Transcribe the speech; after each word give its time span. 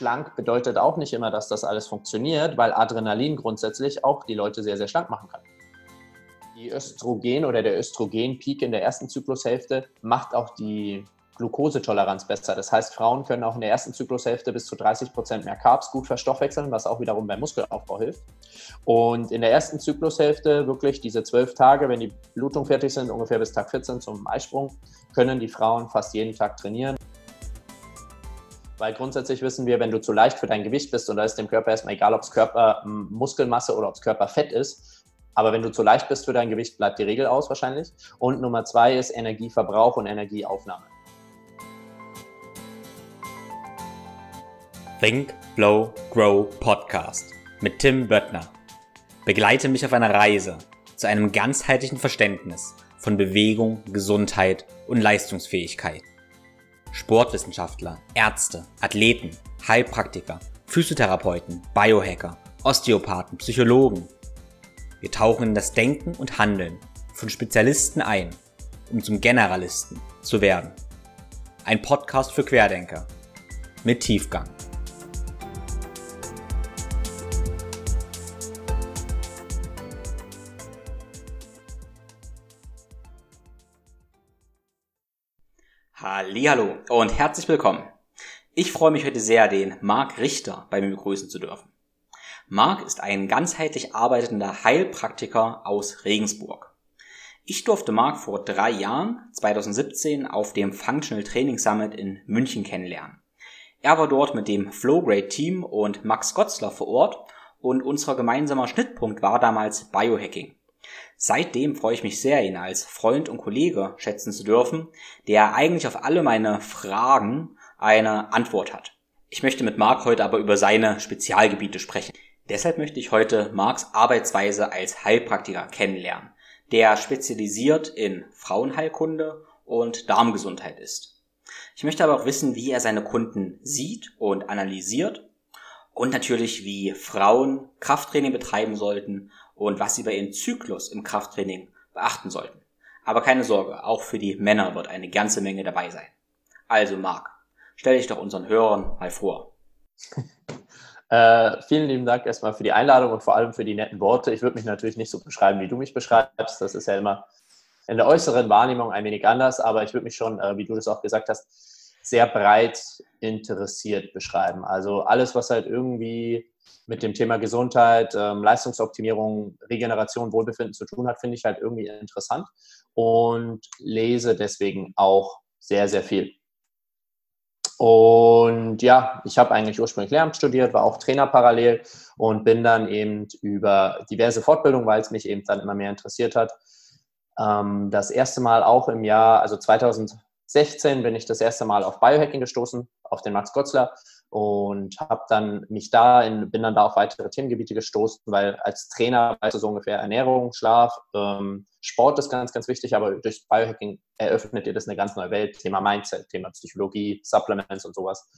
schlank 0.00 0.34
bedeutet 0.34 0.78
auch 0.78 0.96
nicht 0.96 1.12
immer, 1.12 1.30
dass 1.30 1.48
das 1.48 1.62
alles 1.62 1.86
funktioniert, 1.86 2.56
weil 2.56 2.72
Adrenalin 2.72 3.36
grundsätzlich 3.36 4.02
auch 4.02 4.24
die 4.24 4.34
Leute 4.34 4.62
sehr, 4.62 4.78
sehr 4.78 4.88
schlank 4.88 5.10
machen 5.10 5.28
kann. 5.28 5.42
Die 6.56 6.70
Östrogen 6.70 7.44
oder 7.44 7.62
der 7.62 7.78
Östrogenpeak 7.78 8.62
in 8.62 8.72
der 8.72 8.82
ersten 8.82 9.10
Zyklushälfte 9.10 9.88
macht 10.00 10.34
auch 10.34 10.54
die 10.54 11.04
Glukosetoleranz 11.36 12.26
besser. 12.26 12.54
Das 12.54 12.72
heißt, 12.72 12.94
Frauen 12.94 13.24
können 13.24 13.44
auch 13.44 13.54
in 13.54 13.60
der 13.60 13.70
ersten 13.70 13.92
Zyklushälfte 13.92 14.52
bis 14.52 14.64
zu 14.66 14.74
30 14.74 15.12
Prozent 15.12 15.44
mehr 15.44 15.56
Carbs 15.56 15.90
gut 15.90 16.06
verstoffwechseln, 16.06 16.70
was 16.70 16.86
auch 16.86 17.00
wiederum 17.00 17.26
beim 17.26 17.40
Muskelaufbau 17.40 17.98
hilft. 17.98 18.22
Und 18.84 19.30
in 19.30 19.42
der 19.42 19.50
ersten 19.50 19.80
Zyklushälfte 19.80 20.66
wirklich 20.66 21.00
diese 21.02 21.22
zwölf 21.22 21.54
Tage, 21.54 21.88
wenn 21.90 22.00
die 22.00 22.12
Blutung 22.34 22.64
fertig 22.64 22.92
sind, 22.92 23.10
ungefähr 23.10 23.38
bis 23.38 23.52
Tag 23.52 23.70
14 23.70 24.00
zum 24.00 24.26
Eisprung, 24.26 24.76
können 25.14 25.40
die 25.40 25.48
Frauen 25.48 25.88
fast 25.88 26.14
jeden 26.14 26.34
Tag 26.34 26.56
trainieren. 26.56 26.96
Weil 28.80 28.94
grundsätzlich 28.94 29.42
wissen 29.42 29.66
wir, 29.66 29.78
wenn 29.78 29.90
du 29.90 30.00
zu 30.00 30.14
leicht 30.14 30.38
für 30.38 30.46
dein 30.46 30.64
Gewicht 30.64 30.90
bist, 30.90 31.10
und 31.10 31.18
da 31.18 31.24
ist 31.24 31.34
dem 31.34 31.48
Körper 31.48 31.70
erstmal 31.70 31.92
egal, 31.92 32.14
ob 32.14 32.22
es 32.22 32.30
Körpermuskelmasse 32.30 33.76
oder 33.76 33.88
ob 33.88 33.94
es 33.94 34.00
Körperfett 34.00 34.52
ist, 34.52 35.04
aber 35.34 35.52
wenn 35.52 35.60
du 35.60 35.70
zu 35.70 35.82
leicht 35.82 36.08
bist 36.08 36.24
für 36.24 36.32
dein 36.32 36.48
Gewicht, 36.48 36.78
bleibt 36.78 36.98
die 36.98 37.02
Regel 37.02 37.26
aus 37.26 37.50
wahrscheinlich. 37.50 37.92
Und 38.18 38.40
Nummer 38.40 38.64
zwei 38.64 38.96
ist 38.96 39.10
Energieverbrauch 39.10 39.98
und 39.98 40.06
Energieaufnahme. 40.06 40.86
Think, 44.98 45.34
Flow, 45.56 45.92
Grow 46.10 46.48
Podcast 46.58 47.26
mit 47.60 47.80
Tim 47.80 48.08
Böttner. 48.08 48.48
Begleite 49.26 49.68
mich 49.68 49.84
auf 49.84 49.92
einer 49.92 50.12
Reise 50.12 50.56
zu 50.96 51.06
einem 51.06 51.32
ganzheitlichen 51.32 51.98
Verständnis 51.98 52.74
von 52.96 53.18
Bewegung, 53.18 53.82
Gesundheit 53.92 54.64
und 54.88 55.02
Leistungsfähigkeit. 55.02 56.00
Sportwissenschaftler, 56.92 57.98
Ärzte, 58.14 58.66
Athleten, 58.80 59.30
Heilpraktiker, 59.66 60.40
Physiotherapeuten, 60.66 61.62
Biohacker, 61.74 62.36
Osteopathen, 62.64 63.38
Psychologen. 63.38 64.06
Wir 65.00 65.10
tauchen 65.10 65.48
in 65.48 65.54
das 65.54 65.72
Denken 65.72 66.14
und 66.14 66.38
Handeln 66.38 66.78
von 67.14 67.28
Spezialisten 67.28 68.02
ein, 68.02 68.30
um 68.90 69.02
zum 69.02 69.20
Generalisten 69.20 70.00
zu 70.22 70.40
werden. 70.40 70.70
Ein 71.64 71.82
Podcast 71.82 72.32
für 72.32 72.44
Querdenker 72.44 73.06
mit 73.84 74.00
Tiefgang. 74.00 74.48
Hallo 86.22 86.76
und 86.90 87.18
herzlich 87.18 87.48
willkommen. 87.48 87.82
Ich 88.52 88.72
freue 88.72 88.90
mich 88.90 89.06
heute 89.06 89.20
sehr, 89.20 89.48
den 89.48 89.76
Marc 89.80 90.18
Richter 90.18 90.66
bei 90.68 90.82
mir 90.82 90.90
begrüßen 90.90 91.30
zu 91.30 91.38
dürfen. 91.38 91.72
Marc 92.46 92.84
ist 92.84 93.02
ein 93.02 93.26
ganzheitlich 93.26 93.94
arbeitender 93.94 94.62
Heilpraktiker 94.62 95.66
aus 95.66 96.04
Regensburg. 96.04 96.76
Ich 97.46 97.64
durfte 97.64 97.90
Marc 97.90 98.18
vor 98.18 98.44
drei 98.44 98.68
Jahren, 98.68 99.30
2017, 99.32 100.26
auf 100.26 100.52
dem 100.52 100.74
Functional 100.74 101.24
Training 101.24 101.56
Summit 101.56 101.94
in 101.94 102.20
München 102.26 102.64
kennenlernen. 102.64 103.22
Er 103.80 103.96
war 103.96 104.06
dort 104.06 104.34
mit 104.34 104.46
dem 104.46 104.72
Flowgrade 104.72 105.28
Team 105.28 105.64
und 105.64 106.04
Max 106.04 106.34
Gotzler 106.34 106.70
vor 106.70 106.88
Ort 106.88 107.16
und 107.60 107.82
unser 107.82 108.14
gemeinsamer 108.14 108.68
Schnittpunkt 108.68 109.22
war 109.22 109.40
damals 109.40 109.90
Biohacking. 109.90 110.54
Seitdem 111.16 111.76
freue 111.76 111.94
ich 111.94 112.02
mich 112.02 112.20
sehr, 112.20 112.42
ihn 112.42 112.56
als 112.56 112.84
Freund 112.84 113.28
und 113.28 113.38
Kollege 113.38 113.94
schätzen 113.98 114.32
zu 114.32 114.44
dürfen, 114.44 114.88
der 115.28 115.54
eigentlich 115.54 115.86
auf 115.86 116.04
alle 116.04 116.22
meine 116.22 116.60
Fragen 116.60 117.56
eine 117.78 118.32
Antwort 118.32 118.72
hat. 118.72 118.96
Ich 119.28 119.42
möchte 119.42 119.62
mit 119.62 119.78
Marc 119.78 120.04
heute 120.04 120.24
aber 120.24 120.38
über 120.38 120.56
seine 120.56 120.98
Spezialgebiete 120.98 121.78
sprechen. 121.78 122.12
Deshalb 122.48 122.78
möchte 122.78 122.98
ich 122.98 123.12
heute 123.12 123.50
Marks 123.52 123.88
Arbeitsweise 123.92 124.72
als 124.72 125.04
Heilpraktiker 125.04 125.68
kennenlernen, 125.68 126.30
der 126.72 126.96
spezialisiert 126.96 127.88
in 127.88 128.24
Frauenheilkunde 128.32 129.44
und 129.64 130.10
Darmgesundheit 130.10 130.80
ist. 130.80 131.22
Ich 131.76 131.84
möchte 131.84 132.02
aber 132.02 132.16
auch 132.16 132.26
wissen, 132.26 132.54
wie 132.56 132.70
er 132.70 132.80
seine 132.80 133.04
Kunden 133.04 133.60
sieht 133.62 134.12
und 134.18 134.48
analysiert 134.50 135.30
und 135.92 136.12
natürlich, 136.12 136.64
wie 136.64 136.92
Frauen 136.92 137.68
Krafttraining 137.78 138.32
betreiben 138.32 138.74
sollten 138.74 139.30
und 139.60 139.78
was 139.78 139.94
sie 139.94 140.02
bei 140.02 140.14
ihrem 140.14 140.32
Zyklus 140.32 140.88
im 140.88 141.02
Krafttraining 141.02 141.68
beachten 141.92 142.30
sollten. 142.30 142.58
Aber 143.04 143.20
keine 143.20 143.44
Sorge, 143.44 143.84
auch 143.84 144.02
für 144.02 144.18
die 144.18 144.36
Männer 144.36 144.74
wird 144.74 144.88
eine 144.88 145.10
ganze 145.10 145.42
Menge 145.42 145.64
dabei 145.64 145.90
sein. 145.90 146.06
Also 146.66 146.96
Marc, 146.96 147.28
stell 147.76 147.96
dich 147.96 148.06
doch 148.06 148.18
unseren 148.18 148.48
Hörern 148.48 148.96
mal 148.98 149.10
vor. 149.10 149.52
Äh, 151.12 151.60
vielen 151.62 151.88
lieben 151.88 152.06
Dank 152.06 152.24
erstmal 152.24 152.54
für 152.54 152.62
die 152.62 152.70
Einladung 152.70 153.10
und 153.10 153.20
vor 153.20 153.34
allem 153.34 153.52
für 153.52 153.64
die 153.64 153.74
netten 153.74 153.98
Worte. 153.98 154.32
Ich 154.32 154.42
würde 154.42 154.54
mich 154.54 154.64
natürlich 154.64 154.96
nicht 154.96 155.10
so 155.10 155.18
beschreiben, 155.18 155.58
wie 155.58 155.66
du 155.66 155.76
mich 155.76 155.92
beschreibst. 155.92 156.60
Das 156.60 156.76
ist 156.76 156.86
ja 156.86 156.96
immer 156.96 157.26
in 157.88 157.96
der 157.96 158.06
äußeren 158.06 158.48
Wahrnehmung 158.48 158.92
ein 158.92 159.02
wenig 159.02 159.26
anders, 159.26 159.58
aber 159.58 159.82
ich 159.82 159.92
würde 159.92 160.04
mich 160.04 160.14
schon, 160.14 160.38
äh, 160.38 160.56
wie 160.56 160.66
du 160.66 160.76
das 160.76 160.86
auch 160.86 161.02
gesagt 161.02 161.28
hast, 161.28 161.48
sehr 162.10 162.26
breit 162.26 162.82
interessiert 163.20 164.12
beschreiben. 164.12 164.64
Also 164.64 165.02
alles, 165.02 165.34
was 165.34 165.50
halt 165.50 165.66
irgendwie 165.66 166.50
mit 166.86 167.02
dem 167.02 167.14
Thema 167.14 167.36
Gesundheit, 167.36 168.14
ähm, 168.16 168.42
Leistungsoptimierung, 168.42 169.56
Regeneration, 169.70 170.32
Wohlbefinden 170.32 170.74
zu 170.74 170.84
tun 170.86 171.06
hat, 171.06 171.20
finde 171.20 171.36
ich 171.36 171.44
halt 171.44 171.58
irgendwie 171.58 171.86
interessant 171.86 172.46
und 172.94 173.64
lese 173.78 174.34
deswegen 174.34 174.92
auch 174.96 175.38
sehr, 175.60 175.88
sehr 175.88 176.02
viel. 176.02 176.32
Und 177.78 178.82
ja, 178.82 179.22
ich 179.24 179.38
habe 179.38 179.52
eigentlich 179.52 179.80
ursprünglich 179.80 180.10
Lehramt 180.10 180.36
studiert, 180.36 180.74
war 180.74 180.84
auch 180.84 180.98
Trainer 180.98 181.26
parallel 181.28 181.82
und 182.18 182.44
bin 182.44 182.62
dann 182.62 182.88
eben 182.88 183.26
über 183.40 184.04
diverse 184.10 184.42
Fortbildungen, 184.42 184.86
weil 184.86 185.00
es 185.00 185.10
mich 185.10 185.26
eben 185.26 185.44
dann 185.46 185.60
immer 185.60 185.74
mehr 185.74 185.90
interessiert 185.90 186.36
hat, 186.36 186.52
ähm, 187.38 187.90
das 187.90 188.10
erste 188.10 188.40
Mal 188.40 188.64
auch 188.64 188.88
im 188.88 189.04
Jahr, 189.04 189.40
also 189.40 189.56
2016 190.50 191.02
bin 191.04 191.14
ich 191.14 191.26
das 191.26 191.40
erste 191.40 191.64
Mal 191.64 191.84
auf 191.84 192.00
Biohacking 192.00 192.40
gestoßen, 192.40 192.88
auf 193.04 193.22
den 193.22 193.32
Max 193.32 193.52
Gotzler 193.52 193.94
und 194.30 194.98
habe 194.98 195.22
dann 195.28 195.64
mich 195.68 195.90
da 195.90 196.22
in, 196.22 196.50
bin 196.50 196.62
dann 196.62 196.74
da 196.74 196.86
auf 196.86 196.96
weitere 196.96 197.30
Themengebiete 197.30 197.74
gestoßen, 197.74 198.22
weil 198.26 198.56
als 198.56 198.88
Trainer 198.88 199.36
weißt 199.40 199.54
du 199.54 199.58
so 199.60 199.68
ungefähr 199.68 199.98
Ernährung, 199.98 200.52
Schlaf, 200.52 200.92
ähm, 201.14 201.66
Sport 201.80 202.18
ist 202.18 202.30
ganz, 202.30 202.52
ganz 202.52 202.66
wichtig, 202.66 202.96
aber 202.96 203.12
durch 203.20 203.46
Biohacking 203.48 204.00
eröffnet 204.18 204.66
dir 204.66 204.74
das 204.74 204.88
eine 204.88 204.96
ganz 204.96 205.14
neue 205.14 205.30
Welt, 205.30 205.58
Thema 205.58 205.80
Mindset, 205.80 206.28
Thema 206.28 206.50
Psychologie, 206.50 207.20
Supplements 207.22 207.84
und 207.84 207.94
sowas. 207.94 208.28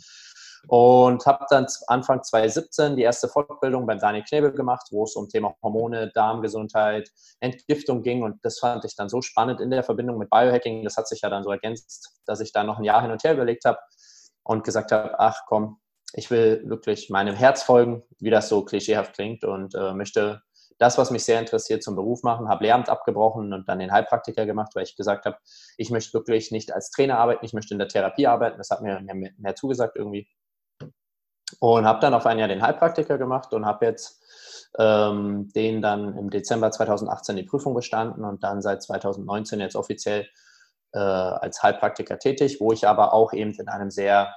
Und 0.68 1.26
habe 1.26 1.44
dann 1.50 1.66
Anfang 1.88 2.22
2017 2.22 2.96
die 2.96 3.02
erste 3.02 3.28
Fortbildung 3.28 3.86
beim 3.86 3.98
Daniel 3.98 4.24
Knebel 4.24 4.52
gemacht, 4.52 4.86
wo 4.90 5.04
es 5.04 5.16
um 5.16 5.28
Thema 5.28 5.54
Hormone, 5.62 6.10
Darmgesundheit, 6.14 7.10
Entgiftung 7.40 8.02
ging. 8.02 8.22
Und 8.22 8.38
das 8.44 8.58
fand 8.58 8.84
ich 8.84 8.94
dann 8.94 9.08
so 9.08 9.22
spannend 9.22 9.60
in 9.60 9.70
der 9.70 9.82
Verbindung 9.82 10.18
mit 10.18 10.30
Biohacking. 10.30 10.84
Das 10.84 10.96
hat 10.96 11.08
sich 11.08 11.22
ja 11.22 11.30
dann 11.30 11.42
so 11.42 11.50
ergänzt, 11.50 12.20
dass 12.26 12.40
ich 12.40 12.52
da 12.52 12.64
noch 12.64 12.78
ein 12.78 12.84
Jahr 12.84 13.02
hin 13.02 13.10
und 13.10 13.24
her 13.24 13.34
überlegt 13.34 13.64
habe 13.64 13.78
und 14.44 14.64
gesagt 14.64 14.92
habe, 14.92 15.18
ach 15.18 15.40
komm, 15.46 15.78
ich 16.14 16.30
will 16.30 16.62
wirklich 16.66 17.10
meinem 17.10 17.34
Herz 17.34 17.62
folgen, 17.62 18.02
wie 18.18 18.30
das 18.30 18.48
so 18.48 18.64
klischeehaft 18.64 19.14
klingt 19.14 19.44
und 19.44 19.74
äh, 19.74 19.94
möchte 19.94 20.42
das, 20.78 20.98
was 20.98 21.10
mich 21.10 21.24
sehr 21.24 21.38
interessiert, 21.38 21.82
zum 21.82 21.94
Beruf 21.94 22.22
machen. 22.22 22.48
Habe 22.48 22.64
Lehramt 22.64 22.88
abgebrochen 22.88 23.52
und 23.52 23.68
dann 23.68 23.78
den 23.78 23.92
Heilpraktiker 23.92 24.46
gemacht, 24.46 24.72
weil 24.74 24.82
ich 24.82 24.96
gesagt 24.96 25.26
habe, 25.26 25.36
ich 25.76 25.90
möchte 25.90 26.12
wirklich 26.12 26.50
nicht 26.50 26.72
als 26.72 26.90
Trainer 26.90 27.18
arbeiten, 27.18 27.44
ich 27.44 27.52
möchte 27.52 27.74
in 27.74 27.78
der 27.78 27.88
Therapie 27.88 28.26
arbeiten. 28.26 28.58
Das 28.58 28.70
hat 28.70 28.82
mir 28.82 29.00
mehr, 29.00 29.32
mehr 29.36 29.54
zugesagt 29.54 29.96
irgendwie. 29.96 30.28
Und 31.62 31.86
habe 31.86 32.00
dann 32.00 32.12
auf 32.12 32.26
ein 32.26 32.40
Jahr 32.40 32.48
den 32.48 32.60
Heilpraktiker 32.60 33.18
gemacht 33.18 33.52
und 33.52 33.64
habe 33.64 33.86
jetzt 33.86 34.20
ähm, 34.80 35.48
den 35.54 35.80
dann 35.80 36.18
im 36.18 36.28
Dezember 36.28 36.72
2018 36.72 37.36
die 37.36 37.44
Prüfung 37.44 37.72
bestanden 37.72 38.24
und 38.24 38.42
dann 38.42 38.62
seit 38.62 38.82
2019 38.82 39.60
jetzt 39.60 39.76
offiziell 39.76 40.26
äh, 40.92 40.98
als 40.98 41.62
Heilpraktiker 41.62 42.18
tätig, 42.18 42.56
wo 42.58 42.72
ich 42.72 42.88
aber 42.88 43.12
auch 43.12 43.32
eben 43.32 43.52
in 43.52 43.68
einem 43.68 43.92
sehr 43.92 44.34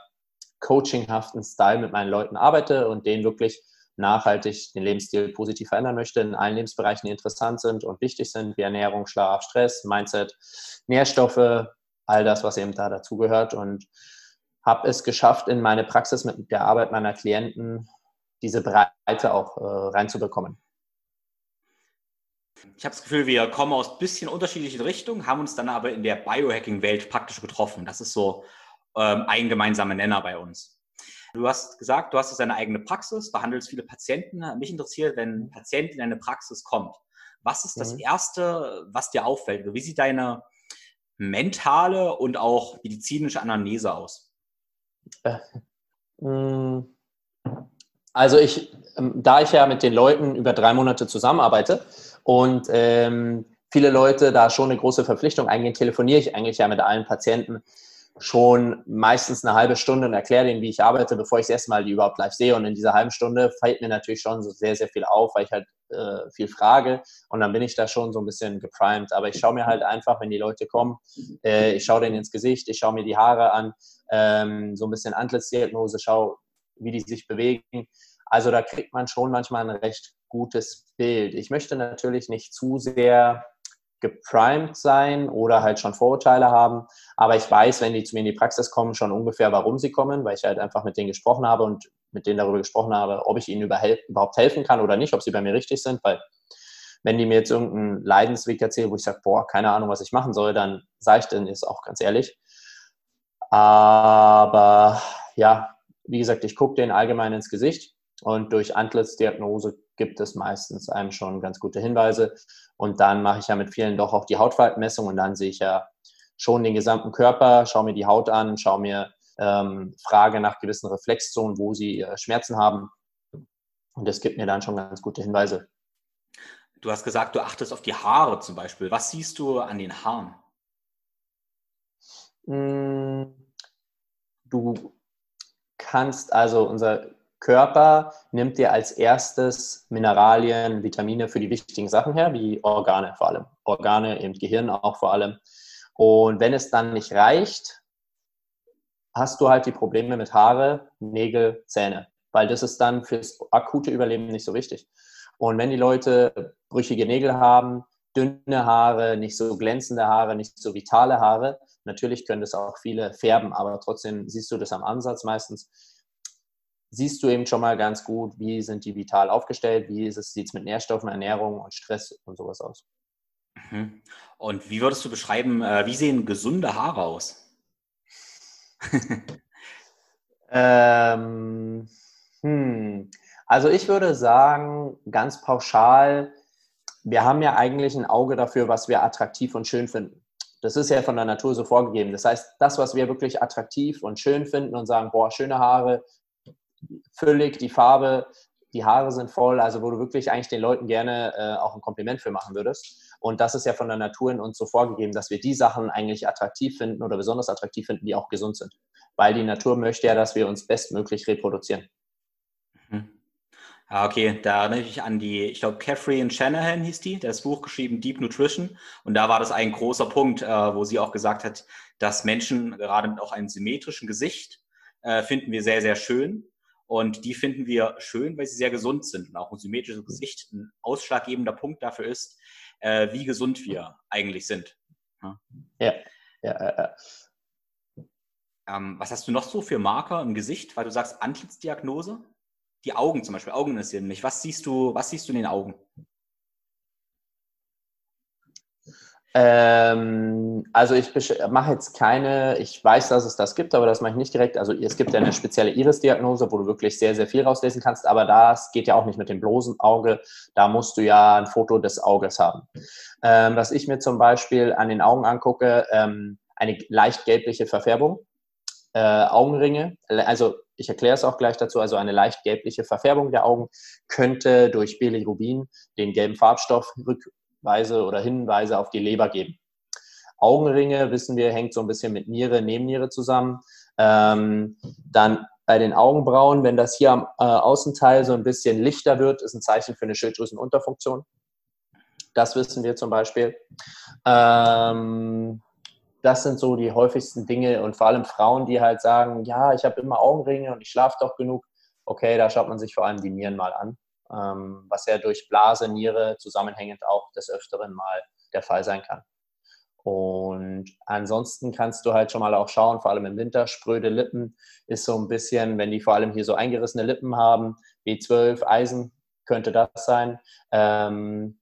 coachinghaften 0.60 1.44
Style 1.44 1.80
mit 1.80 1.92
meinen 1.92 2.12
Leuten 2.12 2.38
arbeite 2.38 2.90
und 2.90 3.08
denen 3.08 3.24
wirklich 3.24 3.60
nachhaltig 3.96 4.74
den 4.74 4.84
Lebensstil 4.84 5.30
positiv 5.30 5.70
verändern 5.70 5.96
möchte 5.96 6.22
in 6.22 6.36
allen 6.36 6.54
Lebensbereichen, 6.54 7.08
die 7.08 7.12
interessant 7.12 7.60
sind 7.60 7.84
und 7.84 8.02
wichtig 8.02 8.32
sind, 8.32 8.56
wie 8.56 8.62
Ernährung, 8.62 9.08
Schlaf, 9.08 9.42
Stress, 9.42 9.84
Mindset, 9.84 10.38
Nährstoffe, 10.86 11.66
all 12.06 12.24
das, 12.24 12.44
was 12.44 12.58
eben 12.58 12.74
da 12.74 12.88
dazugehört. 12.88 13.56
Und 13.56 13.88
habe 14.66 14.88
es 14.88 15.04
geschafft, 15.04 15.48
in 15.48 15.62
meine 15.62 15.84
Praxis 15.84 16.26
mit 16.26 16.52
der 16.52 16.62
Arbeit 16.62 16.92
meiner 16.92 17.14
Klienten 17.14 17.88
diese 18.42 18.62
Breite 18.62 19.34
auch 19.34 19.58
äh, 19.58 19.98
reinzubekommen. 19.98 20.58
Ich 22.78 22.84
habe 22.84 22.96
das 22.96 23.04
Gefühl, 23.04 23.28
wir 23.28 23.48
kommen 23.52 23.74
aus 23.74 23.94
ein 23.94 24.00
bisschen 24.00 24.28
unterschiedlichen 24.28 24.82
Richtungen, 24.82 25.28
haben 25.28 25.40
uns 25.40 25.56
dann 25.56 25.70
aber 25.70 25.92
in 25.92 26.04
der 26.04 26.16
Biohacking-Welt 26.16 27.10
praktisch 27.10 27.42
getroffen. 27.42 27.86
Das 27.86 28.02
ist 28.02 28.14
so 28.14 28.44
ähm, 28.98 29.26
ein 29.28 29.50
gemeinsamer 29.50 29.94
Nenner 29.94 30.22
bei 30.22 30.38
uns. 30.38 30.80
Du 31.34 31.48
hast 31.48 31.78
gesagt, 31.78 32.14
du 32.14 32.18
hast 32.18 32.32
jetzt 32.32 32.40
deine 32.40 32.56
eigene 32.56 32.80
Praxis, 32.80 33.32
behandelst 33.32 33.70
viele 33.70 33.84
Patienten. 33.84 34.42
Mich 34.58 34.72
interessiert, 34.72 35.18
wenn 35.18 35.44
ein 35.44 35.50
Patient 35.52 35.92
in 35.92 36.00
deine 36.00 36.18
Praxis 36.18 36.64
kommt, 36.64 36.96
was 37.42 37.66
ist 37.66 37.80
das 37.80 37.94
mhm. 37.94 38.00
Erste, 38.00 38.88
was 38.92 39.12
dir 39.12 39.26
auffällt? 39.26 39.72
Wie 39.74 39.82
sieht 39.82 40.00
deine 40.00 40.44
mentale 41.18 42.16
und 42.16 42.38
auch 42.38 42.82
medizinische 42.84 43.42
Anamnese 43.42 43.94
aus? 43.94 44.25
Äh, 45.24 45.38
mm, 46.20 46.86
Also 48.14 48.38
ich, 48.40 48.74
ähm, 48.98 49.14
da 49.16 49.42
ich 49.42 49.52
ja 49.52 49.68
mit 49.68 49.84
den 49.84 49.94
Leuten 49.94 50.36
über 50.36 50.54
drei 50.54 50.74
Monate 50.74 51.08
zusammenarbeite 51.08 51.86
und 52.24 52.68
ähm, 52.70 53.46
viele 53.72 53.90
Leute 53.90 54.32
da 54.32 54.50
schon 54.50 54.72
eine 54.72 54.80
große 54.80 55.04
Verpflichtung 55.04 55.50
eingehen, 55.50 55.74
telefoniere 55.74 56.20
ich 56.20 56.36
eigentlich 56.36 56.60
ja 56.60 56.68
mit 56.68 56.80
allen 56.80 57.06
Patienten 57.06 57.62
schon 58.18 58.82
meistens 58.86 59.44
eine 59.44 59.56
halbe 59.56 59.76
Stunde 59.76 60.08
und 60.08 60.14
erkläre 60.14 60.46
denen, 60.46 60.62
wie 60.62 60.70
ich 60.70 60.82
arbeite, 60.82 61.18
bevor 61.18 61.40
ich 61.40 61.48
das 61.48 61.52
erste 61.52 61.72
Mal 61.72 61.84
die 61.84 61.92
überhaupt 61.92 62.18
live 62.18 62.34
sehe. 62.34 62.56
Und 62.56 62.66
in 62.66 62.74
dieser 62.74 62.94
halben 62.94 63.12
Stunde 63.12 63.52
fällt 63.60 63.82
mir 63.82 63.90
natürlich 63.90 64.22
schon 64.22 64.42
so 64.42 64.52
sehr, 64.52 64.76
sehr 64.76 64.88
viel 64.88 65.04
auf, 65.04 65.36
weil 65.36 65.46
ich 65.46 65.52
halt 65.52 65.66
äh, 65.90 66.30
viel 66.34 66.48
frage 66.48 67.04
und 67.30 67.42
dann 67.42 67.54
bin 67.54 67.62
ich 67.62 67.76
da 67.76 67.88
schon 67.88 68.14
so 68.14 68.20
ein 68.20 68.26
bisschen 68.26 68.60
geprimed. 68.60 69.12
Aber 69.12 69.28
ich 69.28 69.38
schaue 69.38 69.54
mir 69.54 69.66
halt 69.66 69.84
einfach, 69.84 70.22
wenn 70.22 70.30
die 70.30 70.38
Leute 70.38 70.66
kommen, 70.66 70.98
äh, 71.44 71.74
ich 71.74 71.86
schaue 71.86 72.02
denen 72.02 72.16
ins 72.16 72.32
Gesicht, 72.32 72.70
ich 72.70 72.78
schaue 72.78 72.94
mir 72.94 73.04
die 73.04 73.18
Haare 73.18 73.52
an, 73.52 73.74
ähm, 74.12 74.76
so 74.76 74.88
ein 74.88 74.92
bisschen 74.92 75.14
Antlitzdiagnose, 75.14 76.00
schaue, 76.00 76.38
wie 76.78 76.92
die 76.92 77.02
sich 77.02 77.28
bewegen. 77.28 77.88
Also 78.26 78.50
da 78.50 78.62
kriegt 78.62 78.94
man 78.94 79.08
schon 79.08 79.32
manchmal 79.32 79.70
ein 79.70 79.76
recht 79.76 80.14
gutes 80.30 80.92
Bild. 80.98 81.34
Ich 81.34 81.50
möchte 81.50 81.76
natürlich 81.76 82.30
nicht 82.30 82.54
zu 82.54 82.78
sehr 82.80 83.46
geprimed 84.00 84.76
sein 84.76 85.30
oder 85.30 85.64
halt 85.64 85.80
schon 85.80 85.94
Vorurteile 85.94 86.52
haben. 86.52 86.86
Aber 87.18 87.36
ich 87.36 87.50
weiß, 87.50 87.82
wenn 87.82 87.94
die 87.94 88.04
zu 88.04 88.16
mir 88.16 88.20
in 88.22 88.26
die 88.26 88.34
Praxis 88.34 88.72
kommen, 88.72 88.94
schon 88.94 89.12
ungefähr, 89.12 89.52
warum 89.52 89.80
sie 89.80 89.92
kommen, 89.92 90.24
weil 90.26 90.36
ich 90.36 90.44
halt 90.44 90.60
einfach 90.60 90.84
mit 90.84 90.98
denen 90.98 91.08
gesprochen 91.08 91.48
habe 91.48 91.64
und 91.64 91.86
mit 92.12 92.26
denen 92.26 92.38
darüber 92.38 92.58
gesprochen 92.58 92.94
habe, 92.94 93.26
ob 93.26 93.38
ich 93.38 93.48
ihnen 93.48 93.62
überhaupt 93.62 94.38
helfen 94.38 94.64
kann 94.64 94.82
oder 94.82 94.98
nicht, 94.98 95.14
ob 95.14 95.22
sie 95.22 95.32
bei 95.32 95.42
mir 95.42 95.54
richtig 95.54 95.82
sind. 95.82 96.00
Weil 96.04 96.20
wenn 97.04 97.18
die 97.18 97.26
mir 97.26 97.36
jetzt 97.36 97.52
irgendeinen 97.52 98.04
Leidensweg 98.04 98.62
erzählen, 98.62 98.90
wo 98.90 98.96
ich 98.96 99.04
sage, 99.04 99.20
boah, 99.24 99.46
keine 99.46 99.72
Ahnung, 99.72 99.90
was 99.90 100.02
ich 100.02 100.12
machen 100.12 100.34
soll, 100.34 100.54
dann 100.54 100.82
sage 101.00 101.20
ich 101.20 101.26
denen 101.26 101.48
ist 101.48 101.64
auch 101.64 101.82
ganz 101.84 102.02
ehrlich. 102.02 102.40
Aber 103.50 105.02
ja, 105.36 105.76
wie 106.06 106.20
gesagt, 106.20 106.44
ich 106.44 106.56
gucke 106.56 106.76
denen 106.76 106.92
allgemein 106.92 107.34
ins 107.34 107.50
Gesicht 107.50 107.96
und 108.22 108.52
durch 108.54 108.76
Antlitzdiagnose 108.76 109.78
gibt 109.98 110.20
es 110.20 110.36
meistens 110.36 110.90
einem 110.90 111.12
schon 111.12 111.42
ganz 111.42 111.60
gute 111.60 111.80
Hinweise. 111.80 112.36
Und 112.78 113.00
dann 113.00 113.24
mache 113.24 113.40
ich 113.40 113.48
ja 113.48 113.56
mit 113.56 113.74
vielen 113.74 113.98
doch 113.98 114.14
auch 114.14 114.26
die 114.26 114.38
Hautfaltenmessung 114.38 115.08
und 115.08 115.18
dann 115.18 115.36
sehe 115.36 115.50
ich 115.50 115.60
ja 115.60 115.88
schon 116.38 116.64
den 116.64 116.74
gesamten 116.74 117.12
Körper, 117.12 117.66
schaue 117.66 117.86
mir 117.86 117.94
die 117.94 118.06
Haut 118.06 118.30
an, 118.30 118.58
schaue 118.58 118.82
mir, 118.82 119.14
ähm, 119.38 119.96
frage 120.04 120.40
nach 120.40 120.60
gewissen 120.60 120.88
Reflexzonen, 120.88 121.58
wo 121.58 121.74
sie 121.74 122.02
äh, 122.02 122.18
Schmerzen 122.18 122.58
haben. 122.58 122.90
Und 123.94 124.08
das 124.08 124.20
gibt 124.20 124.38
mir 124.38 124.46
dann 124.46 124.62
schon 124.62 124.76
ganz 124.76 125.02
gute 125.02 125.22
Hinweise. 125.22 125.68
Du 126.82 126.92
hast 126.92 127.04
gesagt, 127.04 127.36
du 127.36 127.40
achtest 127.40 127.74
auf 127.74 127.82
die 127.82 127.94
Haare 127.94 128.40
zum 128.40 128.56
Beispiel. 128.56 128.92
Was 128.92 129.12
siehst 129.12 129.40
du 129.40 129.60
an 129.60 129.78
den 129.78 130.04
Haaren? 130.04 130.36
Hm, 132.46 133.34
du 134.44 134.96
kannst 135.78 136.34
also 136.34 136.68
unser 136.68 137.16
Körper 137.40 138.14
nimmt 138.32 138.58
dir 138.58 138.72
als 138.72 138.92
erstes 138.92 139.86
Mineralien, 139.90 140.84
Vitamine 140.84 141.28
für 141.28 141.40
die 141.40 141.50
wichtigen 141.50 141.90
Sachen 141.90 142.14
her, 142.14 142.34
wie 142.34 142.64
Organe 142.64 143.14
vor 143.18 143.30
allem. 143.30 143.46
Organe, 143.64 144.22
eben 144.22 144.34
Gehirn 144.34 144.70
auch 144.70 144.98
vor 144.98 145.14
allem. 145.14 145.38
Und 145.94 146.40
wenn 146.40 146.54
es 146.54 146.70
dann 146.72 146.94
nicht 146.94 147.14
reicht, 147.14 147.82
hast 149.14 149.40
du 149.40 149.50
halt 149.50 149.66
die 149.66 149.72
Probleme 149.72 150.18
mit 150.18 150.34
Haare, 150.34 150.90
Nägel, 151.00 151.64
Zähne, 151.68 152.08
weil 152.32 152.48
das 152.48 152.64
ist 152.64 152.78
dann 152.80 153.06
fürs 153.06 153.40
akute 153.52 153.92
Überleben 153.92 154.28
nicht 154.28 154.46
so 154.46 154.54
wichtig. 154.54 154.88
Und 155.38 155.58
wenn 155.58 155.70
die 155.70 155.78
Leute 155.78 156.56
brüchige 156.70 157.06
Nägel 157.06 157.34
haben, 157.34 157.84
dünne 158.16 158.66
Haare, 158.66 159.18
nicht 159.18 159.38
so 159.38 159.58
glänzende 159.58 160.06
Haare, 160.06 160.36
nicht 160.36 160.58
so 160.58 160.74
vitale 160.74 161.20
Haare, 161.20 161.60
natürlich 161.84 162.26
können 162.26 162.42
das 162.42 162.54
auch 162.54 162.78
viele 162.78 163.14
färben, 163.14 163.54
aber 163.54 163.80
trotzdem 163.80 164.28
siehst 164.30 164.52
du 164.52 164.58
das 164.58 164.72
am 164.72 164.84
Ansatz 164.84 165.24
meistens 165.24 165.70
siehst 166.96 167.22
du 167.22 167.30
eben 167.30 167.46
schon 167.46 167.62
mal 167.62 167.78
ganz 167.78 168.04
gut, 168.04 168.38
wie 168.40 168.62
sind 168.62 168.86
die 168.86 168.96
vital 168.96 169.30
aufgestellt, 169.30 169.90
wie 169.90 170.12
sieht 170.12 170.48
es 170.48 170.54
mit 170.54 170.64
Nährstoffen, 170.64 171.10
Ernährung 171.10 171.60
und 171.60 171.74
Stress 171.74 172.12
und 172.26 172.38
sowas 172.38 172.62
aus. 172.62 172.86
Mhm. 173.72 174.02
Und 174.38 174.70
wie 174.70 174.82
würdest 174.82 175.04
du 175.06 175.10
beschreiben, 175.10 175.62
äh, 175.62 175.86
wie 175.86 175.96
sehen 175.96 176.26
gesunde 176.26 176.76
Haare 176.76 177.04
aus? 177.04 177.46
ähm, 180.50 181.88
hm. 182.42 183.10
Also 183.48 183.70
ich 183.70 183.88
würde 183.88 184.16
sagen, 184.16 184.98
ganz 185.10 185.42
pauschal, 185.42 186.34
wir 187.04 187.24
haben 187.24 187.42
ja 187.42 187.56
eigentlich 187.56 187.96
ein 187.96 188.06
Auge 188.06 188.36
dafür, 188.36 188.68
was 188.68 188.88
wir 188.88 189.04
attraktiv 189.04 189.56
und 189.56 189.68
schön 189.68 189.88
finden. 189.88 190.26
Das 190.62 190.76
ist 190.76 190.90
ja 190.90 191.04
von 191.04 191.16
der 191.16 191.26
Natur 191.26 191.54
so 191.54 191.64
vorgegeben. 191.64 192.12
Das 192.12 192.26
heißt, 192.26 192.56
das, 192.60 192.80
was 192.80 192.96
wir 192.96 193.08
wirklich 193.08 193.42
attraktiv 193.42 194.02
und 194.02 194.20
schön 194.20 194.48
finden 194.48 194.76
und 194.76 194.88
sagen, 194.88 195.12
boah, 195.12 195.30
schöne 195.30 195.60
Haare, 195.60 196.04
füllig, 197.12 197.58
die 197.58 197.70
Farbe, 197.70 198.28
die 198.74 198.84
Haare 198.84 199.12
sind 199.12 199.32
voll, 199.32 199.62
also 199.62 199.82
wo 199.82 199.90
du 199.90 200.00
wirklich 200.00 200.32
eigentlich 200.32 200.50
den 200.50 200.60
Leuten 200.60 200.88
gerne 200.88 201.34
äh, 201.38 201.62
auch 201.62 201.76
ein 201.76 201.82
Kompliment 201.82 202.22
für 202.22 202.32
machen 202.32 202.56
würdest. 202.56 203.16
Und 203.20 203.40
das 203.40 203.56
ist 203.56 203.66
ja 203.66 203.72
von 203.72 203.88
der 203.88 203.96
Natur 203.96 204.32
in 204.32 204.42
uns 204.42 204.58
so 204.58 204.66
vorgegeben, 204.66 205.14
dass 205.14 205.30
wir 205.30 205.40
die 205.40 205.54
Sachen 205.54 205.90
eigentlich 205.90 206.28
attraktiv 206.28 206.78
finden 206.78 207.02
oder 207.02 207.16
besonders 207.16 207.48
attraktiv 207.48 207.86
finden, 207.86 208.06
die 208.06 208.16
auch 208.16 208.28
gesund 208.28 208.58
sind. 208.58 208.74
Weil 209.16 209.34
die 209.34 209.44
Natur 209.44 209.78
möchte 209.78 210.08
ja, 210.08 210.16
dass 210.16 210.36
wir 210.36 210.48
uns 210.48 210.68
bestmöglich 210.68 211.26
reproduzieren. 211.26 211.88
Mhm. 212.90 213.10
Ja, 213.90 214.06
okay, 214.06 214.42
da 214.42 214.64
erinnere 214.64 214.82
ich 214.82 215.02
an 215.04 215.20
die, 215.20 215.46
ich 215.46 215.62
glaube, 215.62 215.78
Catherine 215.78 216.30
Shanahan 216.30 216.84
hieß 216.84 217.00
die, 217.00 217.18
das 217.18 217.44
Buch 217.44 217.62
geschrieben 217.62 218.02
Deep 218.02 218.20
Nutrition. 218.20 218.78
Und 219.06 219.14
da 219.14 219.30
war 219.30 219.40
das 219.40 219.54
ein 219.54 219.72
großer 219.72 220.10
Punkt, 220.10 220.42
äh, 220.42 220.48
wo 220.48 220.84
sie 220.84 221.00
auch 221.00 221.12
gesagt 221.14 221.46
hat, 221.46 221.66
dass 222.00 222.26
Menschen 222.26 222.78
gerade 222.78 223.08
mit 223.08 223.22
auch 223.22 223.32
einem 223.32 223.48
symmetrischen 223.48 224.08
Gesicht 224.08 224.60
äh, 225.04 225.24
finden 225.24 225.52
wir 225.54 225.64
sehr, 225.64 225.82
sehr 225.82 225.96
schön. 225.96 226.44
Und 226.88 227.26
die 227.26 227.34
finden 227.34 227.66
wir 227.66 227.96
schön, 227.98 228.38
weil 228.38 228.46
sie 228.46 228.56
sehr 228.56 228.70
gesund 228.70 229.06
sind 229.06 229.30
und 229.30 229.36
auch 229.36 229.52
ein 229.52 229.58
symmetrisches. 229.58 230.06
Gesicht 230.06 230.54
ein 230.54 230.72
ausschlaggebender 230.82 231.54
Punkt 231.54 231.82
dafür 231.82 232.06
ist, 232.06 232.40
äh, 232.80 233.12
wie 233.12 233.26
gesund 233.26 233.66
wir 233.66 233.98
eigentlich 234.10 234.46
sind. 234.46 234.78
Ja, 235.22 235.40
ja, 235.80 235.94
ja. 236.44 236.78
ja. 236.78 236.96
Ähm, 238.68 239.00
was 239.00 239.12
hast 239.12 239.28
du 239.28 239.32
noch 239.32 239.44
so 239.44 239.62
für 239.62 239.80
Marker 239.80 240.22
im 240.22 240.34
Gesicht, 240.34 240.76
weil 240.76 240.86
du 240.86 240.92
sagst 240.92 241.22
Antlitzdiagnose? 241.22 242.24
Die 242.84 242.94
Augen 242.94 243.24
zum 243.24 243.34
Beispiel, 243.34 243.54
Augen 243.54 243.72
interessieren 243.72 244.08
mich. 244.08 244.24
Was 244.24 244.42
siehst 244.42 244.66
du, 244.66 244.94
was 244.94 245.10
siehst 245.10 245.28
du 245.28 245.34
in 245.34 245.38
den 245.38 245.46
Augen? 245.48 245.74
Ähm, 249.38 250.64
also 250.72 250.96
ich 250.96 251.12
mache 251.50 251.74
jetzt 251.74 251.94
keine, 251.94 252.58
ich 252.58 252.82
weiß, 252.82 253.10
dass 253.10 253.26
es 253.26 253.36
das 253.36 253.54
gibt, 253.54 253.76
aber 253.76 253.86
das 253.86 254.00
mache 254.00 254.12
ich 254.12 254.18
nicht 254.18 254.34
direkt. 254.34 254.58
Also 254.58 254.72
es 254.72 254.96
gibt 254.96 255.12
ja 255.12 255.20
eine 255.20 255.34
spezielle 255.34 255.72
Iris-Diagnose, 255.72 256.50
wo 256.54 256.58
du 256.60 256.66
wirklich 256.66 256.98
sehr, 256.98 257.14
sehr 257.16 257.28
viel 257.28 257.44
rauslesen 257.44 257.82
kannst, 257.82 258.08
aber 258.08 258.24
das 258.24 258.72
geht 258.72 258.88
ja 258.88 258.96
auch 258.96 259.06
nicht 259.06 259.18
mit 259.18 259.28
dem 259.28 259.42
bloßen 259.42 259.78
Auge. 259.80 260.22
Da 260.54 260.70
musst 260.70 260.96
du 260.96 261.02
ja 261.02 261.36
ein 261.36 261.48
Foto 261.48 261.80
des 261.80 262.02
Auges 262.02 262.40
haben. 262.40 262.62
Ähm, 263.24 263.58
was 263.58 263.72
ich 263.72 263.90
mir 263.90 264.00
zum 264.00 264.18
Beispiel 264.18 264.72
an 264.72 264.88
den 264.88 265.02
Augen 265.02 265.26
angucke, 265.26 265.86
ähm, 265.92 266.38
eine 266.56 266.78
leicht 266.88 267.26
gelbliche 267.26 267.66
Verfärbung, 267.66 268.20
äh, 268.94 269.26
Augenringe, 269.26 269.98
also 270.08 270.56
ich 270.78 270.88
erkläre 270.88 271.14
es 271.14 271.26
auch 271.26 271.38
gleich 271.38 271.58
dazu, 271.58 271.82
also 271.82 271.98
eine 271.98 272.14
leicht 272.14 272.44
gelbliche 272.44 272.86
Verfärbung 272.86 273.32
der 273.32 273.46
Augen 273.46 273.68
könnte 274.08 274.70
durch 274.70 274.98
Bilirubin, 274.98 275.68
den 275.98 276.14
gelben 276.14 276.38
Farbstoff, 276.38 276.94
rück 277.06 277.22
Weise 277.66 278.04
oder 278.04 278.20
Hinweise 278.20 278.78
auf 278.80 278.90
die 278.90 279.00
Leber 279.00 279.30
geben. 279.30 279.58
Augenringe, 280.38 281.12
wissen 281.12 281.38
wir, 281.38 281.52
hängt 281.52 281.74
so 281.74 281.82
ein 281.82 281.88
bisschen 281.88 282.14
mit 282.14 282.28
Niere, 282.28 282.62
Nebenniere 282.62 283.10
zusammen. 283.10 283.62
Ähm, 283.98 284.78
dann 285.10 285.46
bei 285.66 285.80
den 285.80 285.94
Augenbrauen, 285.94 286.64
wenn 286.64 286.78
das 286.78 286.96
hier 286.96 287.12
am 287.12 287.28
äh, 287.40 287.44
Außenteil 287.44 288.24
so 288.26 288.34
ein 288.34 288.44
bisschen 288.44 288.84
lichter 288.84 289.20
wird, 289.20 289.42
ist 289.42 289.56
ein 289.56 289.62
Zeichen 289.62 289.96
für 289.96 290.06
eine 290.06 290.16
Schilddrüsenunterfunktion. 290.16 291.26
Das 292.34 292.56
wissen 292.56 292.84
wir 292.84 292.96
zum 292.96 293.10
Beispiel. 293.10 293.56
Ähm, 294.26 295.62
das 296.22 296.44
sind 296.44 296.60
so 296.60 296.76
die 296.76 296.92
häufigsten 296.92 297.46
Dinge 297.46 297.82
und 297.82 297.96
vor 297.96 298.08
allem 298.08 298.26
Frauen, 298.26 298.66
die 298.66 298.82
halt 298.82 299.02
sagen, 299.02 299.46
ja, 299.46 299.74
ich 299.74 299.86
habe 299.86 300.02
immer 300.02 300.20
Augenringe 300.20 300.74
und 300.74 300.82
ich 300.82 300.90
schlafe 300.90 301.16
doch 301.20 301.36
genug. 301.36 301.66
Okay, 302.06 302.38
da 302.38 302.50
schaut 302.50 302.68
man 302.68 302.78
sich 302.78 302.94
vor 302.94 303.06
allem 303.06 303.22
die 303.22 303.30
Nieren 303.30 303.56
mal 303.56 303.74
an 303.74 303.98
ähm, 304.32 304.86
was 304.90 305.06
ja 305.06 305.18
durch 305.18 305.48
Blase, 305.50 305.88
Niere 305.88 306.38
zusammenhängend 306.40 307.06
auch 307.08 307.32
des 307.34 307.50
Öfteren 307.50 307.94
mal 307.94 308.22
der 308.54 308.62
Fall 308.62 308.84
sein 308.84 309.02
kann. 309.02 309.22
Und 310.04 310.86
ansonsten 311.08 311.72
kannst 311.72 312.06
du 312.06 312.14
halt 312.14 312.32
schon 312.32 312.42
mal 312.42 312.54
auch 312.54 312.70
schauen, 312.70 313.02
vor 313.02 313.10
allem 313.10 313.26
im 313.26 313.38
Winter, 313.38 313.66
spröde 313.66 314.10
Lippen 314.10 314.56
ist 314.86 315.04
so 315.04 315.18
ein 315.18 315.28
bisschen, 315.28 315.80
wenn 315.80 315.90
die 315.90 316.00
vor 316.00 316.14
allem 316.14 316.32
hier 316.32 316.46
so 316.46 316.54
eingerissene 316.54 317.04
Lippen 317.04 317.36
haben, 317.36 317.76
B12, 318.06 318.64
Eisen 318.68 319.12
könnte 319.46 319.72
das 319.72 319.90
sein. 319.96 320.40
Ähm, 320.72 321.60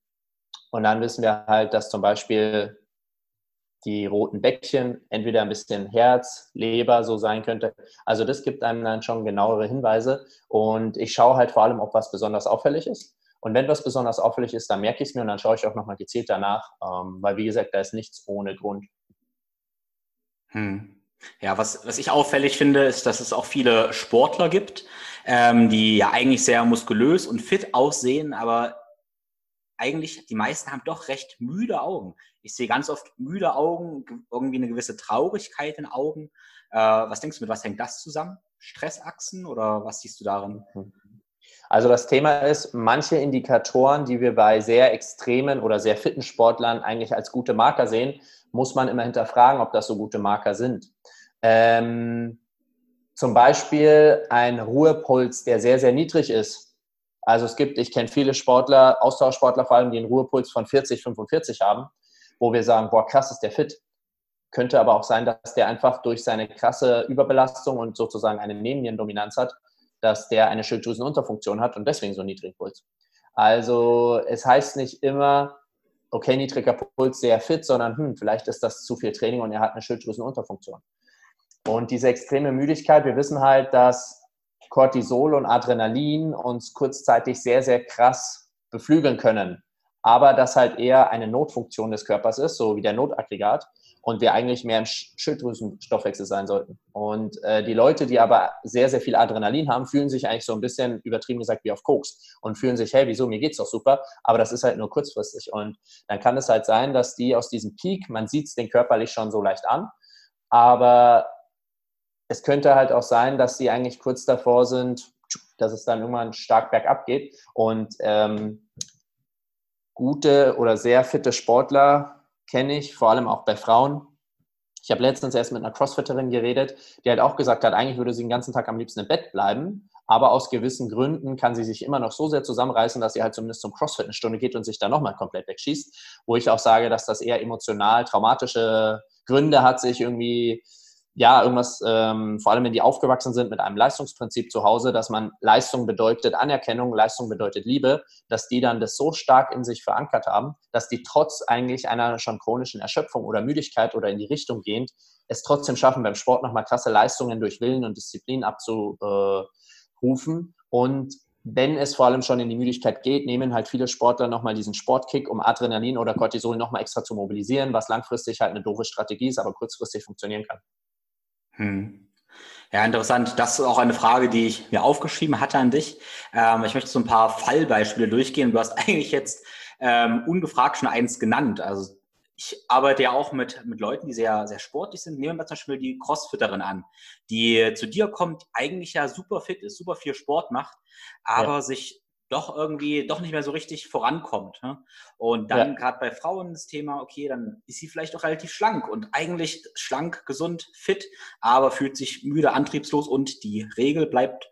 und 0.71 0.83
dann 0.83 0.99
wissen 0.99 1.21
wir 1.21 1.45
halt, 1.45 1.73
dass 1.73 1.89
zum 1.89 2.01
Beispiel 2.01 2.82
die 3.85 4.05
roten 4.05 4.41
Bäckchen, 4.41 5.01
entweder 5.09 5.41
ein 5.41 5.49
bisschen 5.49 5.87
Herz, 5.87 6.51
Leber 6.53 7.03
so 7.03 7.17
sein 7.17 7.43
könnte. 7.43 7.73
Also 8.05 8.25
das 8.25 8.43
gibt 8.43 8.63
einem 8.63 8.83
dann 8.83 9.01
schon 9.01 9.25
genauere 9.25 9.67
Hinweise. 9.67 10.25
Und 10.47 10.97
ich 10.97 11.13
schaue 11.13 11.35
halt 11.35 11.51
vor 11.51 11.63
allem, 11.63 11.79
ob 11.79 11.93
was 11.93 12.11
besonders 12.11 12.47
auffällig 12.47 12.87
ist. 12.87 13.15
Und 13.39 13.53
wenn 13.53 13.67
was 13.67 13.83
besonders 13.83 14.19
auffällig 14.19 14.53
ist, 14.53 14.69
dann 14.69 14.79
merke 14.79 15.03
ich 15.03 15.09
es 15.09 15.15
mir 15.15 15.21
und 15.21 15.27
dann 15.27 15.39
schaue 15.39 15.55
ich 15.55 15.67
auch 15.67 15.75
nochmal 15.75 15.97
gezielt 15.97 16.29
danach, 16.29 16.71
ähm, 16.81 17.17
weil 17.19 17.35
wie 17.35 17.43
gesagt, 17.43 17.71
da 17.73 17.81
ist 17.81 17.93
nichts 17.93 18.23
ohne 18.25 18.55
Grund. 18.55 18.85
Hm. 20.47 21.01
Ja, 21.41 21.57
was, 21.57 21.85
was 21.85 21.97
ich 21.97 22.09
auffällig 22.09 22.57
finde, 22.57 22.85
ist, 22.85 23.05
dass 23.05 23.19
es 23.19 23.33
auch 23.33 23.45
viele 23.45 23.91
Sportler 23.91 24.47
gibt, 24.47 24.85
ähm, 25.25 25.69
die 25.69 25.97
ja 25.97 26.11
eigentlich 26.11 26.45
sehr 26.45 26.63
muskulös 26.63 27.27
und 27.27 27.41
fit 27.41 27.73
aussehen, 27.73 28.33
aber 28.33 28.77
eigentlich 29.83 30.25
die 30.27 30.35
meisten 30.35 30.71
haben 30.71 30.81
doch 30.85 31.09
recht 31.09 31.35
müde 31.39 31.81
Augen. 31.81 32.15
Ich 32.41 32.55
sehe 32.55 32.67
ganz 32.67 32.89
oft 32.89 33.11
müde 33.17 33.53
Augen, 33.55 34.05
irgendwie 34.31 34.55
eine 34.55 34.69
gewisse 34.69 34.95
Traurigkeit 34.95 35.77
in 35.77 35.85
Augen. 35.85 36.31
Äh, 36.71 36.77
was 36.77 37.19
denkst 37.19 37.39
du, 37.39 37.43
mit 37.43 37.49
was 37.49 37.63
hängt 37.63 37.79
das 37.79 38.01
zusammen? 38.01 38.37
Stressachsen 38.59 39.45
oder 39.45 39.83
was 39.83 39.99
siehst 39.99 40.21
du 40.21 40.23
darin? 40.23 40.63
Also 41.69 41.89
das 41.89 42.07
Thema 42.07 42.39
ist, 42.39 42.73
manche 42.73 43.17
Indikatoren, 43.17 44.05
die 44.05 44.21
wir 44.21 44.35
bei 44.35 44.61
sehr 44.61 44.93
extremen 44.93 45.59
oder 45.59 45.79
sehr 45.79 45.97
fitten 45.97 46.21
Sportlern 46.21 46.81
eigentlich 46.81 47.13
als 47.13 47.31
gute 47.31 47.53
Marker 47.53 47.87
sehen, 47.87 48.21
muss 48.51 48.75
man 48.75 48.87
immer 48.87 49.03
hinterfragen, 49.03 49.61
ob 49.61 49.73
das 49.73 49.87
so 49.87 49.97
gute 49.97 50.19
Marker 50.19 50.55
sind. 50.55 50.93
Ähm, 51.41 52.39
zum 53.15 53.33
Beispiel 53.33 54.25
ein 54.29 54.59
Ruhepuls, 54.59 55.43
der 55.43 55.59
sehr, 55.59 55.77
sehr 55.77 55.91
niedrig 55.91 56.29
ist. 56.29 56.72
Also 57.25 57.45
es 57.45 57.55
gibt, 57.55 57.77
ich 57.77 57.91
kenne 57.91 58.07
viele 58.07 58.33
Sportler, 58.33 58.97
Austauschsportler 59.01 59.65
vor 59.65 59.77
allem, 59.77 59.91
die 59.91 59.97
einen 59.97 60.07
Ruhepuls 60.07 60.51
von 60.51 60.65
40, 60.65 61.03
45 61.03 61.61
haben, 61.61 61.87
wo 62.39 62.51
wir 62.51 62.63
sagen, 62.63 62.89
boah, 62.89 63.05
krass 63.05 63.31
ist 63.31 63.39
der 63.39 63.51
fit. 63.51 63.79
Könnte 64.51 64.79
aber 64.79 64.95
auch 64.95 65.03
sein, 65.03 65.25
dass 65.25 65.55
der 65.55 65.67
einfach 65.67 66.01
durch 66.01 66.23
seine 66.23 66.47
krasse 66.47 67.05
Überbelastung 67.07 67.77
und 67.77 67.97
sozusagen 67.97 68.39
eine 68.39 68.53
Nebennierendominanz 68.53 69.37
hat, 69.37 69.53
dass 70.01 70.27
der 70.27 70.49
eine 70.49 70.63
Schilddrüsenunterfunktion 70.63 71.61
hat 71.61 71.75
und 71.77 71.87
deswegen 71.87 72.13
so 72.13 72.21
einen 72.21 72.27
niedrigen 72.27 72.55
Puls. 72.55 72.83
Also 73.33 74.21
es 74.27 74.45
heißt 74.45 74.77
nicht 74.77 75.01
immer, 75.01 75.57
okay, 76.11 76.37
niedriger 76.37 76.73
Puls, 76.73 77.19
sehr 77.19 77.39
fit, 77.39 77.65
sondern 77.65 77.97
hm, 77.97 78.17
vielleicht 78.17 78.47
ist 78.47 78.61
das 78.61 78.83
zu 78.83 78.95
viel 78.95 79.11
Training 79.11 79.41
und 79.41 79.51
er 79.51 79.61
hat 79.61 79.71
eine 79.71 79.81
Schilddrüsenunterfunktion. 79.81 80.81
Und 81.67 81.89
diese 81.91 82.09
extreme 82.09 82.51
Müdigkeit, 82.51 83.05
wir 83.05 83.15
wissen 83.15 83.39
halt, 83.39 83.73
dass 83.73 84.22
Cortisol 84.73 85.35
und 85.35 85.45
Adrenalin 85.45 86.33
uns 86.33 86.73
kurzzeitig 86.73 87.39
sehr, 87.39 87.61
sehr 87.61 87.85
krass 87.85 88.49
beflügeln 88.71 89.17
können. 89.17 89.61
Aber 90.01 90.33
das 90.33 90.55
halt 90.55 90.79
eher 90.79 91.11
eine 91.11 91.27
Notfunktion 91.27 91.91
des 91.91 92.05
Körpers 92.05 92.39
ist, 92.39 92.57
so 92.57 92.75
wie 92.75 92.81
der 92.81 92.93
Notaggregat 92.93 93.67
und 94.01 94.19
wir 94.19 94.33
eigentlich 94.33 94.63
mehr 94.63 94.79
im 94.79 94.85
Schilddrüsenstoffwechsel 94.87 96.25
sein 96.25 96.47
sollten. 96.47 96.79
Und 96.91 97.37
äh, 97.43 97.63
die 97.63 97.75
Leute, 97.75 98.07
die 98.07 98.19
aber 98.19 98.51
sehr, 98.63 98.89
sehr 98.89 98.99
viel 98.99 99.15
Adrenalin 99.15 99.69
haben, 99.69 99.85
fühlen 99.85 100.09
sich 100.09 100.27
eigentlich 100.27 100.43
so 100.43 100.53
ein 100.53 100.59
bisschen 100.61 101.01
übertrieben 101.03 101.37
gesagt 101.37 101.63
wie 101.63 101.71
auf 101.71 101.83
Koks 101.83 102.35
und 102.41 102.57
fühlen 102.57 102.75
sich, 102.75 102.95
hey, 102.95 103.05
wieso, 103.05 103.27
mir 103.27 103.37
geht's 103.37 103.57
doch 103.57 103.67
super, 103.67 104.01
aber 104.23 104.39
das 104.39 104.51
ist 104.51 104.63
halt 104.63 104.79
nur 104.79 104.89
kurzfristig. 104.89 105.53
Und 105.53 105.77
dann 106.07 106.19
kann 106.19 106.35
es 106.35 106.49
halt 106.49 106.65
sein, 106.65 106.95
dass 106.95 107.13
die 107.13 107.35
aus 107.35 107.47
diesem 107.47 107.75
Peak, 107.75 108.09
man 108.09 108.27
sieht 108.27 108.47
es 108.47 108.55
den 108.55 108.71
körperlich 108.71 109.11
schon 109.11 109.29
so 109.29 109.43
leicht 109.43 109.67
an, 109.67 109.87
aber 110.49 111.27
es 112.33 112.41
könnte 112.41 112.73
halt 112.73 112.91
auch 112.91 113.03
sein, 113.03 113.37
dass 113.37 113.59
sie 113.59 113.69
eigentlich 113.69 113.99
kurz 113.99 114.25
davor 114.25 114.65
sind, 114.65 115.13
dass 115.57 115.71
es 115.71 115.85
dann 115.85 115.99
irgendwann 115.99 116.33
stark 116.33 116.71
bergab 116.71 117.05
geht. 117.05 117.35
Und 117.53 117.93
ähm, 117.99 118.69
gute 119.93 120.57
oder 120.57 120.75
sehr 120.75 121.03
fitte 121.03 121.31
Sportler 121.31 122.23
kenne 122.49 122.75
ich, 122.75 122.95
vor 122.95 123.11
allem 123.11 123.27
auch 123.27 123.45
bei 123.45 123.55
Frauen. 123.55 124.07
Ich 124.81 124.89
habe 124.89 125.03
letztens 125.03 125.35
erst 125.35 125.51
mit 125.51 125.63
einer 125.63 125.71
Crossfitterin 125.71 126.31
geredet, 126.31 126.75
die 127.05 127.09
halt 127.09 127.19
auch 127.19 127.35
gesagt 127.35 127.63
hat, 127.63 127.73
eigentlich 127.73 127.97
würde 127.97 128.13
sie 128.13 128.23
den 128.23 128.29
ganzen 128.29 128.51
Tag 128.51 128.67
am 128.67 128.79
liebsten 128.79 129.01
im 129.01 129.07
Bett 129.07 129.31
bleiben, 129.31 129.89
aber 130.07 130.31
aus 130.31 130.49
gewissen 130.49 130.89
Gründen 130.89 131.37
kann 131.37 131.53
sie 131.53 131.63
sich 131.63 131.85
immer 131.85 131.99
noch 131.99 132.11
so 132.11 132.27
sehr 132.29 132.41
zusammenreißen, 132.41 132.99
dass 132.99 133.13
sie 133.13 133.21
halt 133.21 133.35
zumindest 133.35 133.61
zum 133.61 133.73
Crossfit 133.73 134.07
eine 134.07 134.13
Stunde 134.13 134.39
geht 134.39 134.55
und 134.55 134.63
sich 134.63 134.79
dann 134.79 134.91
nochmal 134.91 135.15
komplett 135.15 135.47
wegschießt, 135.47 136.23
wo 136.25 136.35
ich 136.35 136.49
auch 136.49 136.59
sage, 136.59 136.89
dass 136.89 137.05
das 137.05 137.21
eher 137.21 137.41
emotional 137.41 138.03
traumatische 138.05 139.01
Gründe 139.27 139.61
hat, 139.61 139.79
sich 139.79 140.01
irgendwie 140.01 140.63
ja, 141.15 141.43
irgendwas, 141.43 141.79
ähm, 141.85 142.39
vor 142.39 142.51
allem 142.51 142.63
wenn 142.63 142.73
die 142.73 142.81
aufgewachsen 142.81 143.33
sind 143.33 143.49
mit 143.51 143.59
einem 143.59 143.77
Leistungsprinzip 143.77 144.51
zu 144.51 144.63
Hause, 144.63 144.91
dass 144.91 145.09
man 145.09 145.31
Leistung 145.41 145.85
bedeutet 145.85 146.33
Anerkennung, 146.33 146.93
Leistung 146.93 147.29
bedeutet 147.29 147.65
Liebe, 147.65 148.03
dass 148.29 148.47
die 148.47 148.61
dann 148.61 148.79
das 148.79 148.97
so 148.97 149.11
stark 149.11 149.53
in 149.53 149.63
sich 149.63 149.83
verankert 149.83 150.25
haben, 150.25 150.55
dass 150.71 150.89
die 150.89 151.03
trotz 151.03 151.43
eigentlich 151.47 151.87
einer 151.87 152.17
schon 152.17 152.39
chronischen 152.39 152.81
Erschöpfung 152.81 153.25
oder 153.25 153.41
Müdigkeit 153.41 153.93
oder 153.93 154.09
in 154.09 154.17
die 154.17 154.25
Richtung 154.25 154.61
gehend 154.61 154.91
es 155.27 155.43
trotzdem 155.43 155.75
schaffen, 155.75 156.03
beim 156.03 156.15
Sport 156.15 156.43
nochmal 156.43 156.65
krasse 156.65 156.91
Leistungen 156.91 157.39
durch 157.39 157.61
Willen 157.61 157.85
und 157.85 157.97
Disziplin 157.97 158.43
abzurufen. 158.43 159.47
Und 160.69 161.13
wenn 161.43 161.77
es 161.77 161.95
vor 161.95 162.05
allem 162.05 162.21
schon 162.21 162.39
in 162.39 162.49
die 162.49 162.55
Müdigkeit 162.55 163.03
geht, 163.03 163.25
nehmen 163.25 163.53
halt 163.53 163.67
viele 163.67 163.87
Sportler 163.87 164.27
nochmal 164.27 164.53
diesen 164.53 164.73
Sportkick, 164.73 165.29
um 165.29 165.41
Adrenalin 165.41 165.97
oder 165.97 166.13
Cortisol 166.13 166.57
nochmal 166.57 166.81
extra 166.81 167.03
zu 167.03 167.15
mobilisieren, 167.15 167.73
was 167.73 167.89
langfristig 167.89 168.39
halt 168.41 168.51
eine 168.51 168.63
doofe 168.63 168.85
Strategie 168.85 169.27
ist, 169.27 169.39
aber 169.39 169.53
kurzfristig 169.53 170.03
funktionieren 170.03 170.45
kann. 170.47 170.59
Hm. 171.53 172.07
Ja, 172.71 172.83
interessant. 172.83 173.35
Das 173.37 173.59
ist 173.59 173.65
auch 173.65 173.77
eine 173.77 173.93
Frage, 173.93 174.29
die 174.29 174.47
ich 174.47 174.71
mir 174.71 174.83
aufgeschrieben 174.83 175.39
hatte 175.39 175.59
an 175.59 175.69
dich. 175.69 175.99
Ähm, 176.33 176.63
ich 176.63 176.73
möchte 176.73 176.89
so 176.89 176.99
ein 176.99 177.05
paar 177.05 177.29
Fallbeispiele 177.29 178.07
durchgehen. 178.07 178.51
Du 178.51 178.59
hast 178.59 178.71
eigentlich 178.77 179.11
jetzt 179.11 179.45
ähm, 179.79 180.23
ungefragt 180.27 180.77
schon 180.77 180.89
eins 180.89 181.19
genannt. 181.19 181.61
Also 181.61 181.95
ich 182.35 182.65
arbeite 182.67 183.03
ja 183.03 183.11
auch 183.11 183.31
mit, 183.31 183.63
mit 183.65 183.79
Leuten, 183.79 184.07
die 184.07 184.13
sehr, 184.13 184.47
sehr 184.47 184.59
sportlich 184.59 185.01
sind. 185.03 185.19
Nehmen 185.19 185.37
wir 185.37 185.45
zum 185.45 185.55
Beispiel 185.55 185.77
die 185.77 185.99
Crossfitterin 185.99 186.61
an, 186.61 186.83
die 187.29 187.73
zu 187.75 187.87
dir 187.87 188.07
kommt, 188.07 188.43
eigentlich 188.53 188.93
ja 188.93 189.07
super 189.07 189.39
fit 189.39 189.61
ist, 189.61 189.77
super 189.77 189.95
viel 189.95 190.15
Sport 190.15 190.51
macht, 190.51 190.75
aber 191.23 191.55
ja. 191.55 191.61
sich 191.61 192.02
doch 192.33 192.55
irgendwie 192.55 193.05
doch 193.07 193.21
nicht 193.21 193.31
mehr 193.31 193.43
so 193.43 193.51
richtig 193.51 193.87
vorankommt. 193.87 194.59
Ne? 194.63 194.79
Und 195.17 195.51
dann 195.51 195.69
ja. 195.69 195.75
gerade 195.75 195.99
bei 195.99 196.11
Frauen 196.11 196.53
das 196.53 196.65
Thema, 196.67 196.99
okay, 197.01 197.27
dann 197.27 197.61
ist 197.67 197.79
sie 197.79 197.87
vielleicht 197.87 198.15
auch 198.15 198.23
relativ 198.23 198.51
schlank 198.51 198.87
und 198.89 199.07
eigentlich 199.11 199.63
schlank, 199.75 200.25
gesund, 200.25 200.67
fit, 200.73 201.05
aber 201.39 201.71
fühlt 201.71 201.95
sich 201.95 202.23
müde, 202.23 202.53
antriebslos 202.53 203.07
und 203.07 203.43
die 203.43 203.67
Regel 203.77 204.07
bleibt 204.07 204.49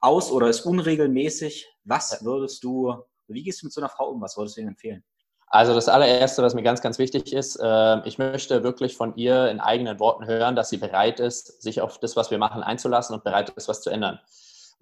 aus 0.00 0.30
oder 0.30 0.48
ist 0.48 0.60
unregelmäßig. 0.60 1.68
Was 1.84 2.24
würdest 2.24 2.62
du, 2.62 2.94
wie 3.26 3.42
gehst 3.42 3.62
du 3.62 3.66
mit 3.66 3.72
so 3.72 3.80
einer 3.80 3.90
Frau 3.90 4.10
um? 4.10 4.22
Was 4.22 4.36
würdest 4.36 4.56
du 4.56 4.60
ihnen 4.60 4.70
empfehlen? 4.70 5.04
Also 5.48 5.74
das 5.74 5.88
allererste, 5.88 6.42
was 6.42 6.54
mir 6.54 6.62
ganz, 6.62 6.80
ganz 6.82 6.98
wichtig 6.98 7.32
ist, 7.32 7.56
äh, 7.56 8.00
ich 8.06 8.18
möchte 8.18 8.62
wirklich 8.62 8.96
von 8.96 9.14
ihr 9.16 9.50
in 9.50 9.60
eigenen 9.60 10.00
Worten 10.00 10.26
hören, 10.26 10.56
dass 10.56 10.68
sie 10.68 10.78
bereit 10.78 11.20
ist, 11.20 11.62
sich 11.62 11.80
auf 11.80 11.98
das, 11.98 12.16
was 12.16 12.30
wir 12.30 12.38
machen, 12.38 12.62
einzulassen 12.62 13.14
und 13.14 13.24
bereit 13.24 13.50
ist, 13.50 13.68
was 13.68 13.80
zu 13.80 13.90
ändern. 13.90 14.20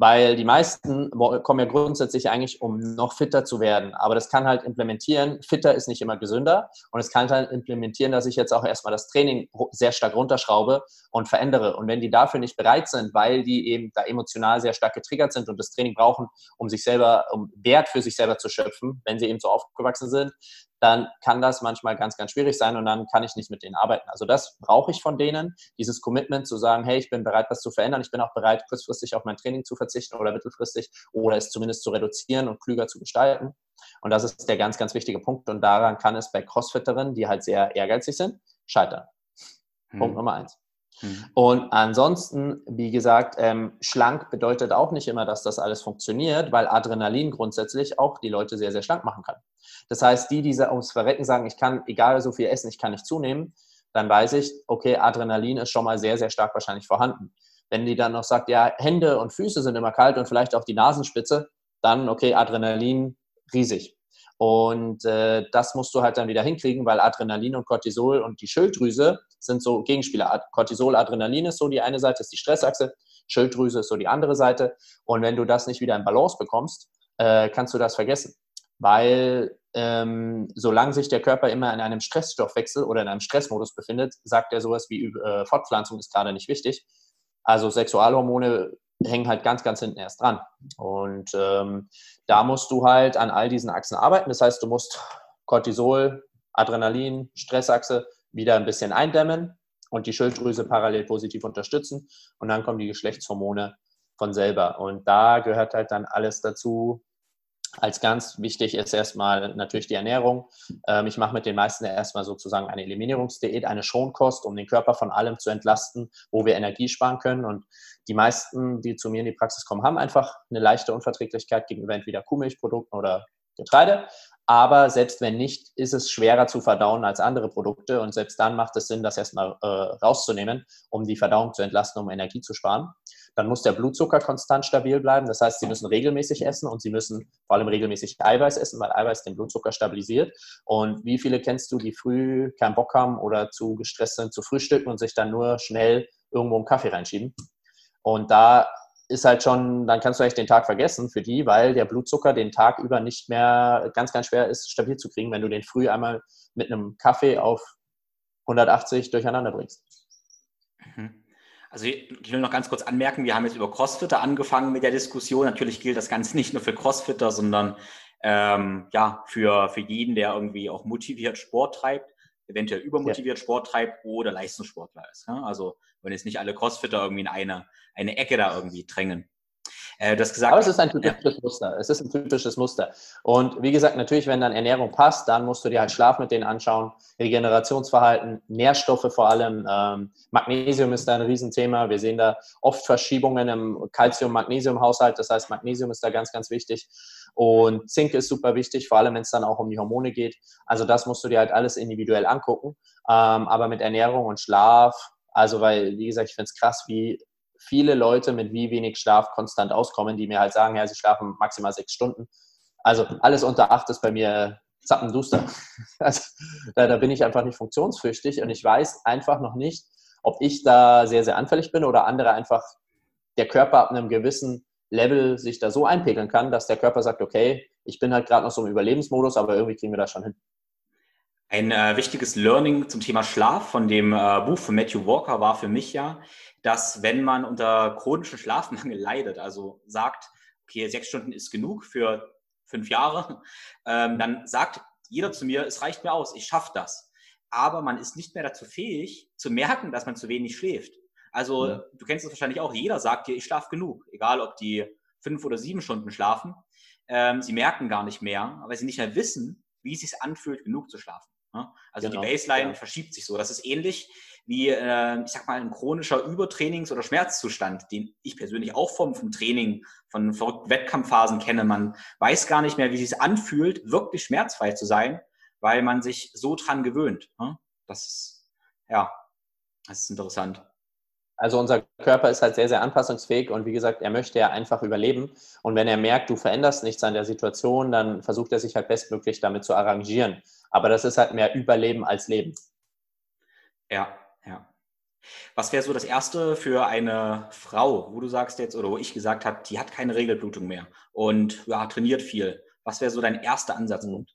Weil 0.02 0.34
die 0.34 0.44
meisten 0.44 1.12
kommen 1.12 1.60
ja 1.60 1.66
grundsätzlich 1.66 2.28
eigentlich, 2.28 2.60
um 2.60 2.80
noch 2.80 3.12
fitter 3.12 3.44
zu 3.44 3.60
werden. 3.60 3.94
Aber 3.94 4.16
das 4.16 4.28
kann 4.28 4.48
halt 4.48 4.64
implementieren. 4.64 5.40
Fitter 5.44 5.76
ist 5.76 5.86
nicht 5.86 6.02
immer 6.02 6.16
gesünder. 6.16 6.70
Und 6.90 6.98
es 6.98 7.08
kann 7.08 7.30
halt 7.30 7.52
implementieren, 7.52 8.10
dass 8.10 8.26
ich 8.26 8.34
jetzt 8.34 8.50
auch 8.52 8.64
erstmal 8.64 8.90
das 8.90 9.06
Training 9.06 9.48
sehr 9.70 9.92
stark 9.92 10.16
runterschraube 10.16 10.82
und 11.12 11.28
verändere. 11.28 11.76
Und 11.76 11.86
wenn 11.86 12.00
die 12.00 12.10
dafür 12.10 12.40
nicht 12.40 12.56
bereit 12.56 12.88
sind, 12.88 13.14
weil 13.14 13.44
die 13.44 13.68
eben 13.68 13.92
da 13.94 14.02
emotional 14.02 14.60
sehr 14.60 14.72
stark 14.72 14.94
getriggert 14.94 15.32
sind 15.32 15.48
und 15.48 15.56
das 15.56 15.70
Training 15.70 15.94
brauchen, 15.94 16.26
um 16.58 16.68
sich 16.68 16.82
selber, 16.82 17.26
um 17.30 17.52
Wert 17.54 17.88
für 17.88 18.02
sich 18.02 18.16
selber 18.16 18.38
zu 18.38 18.48
schöpfen, 18.48 19.02
wenn 19.04 19.20
sie 19.20 19.26
eben 19.26 19.38
so 19.38 19.50
aufgewachsen 19.50 20.10
sind, 20.10 20.32
dann 20.82 21.06
kann 21.22 21.40
das 21.40 21.62
manchmal 21.62 21.96
ganz, 21.96 22.16
ganz 22.16 22.32
schwierig 22.32 22.58
sein 22.58 22.76
und 22.76 22.84
dann 22.84 23.06
kann 23.12 23.22
ich 23.22 23.36
nicht 23.36 23.50
mit 23.50 23.62
denen 23.62 23.76
arbeiten. 23.76 24.08
Also 24.08 24.24
das 24.24 24.58
brauche 24.58 24.90
ich 24.90 25.00
von 25.00 25.16
denen, 25.16 25.54
dieses 25.78 26.00
Commitment 26.00 26.48
zu 26.48 26.56
sagen, 26.56 26.82
hey, 26.82 26.98
ich 26.98 27.08
bin 27.08 27.22
bereit, 27.22 27.46
was 27.50 27.60
zu 27.60 27.70
verändern, 27.70 28.00
ich 28.00 28.10
bin 28.10 28.20
auch 28.20 28.34
bereit, 28.34 28.64
kurzfristig 28.68 29.14
auf 29.14 29.24
mein 29.24 29.36
Training 29.36 29.64
zu 29.64 29.76
verzichten 29.76 30.16
oder 30.16 30.32
mittelfristig 30.32 30.90
oder 31.12 31.36
es 31.36 31.50
zumindest 31.50 31.84
zu 31.84 31.90
reduzieren 31.90 32.48
und 32.48 32.60
klüger 32.60 32.88
zu 32.88 32.98
gestalten. 32.98 33.54
Und 34.00 34.10
das 34.10 34.24
ist 34.24 34.48
der 34.48 34.56
ganz, 34.56 34.76
ganz 34.76 34.92
wichtige 34.94 35.20
Punkt 35.20 35.48
und 35.48 35.60
daran 35.60 35.98
kann 35.98 36.16
es 36.16 36.32
bei 36.32 36.42
Crossfitterinnen, 36.42 37.14
die 37.14 37.28
halt 37.28 37.44
sehr 37.44 37.76
ehrgeizig 37.76 38.16
sind, 38.16 38.40
scheitern. 38.66 39.04
Hm. 39.90 40.00
Punkt 40.00 40.16
Nummer 40.16 40.34
eins. 40.34 40.61
Hm. 41.00 41.24
Und 41.34 41.72
ansonsten, 41.72 42.62
wie 42.66 42.90
gesagt, 42.90 43.36
ähm, 43.38 43.72
schlank 43.80 44.30
bedeutet 44.30 44.72
auch 44.72 44.92
nicht 44.92 45.08
immer, 45.08 45.24
dass 45.24 45.42
das 45.42 45.58
alles 45.58 45.82
funktioniert, 45.82 46.52
weil 46.52 46.68
Adrenalin 46.68 47.30
grundsätzlich 47.30 47.98
auch 47.98 48.18
die 48.18 48.28
Leute 48.28 48.56
sehr, 48.58 48.72
sehr 48.72 48.82
schlank 48.82 49.04
machen 49.04 49.22
kann. 49.22 49.36
Das 49.88 50.02
heißt, 50.02 50.30
die, 50.30 50.42
die 50.42 50.58
ums 50.60 50.92
Verrecken 50.92 51.24
sagen, 51.24 51.46
ich 51.46 51.56
kann, 51.56 51.82
egal 51.86 52.20
so 52.20 52.32
viel 52.32 52.46
essen, 52.46 52.68
ich 52.68 52.78
kann 52.78 52.92
nicht 52.92 53.06
zunehmen, 53.06 53.54
dann 53.92 54.08
weiß 54.08 54.34
ich, 54.34 54.52
okay, 54.66 54.96
Adrenalin 54.96 55.58
ist 55.58 55.70
schon 55.70 55.84
mal 55.84 55.98
sehr, 55.98 56.16
sehr 56.16 56.30
stark 56.30 56.54
wahrscheinlich 56.54 56.86
vorhanden. 56.86 57.34
Wenn 57.68 57.86
die 57.86 57.96
dann 57.96 58.12
noch 58.12 58.24
sagt, 58.24 58.48
ja, 58.48 58.72
Hände 58.78 59.18
und 59.18 59.32
Füße 59.32 59.62
sind 59.62 59.76
immer 59.76 59.92
kalt 59.92 60.18
und 60.18 60.28
vielleicht 60.28 60.54
auch 60.54 60.64
die 60.64 60.74
Nasenspitze, 60.74 61.48
dann, 61.82 62.08
okay, 62.08 62.34
Adrenalin 62.34 63.16
riesig. 63.52 63.96
Und 64.42 65.04
äh, 65.04 65.44
das 65.52 65.76
musst 65.76 65.94
du 65.94 66.02
halt 66.02 66.16
dann 66.16 66.26
wieder 66.26 66.42
hinkriegen, 66.42 66.84
weil 66.84 66.98
Adrenalin 66.98 67.54
und 67.54 67.64
Cortisol 67.64 68.20
und 68.22 68.40
die 68.40 68.48
Schilddrüse 68.48 69.20
sind 69.38 69.62
so 69.62 69.84
Gegenspieler. 69.84 70.42
Cortisol, 70.50 70.96
Adrenalin 70.96 71.46
ist 71.46 71.58
so 71.58 71.68
die 71.68 71.80
eine 71.80 72.00
Seite, 72.00 72.22
ist 72.22 72.32
die 72.32 72.36
Stressachse, 72.36 72.92
Schilddrüse 73.28 73.78
ist 73.78 73.88
so 73.88 73.94
die 73.94 74.08
andere 74.08 74.34
Seite. 74.34 74.74
Und 75.04 75.22
wenn 75.22 75.36
du 75.36 75.44
das 75.44 75.68
nicht 75.68 75.80
wieder 75.80 75.94
in 75.94 76.04
Balance 76.04 76.38
bekommst, 76.40 76.88
äh, 77.18 77.50
kannst 77.50 77.72
du 77.72 77.78
das 77.78 77.94
vergessen. 77.94 78.34
Weil 78.80 79.56
ähm, 79.74 80.48
solange 80.56 80.92
sich 80.92 81.08
der 81.08 81.22
Körper 81.22 81.48
immer 81.48 81.72
in 81.72 81.80
einem 81.80 82.00
Stressstoffwechsel 82.00 82.82
oder 82.82 83.02
in 83.02 83.06
einem 83.06 83.20
Stressmodus 83.20 83.76
befindet, 83.76 84.12
sagt 84.24 84.52
er 84.52 84.60
sowas 84.60 84.86
wie 84.90 85.04
äh, 85.04 85.46
Fortpflanzung 85.46 86.00
ist 86.00 86.12
gerade 86.12 86.32
nicht 86.32 86.48
wichtig. 86.48 86.84
Also 87.44 87.70
Sexualhormone 87.70 88.72
hängen 89.06 89.28
halt 89.28 89.42
ganz, 89.42 89.62
ganz 89.62 89.80
hinten 89.80 89.98
erst 89.98 90.20
dran. 90.20 90.40
Und 90.76 91.30
ähm, 91.34 91.88
da 92.26 92.44
musst 92.44 92.70
du 92.70 92.86
halt 92.86 93.16
an 93.16 93.30
all 93.30 93.48
diesen 93.48 93.70
Achsen 93.70 93.96
arbeiten. 93.96 94.30
Das 94.30 94.40
heißt, 94.40 94.62
du 94.62 94.66
musst 94.66 95.00
Cortisol, 95.46 96.24
Adrenalin, 96.52 97.30
Stressachse 97.34 98.06
wieder 98.32 98.56
ein 98.56 98.64
bisschen 98.64 98.92
eindämmen 98.92 99.58
und 99.90 100.06
die 100.06 100.12
Schilddrüse 100.12 100.66
parallel 100.66 101.04
positiv 101.04 101.44
unterstützen. 101.44 102.08
Und 102.38 102.48
dann 102.48 102.64
kommen 102.64 102.78
die 102.78 102.86
Geschlechtshormone 102.86 103.76
von 104.16 104.32
selber. 104.32 104.80
Und 104.80 105.06
da 105.06 105.40
gehört 105.40 105.74
halt 105.74 105.90
dann 105.90 106.04
alles 106.04 106.40
dazu. 106.40 107.02
Als 107.78 108.00
ganz 108.00 108.38
wichtig 108.38 108.74
ist 108.74 108.92
erstmal 108.92 109.54
natürlich 109.54 109.86
die 109.86 109.94
Ernährung. 109.94 110.48
Ähm, 110.86 111.06
ich 111.06 111.16
mache 111.16 111.32
mit 111.32 111.46
den 111.46 111.56
meisten 111.56 111.86
erstmal 111.86 112.24
sozusagen 112.24 112.66
eine 112.68 112.82
Eliminierungsdiät, 112.82 113.64
eine 113.64 113.82
Schonkost, 113.82 114.44
um 114.44 114.54
den 114.54 114.66
Körper 114.66 114.92
von 114.92 115.10
allem 115.10 115.38
zu 115.38 115.48
entlasten, 115.48 116.10
wo 116.30 116.44
wir 116.44 116.54
Energie 116.54 116.88
sparen 116.88 117.18
können. 117.18 117.46
Und 117.46 117.64
die 118.08 118.14
meisten, 118.14 118.82
die 118.82 118.96
zu 118.96 119.08
mir 119.08 119.20
in 119.20 119.26
die 119.26 119.32
Praxis 119.32 119.64
kommen, 119.64 119.84
haben 119.84 119.96
einfach 119.96 120.34
eine 120.50 120.60
leichte 120.60 120.92
Unverträglichkeit 120.92 121.66
gegenüber 121.66 121.94
entweder 121.94 122.22
Kuhmilchprodukten 122.22 122.98
oder 122.98 123.24
Getreide. 123.56 124.06
Aber 124.46 124.90
selbst 124.90 125.20
wenn 125.22 125.38
nicht, 125.38 125.70
ist 125.76 125.94
es 125.94 126.10
schwerer 126.10 126.46
zu 126.46 126.60
verdauen 126.60 127.04
als 127.06 127.20
andere 127.20 127.48
Produkte. 127.48 128.02
Und 128.02 128.12
selbst 128.12 128.38
dann 128.38 128.54
macht 128.54 128.76
es 128.76 128.88
Sinn, 128.88 129.02
das 129.02 129.16
erstmal 129.16 129.56
äh, 129.62 129.66
rauszunehmen, 129.66 130.66
um 130.90 131.04
die 131.04 131.16
Verdauung 131.16 131.54
zu 131.54 131.62
entlasten, 131.62 132.02
um 132.02 132.10
Energie 132.10 132.42
zu 132.42 132.52
sparen. 132.52 132.88
Dann 133.34 133.48
muss 133.48 133.62
der 133.62 133.72
Blutzucker 133.72 134.18
konstant 134.18 134.66
stabil 134.66 135.00
bleiben. 135.00 135.26
Das 135.26 135.40
heißt, 135.40 135.60
Sie 135.60 135.66
müssen 135.66 135.86
regelmäßig 135.86 136.44
essen 136.44 136.68
und 136.68 136.82
Sie 136.82 136.90
müssen 136.90 137.30
vor 137.46 137.56
allem 137.56 137.68
regelmäßig 137.68 138.16
Eiweiß 138.18 138.58
essen, 138.58 138.78
weil 138.80 138.92
Eiweiß 138.92 139.22
den 139.22 139.36
Blutzucker 139.36 139.72
stabilisiert. 139.72 140.36
Und 140.64 141.04
wie 141.04 141.18
viele 141.18 141.40
kennst 141.40 141.72
du, 141.72 141.78
die 141.78 141.94
früh 141.94 142.52
keinen 142.58 142.74
Bock 142.74 142.92
haben 142.94 143.18
oder 143.18 143.50
zu 143.50 143.74
gestresst 143.74 144.16
sind 144.16 144.34
zu 144.34 144.42
frühstücken 144.42 144.90
und 144.90 144.98
sich 144.98 145.14
dann 145.14 145.30
nur 145.30 145.58
schnell 145.58 146.08
irgendwo 146.30 146.56
einen 146.56 146.66
Kaffee 146.66 146.88
reinschieben? 146.88 147.34
Und 148.02 148.30
da 148.30 148.68
ist 149.08 149.24
halt 149.24 149.42
schon, 149.42 149.86
dann 149.86 150.00
kannst 150.00 150.20
du 150.20 150.24
echt 150.24 150.38
den 150.38 150.46
Tag 150.46 150.66
vergessen 150.66 151.10
für 151.10 151.22
die, 151.22 151.46
weil 151.46 151.74
der 151.74 151.84
Blutzucker 151.84 152.32
den 152.32 152.50
Tag 152.50 152.78
über 152.78 153.00
nicht 153.00 153.28
mehr 153.28 153.90
ganz, 153.94 154.12
ganz 154.12 154.26
schwer 154.26 154.48
ist, 154.48 154.70
stabil 154.70 154.96
zu 154.96 155.08
kriegen, 155.10 155.30
wenn 155.30 155.42
du 155.42 155.48
den 155.48 155.62
früh 155.62 155.88
einmal 155.88 156.22
mit 156.54 156.72
einem 156.72 156.96
Kaffee 156.98 157.38
auf 157.38 157.62
180 158.46 159.10
durcheinander 159.10 159.52
bringst. 159.52 159.84
Also 161.72 161.86
ich 161.86 162.30
will 162.30 162.40
noch 162.40 162.50
ganz 162.50 162.68
kurz 162.68 162.82
anmerken, 162.82 163.24
wir 163.24 163.34
haben 163.34 163.46
jetzt 163.46 163.56
über 163.56 163.70
Crossfitter 163.70 164.20
angefangen 164.20 164.72
mit 164.72 164.82
der 164.82 164.90
Diskussion. 164.90 165.46
Natürlich 165.46 165.80
gilt 165.80 165.96
das 165.96 166.10
Ganze 166.10 166.36
nicht 166.36 166.52
nur 166.52 166.60
für 166.60 166.74
Crossfitter, 166.74 167.32
sondern 167.32 167.76
ähm, 168.22 168.88
ja, 168.92 169.24
für, 169.26 169.70
für 169.70 169.80
jeden, 169.80 170.14
der 170.14 170.34
irgendwie 170.34 170.68
auch 170.68 170.84
motiviert 170.84 171.38
Sport 171.38 171.76
treibt, 171.76 172.10
eventuell 172.46 172.82
übermotiviert 172.82 173.38
ja. 173.38 173.42
Sport 173.42 173.68
treibt 173.68 174.04
oder 174.04 174.32
Leistungssportler 174.32 175.02
ist. 175.10 175.26
Ja? 175.26 175.42
Also 175.44 175.78
wenn 176.02 176.12
jetzt 176.12 176.26
nicht 176.26 176.38
alle 176.38 176.54
Crossfitter 176.54 177.02
irgendwie 177.02 177.22
in 177.22 177.28
eine, 177.28 177.66
eine 177.94 178.18
Ecke 178.18 178.36
da 178.36 178.54
irgendwie 178.54 178.84
drängen. 178.84 179.30
Äh, 180.02 180.16
du 180.16 180.22
hast 180.22 180.34
gesagt, 180.34 180.52
Aber 180.52 180.60
es 180.60 180.66
ist 180.66 180.80
ein 180.80 180.90
typisches 180.90 181.34
ja. 181.36 181.40
Muster. 181.42 181.76
Es 181.78 181.88
ist 181.88 182.00
ein 182.00 182.10
typisches 182.10 182.56
Muster. 182.56 182.90
Und 183.22 183.62
wie 183.62 183.70
gesagt, 183.70 183.96
natürlich, 183.96 184.26
wenn 184.26 184.40
dann 184.40 184.50
Ernährung 184.50 184.90
passt, 184.90 185.28
dann 185.28 185.44
musst 185.44 185.64
du 185.64 185.68
dir 185.68 185.78
halt 185.78 185.92
Schlaf 185.92 186.18
mit 186.18 186.32
denen 186.32 186.42
anschauen, 186.42 186.90
Regenerationsverhalten, 187.20 188.42
Nährstoffe 188.48 189.14
vor 189.14 189.28
allem. 189.28 189.64
Ähm, 189.70 190.12
Magnesium 190.32 190.92
ist 190.92 191.06
da 191.06 191.14
ein 191.14 191.22
Riesenthema. 191.22 191.88
Wir 191.88 192.00
sehen 192.00 192.18
da 192.18 192.36
oft 192.62 192.84
Verschiebungen 192.84 193.48
im 193.48 193.88
Calcium-Magnesium-Haushalt. 193.92 195.20
Das 195.20 195.30
heißt, 195.30 195.50
Magnesium 195.50 195.92
ist 195.92 196.02
da 196.02 196.10
ganz, 196.10 196.32
ganz 196.32 196.50
wichtig. 196.50 196.88
Und 197.34 197.88
Zink 197.88 198.12
ist 198.14 198.28
super 198.28 198.56
wichtig, 198.56 198.88
vor 198.88 198.98
allem 198.98 199.14
wenn 199.14 199.22
es 199.22 199.30
dann 199.30 199.44
auch 199.44 199.60
um 199.60 199.70
die 199.70 199.78
Hormone 199.78 200.10
geht. 200.10 200.34
Also 200.66 200.84
das 200.84 201.06
musst 201.06 201.22
du 201.22 201.28
dir 201.28 201.38
halt 201.38 201.52
alles 201.52 201.76
individuell 201.76 202.26
angucken. 202.26 202.76
Ähm, 203.08 203.46
aber 203.46 203.68
mit 203.68 203.80
Ernährung 203.80 204.26
und 204.26 204.40
Schlaf, 204.40 204.96
also 205.30 205.60
weil, 205.60 205.96
wie 205.96 206.06
gesagt, 206.06 206.28
ich 206.28 206.34
finde 206.34 206.50
es 206.52 206.58
krass, 206.58 206.82
wie 206.88 207.20
viele 207.68 207.94
Leute 207.94 208.32
mit 208.32 208.52
wie 208.52 208.70
wenig 208.70 208.98
Schlaf 208.98 209.30
konstant 209.32 209.72
auskommen, 209.72 210.16
die 210.16 210.26
mir 210.26 210.40
halt 210.40 210.52
sagen, 210.52 210.76
ja, 210.76 210.86
sie 210.86 210.94
schlafen 210.94 211.34
maximal 211.38 211.72
sechs 211.72 211.92
Stunden. 211.92 212.28
Also 212.84 213.04
alles 213.20 213.44
unter 213.44 213.70
acht 213.70 213.88
ist 213.90 214.00
bei 214.00 214.12
mir 214.12 214.58
zappenduster. 214.84 215.44
Also, 215.98 216.22
da, 216.74 216.86
da 216.86 216.96
bin 216.96 217.10
ich 217.10 217.24
einfach 217.24 217.44
nicht 217.44 217.56
funktionsflüchtig 217.56 218.42
und 218.42 218.50
ich 218.50 218.62
weiß 218.64 219.02
einfach 219.04 219.40
noch 219.40 219.54
nicht, 219.54 219.86
ob 220.22 220.36
ich 220.40 220.64
da 220.64 221.06
sehr, 221.06 221.24
sehr 221.24 221.36
anfällig 221.36 221.72
bin 221.72 221.84
oder 221.84 222.06
andere 222.06 222.32
einfach 222.32 222.62
der 223.38 223.46
Körper 223.46 223.78
ab 223.78 223.90
einem 223.90 224.08
gewissen 224.08 224.66
Level 224.90 225.38
sich 225.38 225.58
da 225.58 225.70
so 225.70 225.86
einpegeln 225.86 226.28
kann, 226.28 226.50
dass 226.50 226.66
der 226.66 226.76
Körper 226.76 227.02
sagt, 227.02 227.22
okay, 227.22 227.68
ich 227.84 227.98
bin 227.98 228.12
halt 228.12 228.26
gerade 228.26 228.44
noch 228.44 228.50
so 228.50 228.64
im 228.64 228.70
Überlebensmodus, 228.70 229.36
aber 229.36 229.54
irgendwie 229.54 229.76
kriegen 229.76 229.92
wir 229.92 229.96
das 229.96 230.10
schon 230.10 230.24
hin. 230.24 230.34
Ein 231.52 231.70
äh, 231.70 231.98
wichtiges 231.98 232.34
Learning 232.34 232.88
zum 232.88 233.02
Thema 233.02 233.22
Schlaf 233.22 233.68
von 233.68 233.86
dem 233.86 234.14
äh, 234.14 234.40
Buch 234.46 234.58
von 234.58 234.74
Matthew 234.74 235.04
Walker 235.04 235.38
war 235.38 235.54
für 235.54 235.68
mich 235.68 235.92
ja, 235.92 236.18
dass 236.62 237.02
wenn 237.02 237.22
man 237.22 237.44
unter 237.44 237.94
chronischem 237.96 238.38
Schlafmangel 238.38 238.98
leidet, 238.98 239.38
also 239.38 239.82
sagt, 239.86 240.30
okay, 240.62 240.88
sechs 240.88 241.08
Stunden 241.08 241.30
ist 241.30 241.50
genug 241.50 241.84
für 241.84 242.34
fünf 242.64 242.88
Jahre, 242.88 243.42
ähm, 243.86 244.18
dann 244.18 244.46
sagt 244.46 244.80
jeder 245.10 245.30
zu 245.30 245.44
mir, 245.44 245.66
es 245.66 245.82
reicht 245.82 246.04
mir 246.04 246.14
aus, 246.14 246.34
ich 246.34 246.46
schaffe 246.46 246.70
das. 246.72 247.12
Aber 247.50 247.82
man 247.82 247.98
ist 247.98 248.16
nicht 248.16 248.34
mehr 248.34 248.44
dazu 248.44 248.64
fähig, 248.64 249.28
zu 249.36 249.50
merken, 249.50 249.92
dass 249.92 250.06
man 250.06 250.16
zu 250.16 250.28
wenig 250.28 250.56
schläft. 250.56 250.94
Also 251.32 251.68
ja. 251.68 251.84
du 251.92 252.06
kennst 252.06 252.24
es 252.24 252.30
wahrscheinlich 252.30 252.60
auch, 252.60 252.72
jeder 252.72 252.98
sagt 252.98 253.26
dir, 253.26 253.36
ich 253.36 253.44
schlafe 253.44 253.68
genug, 253.68 254.06
egal 254.10 254.40
ob 254.40 254.56
die 254.56 254.86
fünf 255.20 255.44
oder 255.44 255.58
sieben 255.58 255.82
Stunden 255.82 256.10
schlafen. 256.12 256.54
Ähm, 257.08 257.42
sie 257.42 257.52
merken 257.52 257.90
gar 257.90 258.04
nicht 258.04 258.22
mehr, 258.22 258.62
weil 258.66 258.78
sie 258.78 258.86
nicht 258.86 258.96
mehr 258.96 259.14
wissen, 259.14 259.62
wie 259.82 259.92
es 259.92 260.00
sich 260.00 260.14
anfühlt, 260.22 260.64
genug 260.64 260.88
zu 260.88 260.96
schlafen. 260.96 261.28
Ne? 261.52 261.70
Also 261.92 262.08
genau, 262.08 262.22
die 262.22 262.28
Baseline 262.28 262.70
ja. 262.70 262.74
verschiebt 262.74 263.14
sich 263.14 263.26
so. 263.26 263.36
Das 263.36 263.50
ist 263.50 263.64
ähnlich 263.64 264.10
wie, 264.46 264.68
äh, 264.68 265.22
ich 265.22 265.30
sag 265.30 265.46
mal, 265.46 265.60
ein 265.60 265.70
chronischer 265.70 266.24
Übertrainings- 266.24 266.90
oder 266.90 267.02
Schmerzzustand, 267.02 267.84
den 267.92 268.14
ich 268.22 268.36
persönlich 268.36 268.74
auch 268.74 268.90
vom, 268.90 269.14
vom 269.14 269.30
Training, 269.30 269.84
von 270.08 270.34
verrückten 270.34 270.70
Wettkampfphasen 270.70 271.38
kenne. 271.38 271.64
Man 271.64 271.96
weiß 272.18 272.46
gar 272.46 272.62
nicht 272.62 272.76
mehr, 272.78 272.90
wie 272.90 273.02
es 273.02 273.10
sich 273.10 273.20
anfühlt, 273.20 273.90
wirklich 273.90 274.24
schmerzfrei 274.24 274.72
zu 274.72 274.84
sein, 274.84 275.20
weil 275.60 275.82
man 275.82 276.02
sich 276.02 276.30
so 276.34 276.56
dran 276.56 276.82
gewöhnt. 276.82 277.30
Ne? 277.38 277.56
Das 277.86 278.06
ist, 278.06 278.46
ja, 278.88 279.12
das 279.86 280.02
ist 280.02 280.10
interessant. 280.10 280.64
Also 281.42 281.58
unser 281.58 281.82
Körper 281.98 282.30
ist 282.30 282.40
halt 282.40 282.54
sehr, 282.54 282.68
sehr 282.68 282.82
anpassungsfähig 282.82 283.50
und 283.50 283.66
wie 283.66 283.72
gesagt, 283.72 284.00
er 284.00 284.10
möchte 284.10 284.38
ja 284.38 284.50
einfach 284.50 284.84
überleben. 284.84 285.32
Und 285.64 285.74
wenn 285.74 285.88
er 285.88 285.96
merkt, 285.96 286.30
du 286.30 286.36
veränderst 286.36 286.84
nichts 286.84 287.02
an 287.02 287.14
der 287.14 287.24
Situation, 287.24 287.90
dann 287.90 288.22
versucht 288.22 288.52
er 288.52 288.60
sich 288.60 288.76
halt 288.76 288.86
bestmöglich 288.86 289.40
damit 289.40 289.64
zu 289.64 289.74
arrangieren. 289.74 290.40
Aber 290.70 290.88
das 290.88 291.04
ist 291.04 291.18
halt 291.18 291.34
mehr 291.34 291.52
Überleben 291.56 292.04
als 292.04 292.28
Leben. 292.28 292.54
Ja, 293.90 294.16
ja. 294.46 294.72
Was 295.56 295.72
wäre 295.72 295.82
so 295.82 295.92
das 295.92 296.04
Erste 296.04 296.54
für 296.54 296.86
eine 296.86 297.48
Frau, 297.50 298.14
wo 298.14 298.20
du 298.20 298.28
sagst 298.28 298.60
jetzt, 298.60 298.76
oder 298.76 298.90
wo 298.90 298.96
ich 298.96 299.12
gesagt 299.12 299.44
habe, 299.44 299.64
die 299.68 299.80
hat 299.80 299.90
keine 299.90 300.14
Regelblutung 300.14 300.68
mehr 300.68 300.86
und 301.10 301.66
ja, 301.66 301.84
trainiert 301.86 302.22
viel. 302.22 302.62
Was 302.84 303.00
wäre 303.00 303.10
so 303.10 303.20
dein 303.20 303.42
erster 303.42 303.76
Ansatzpunkt? 303.76 304.32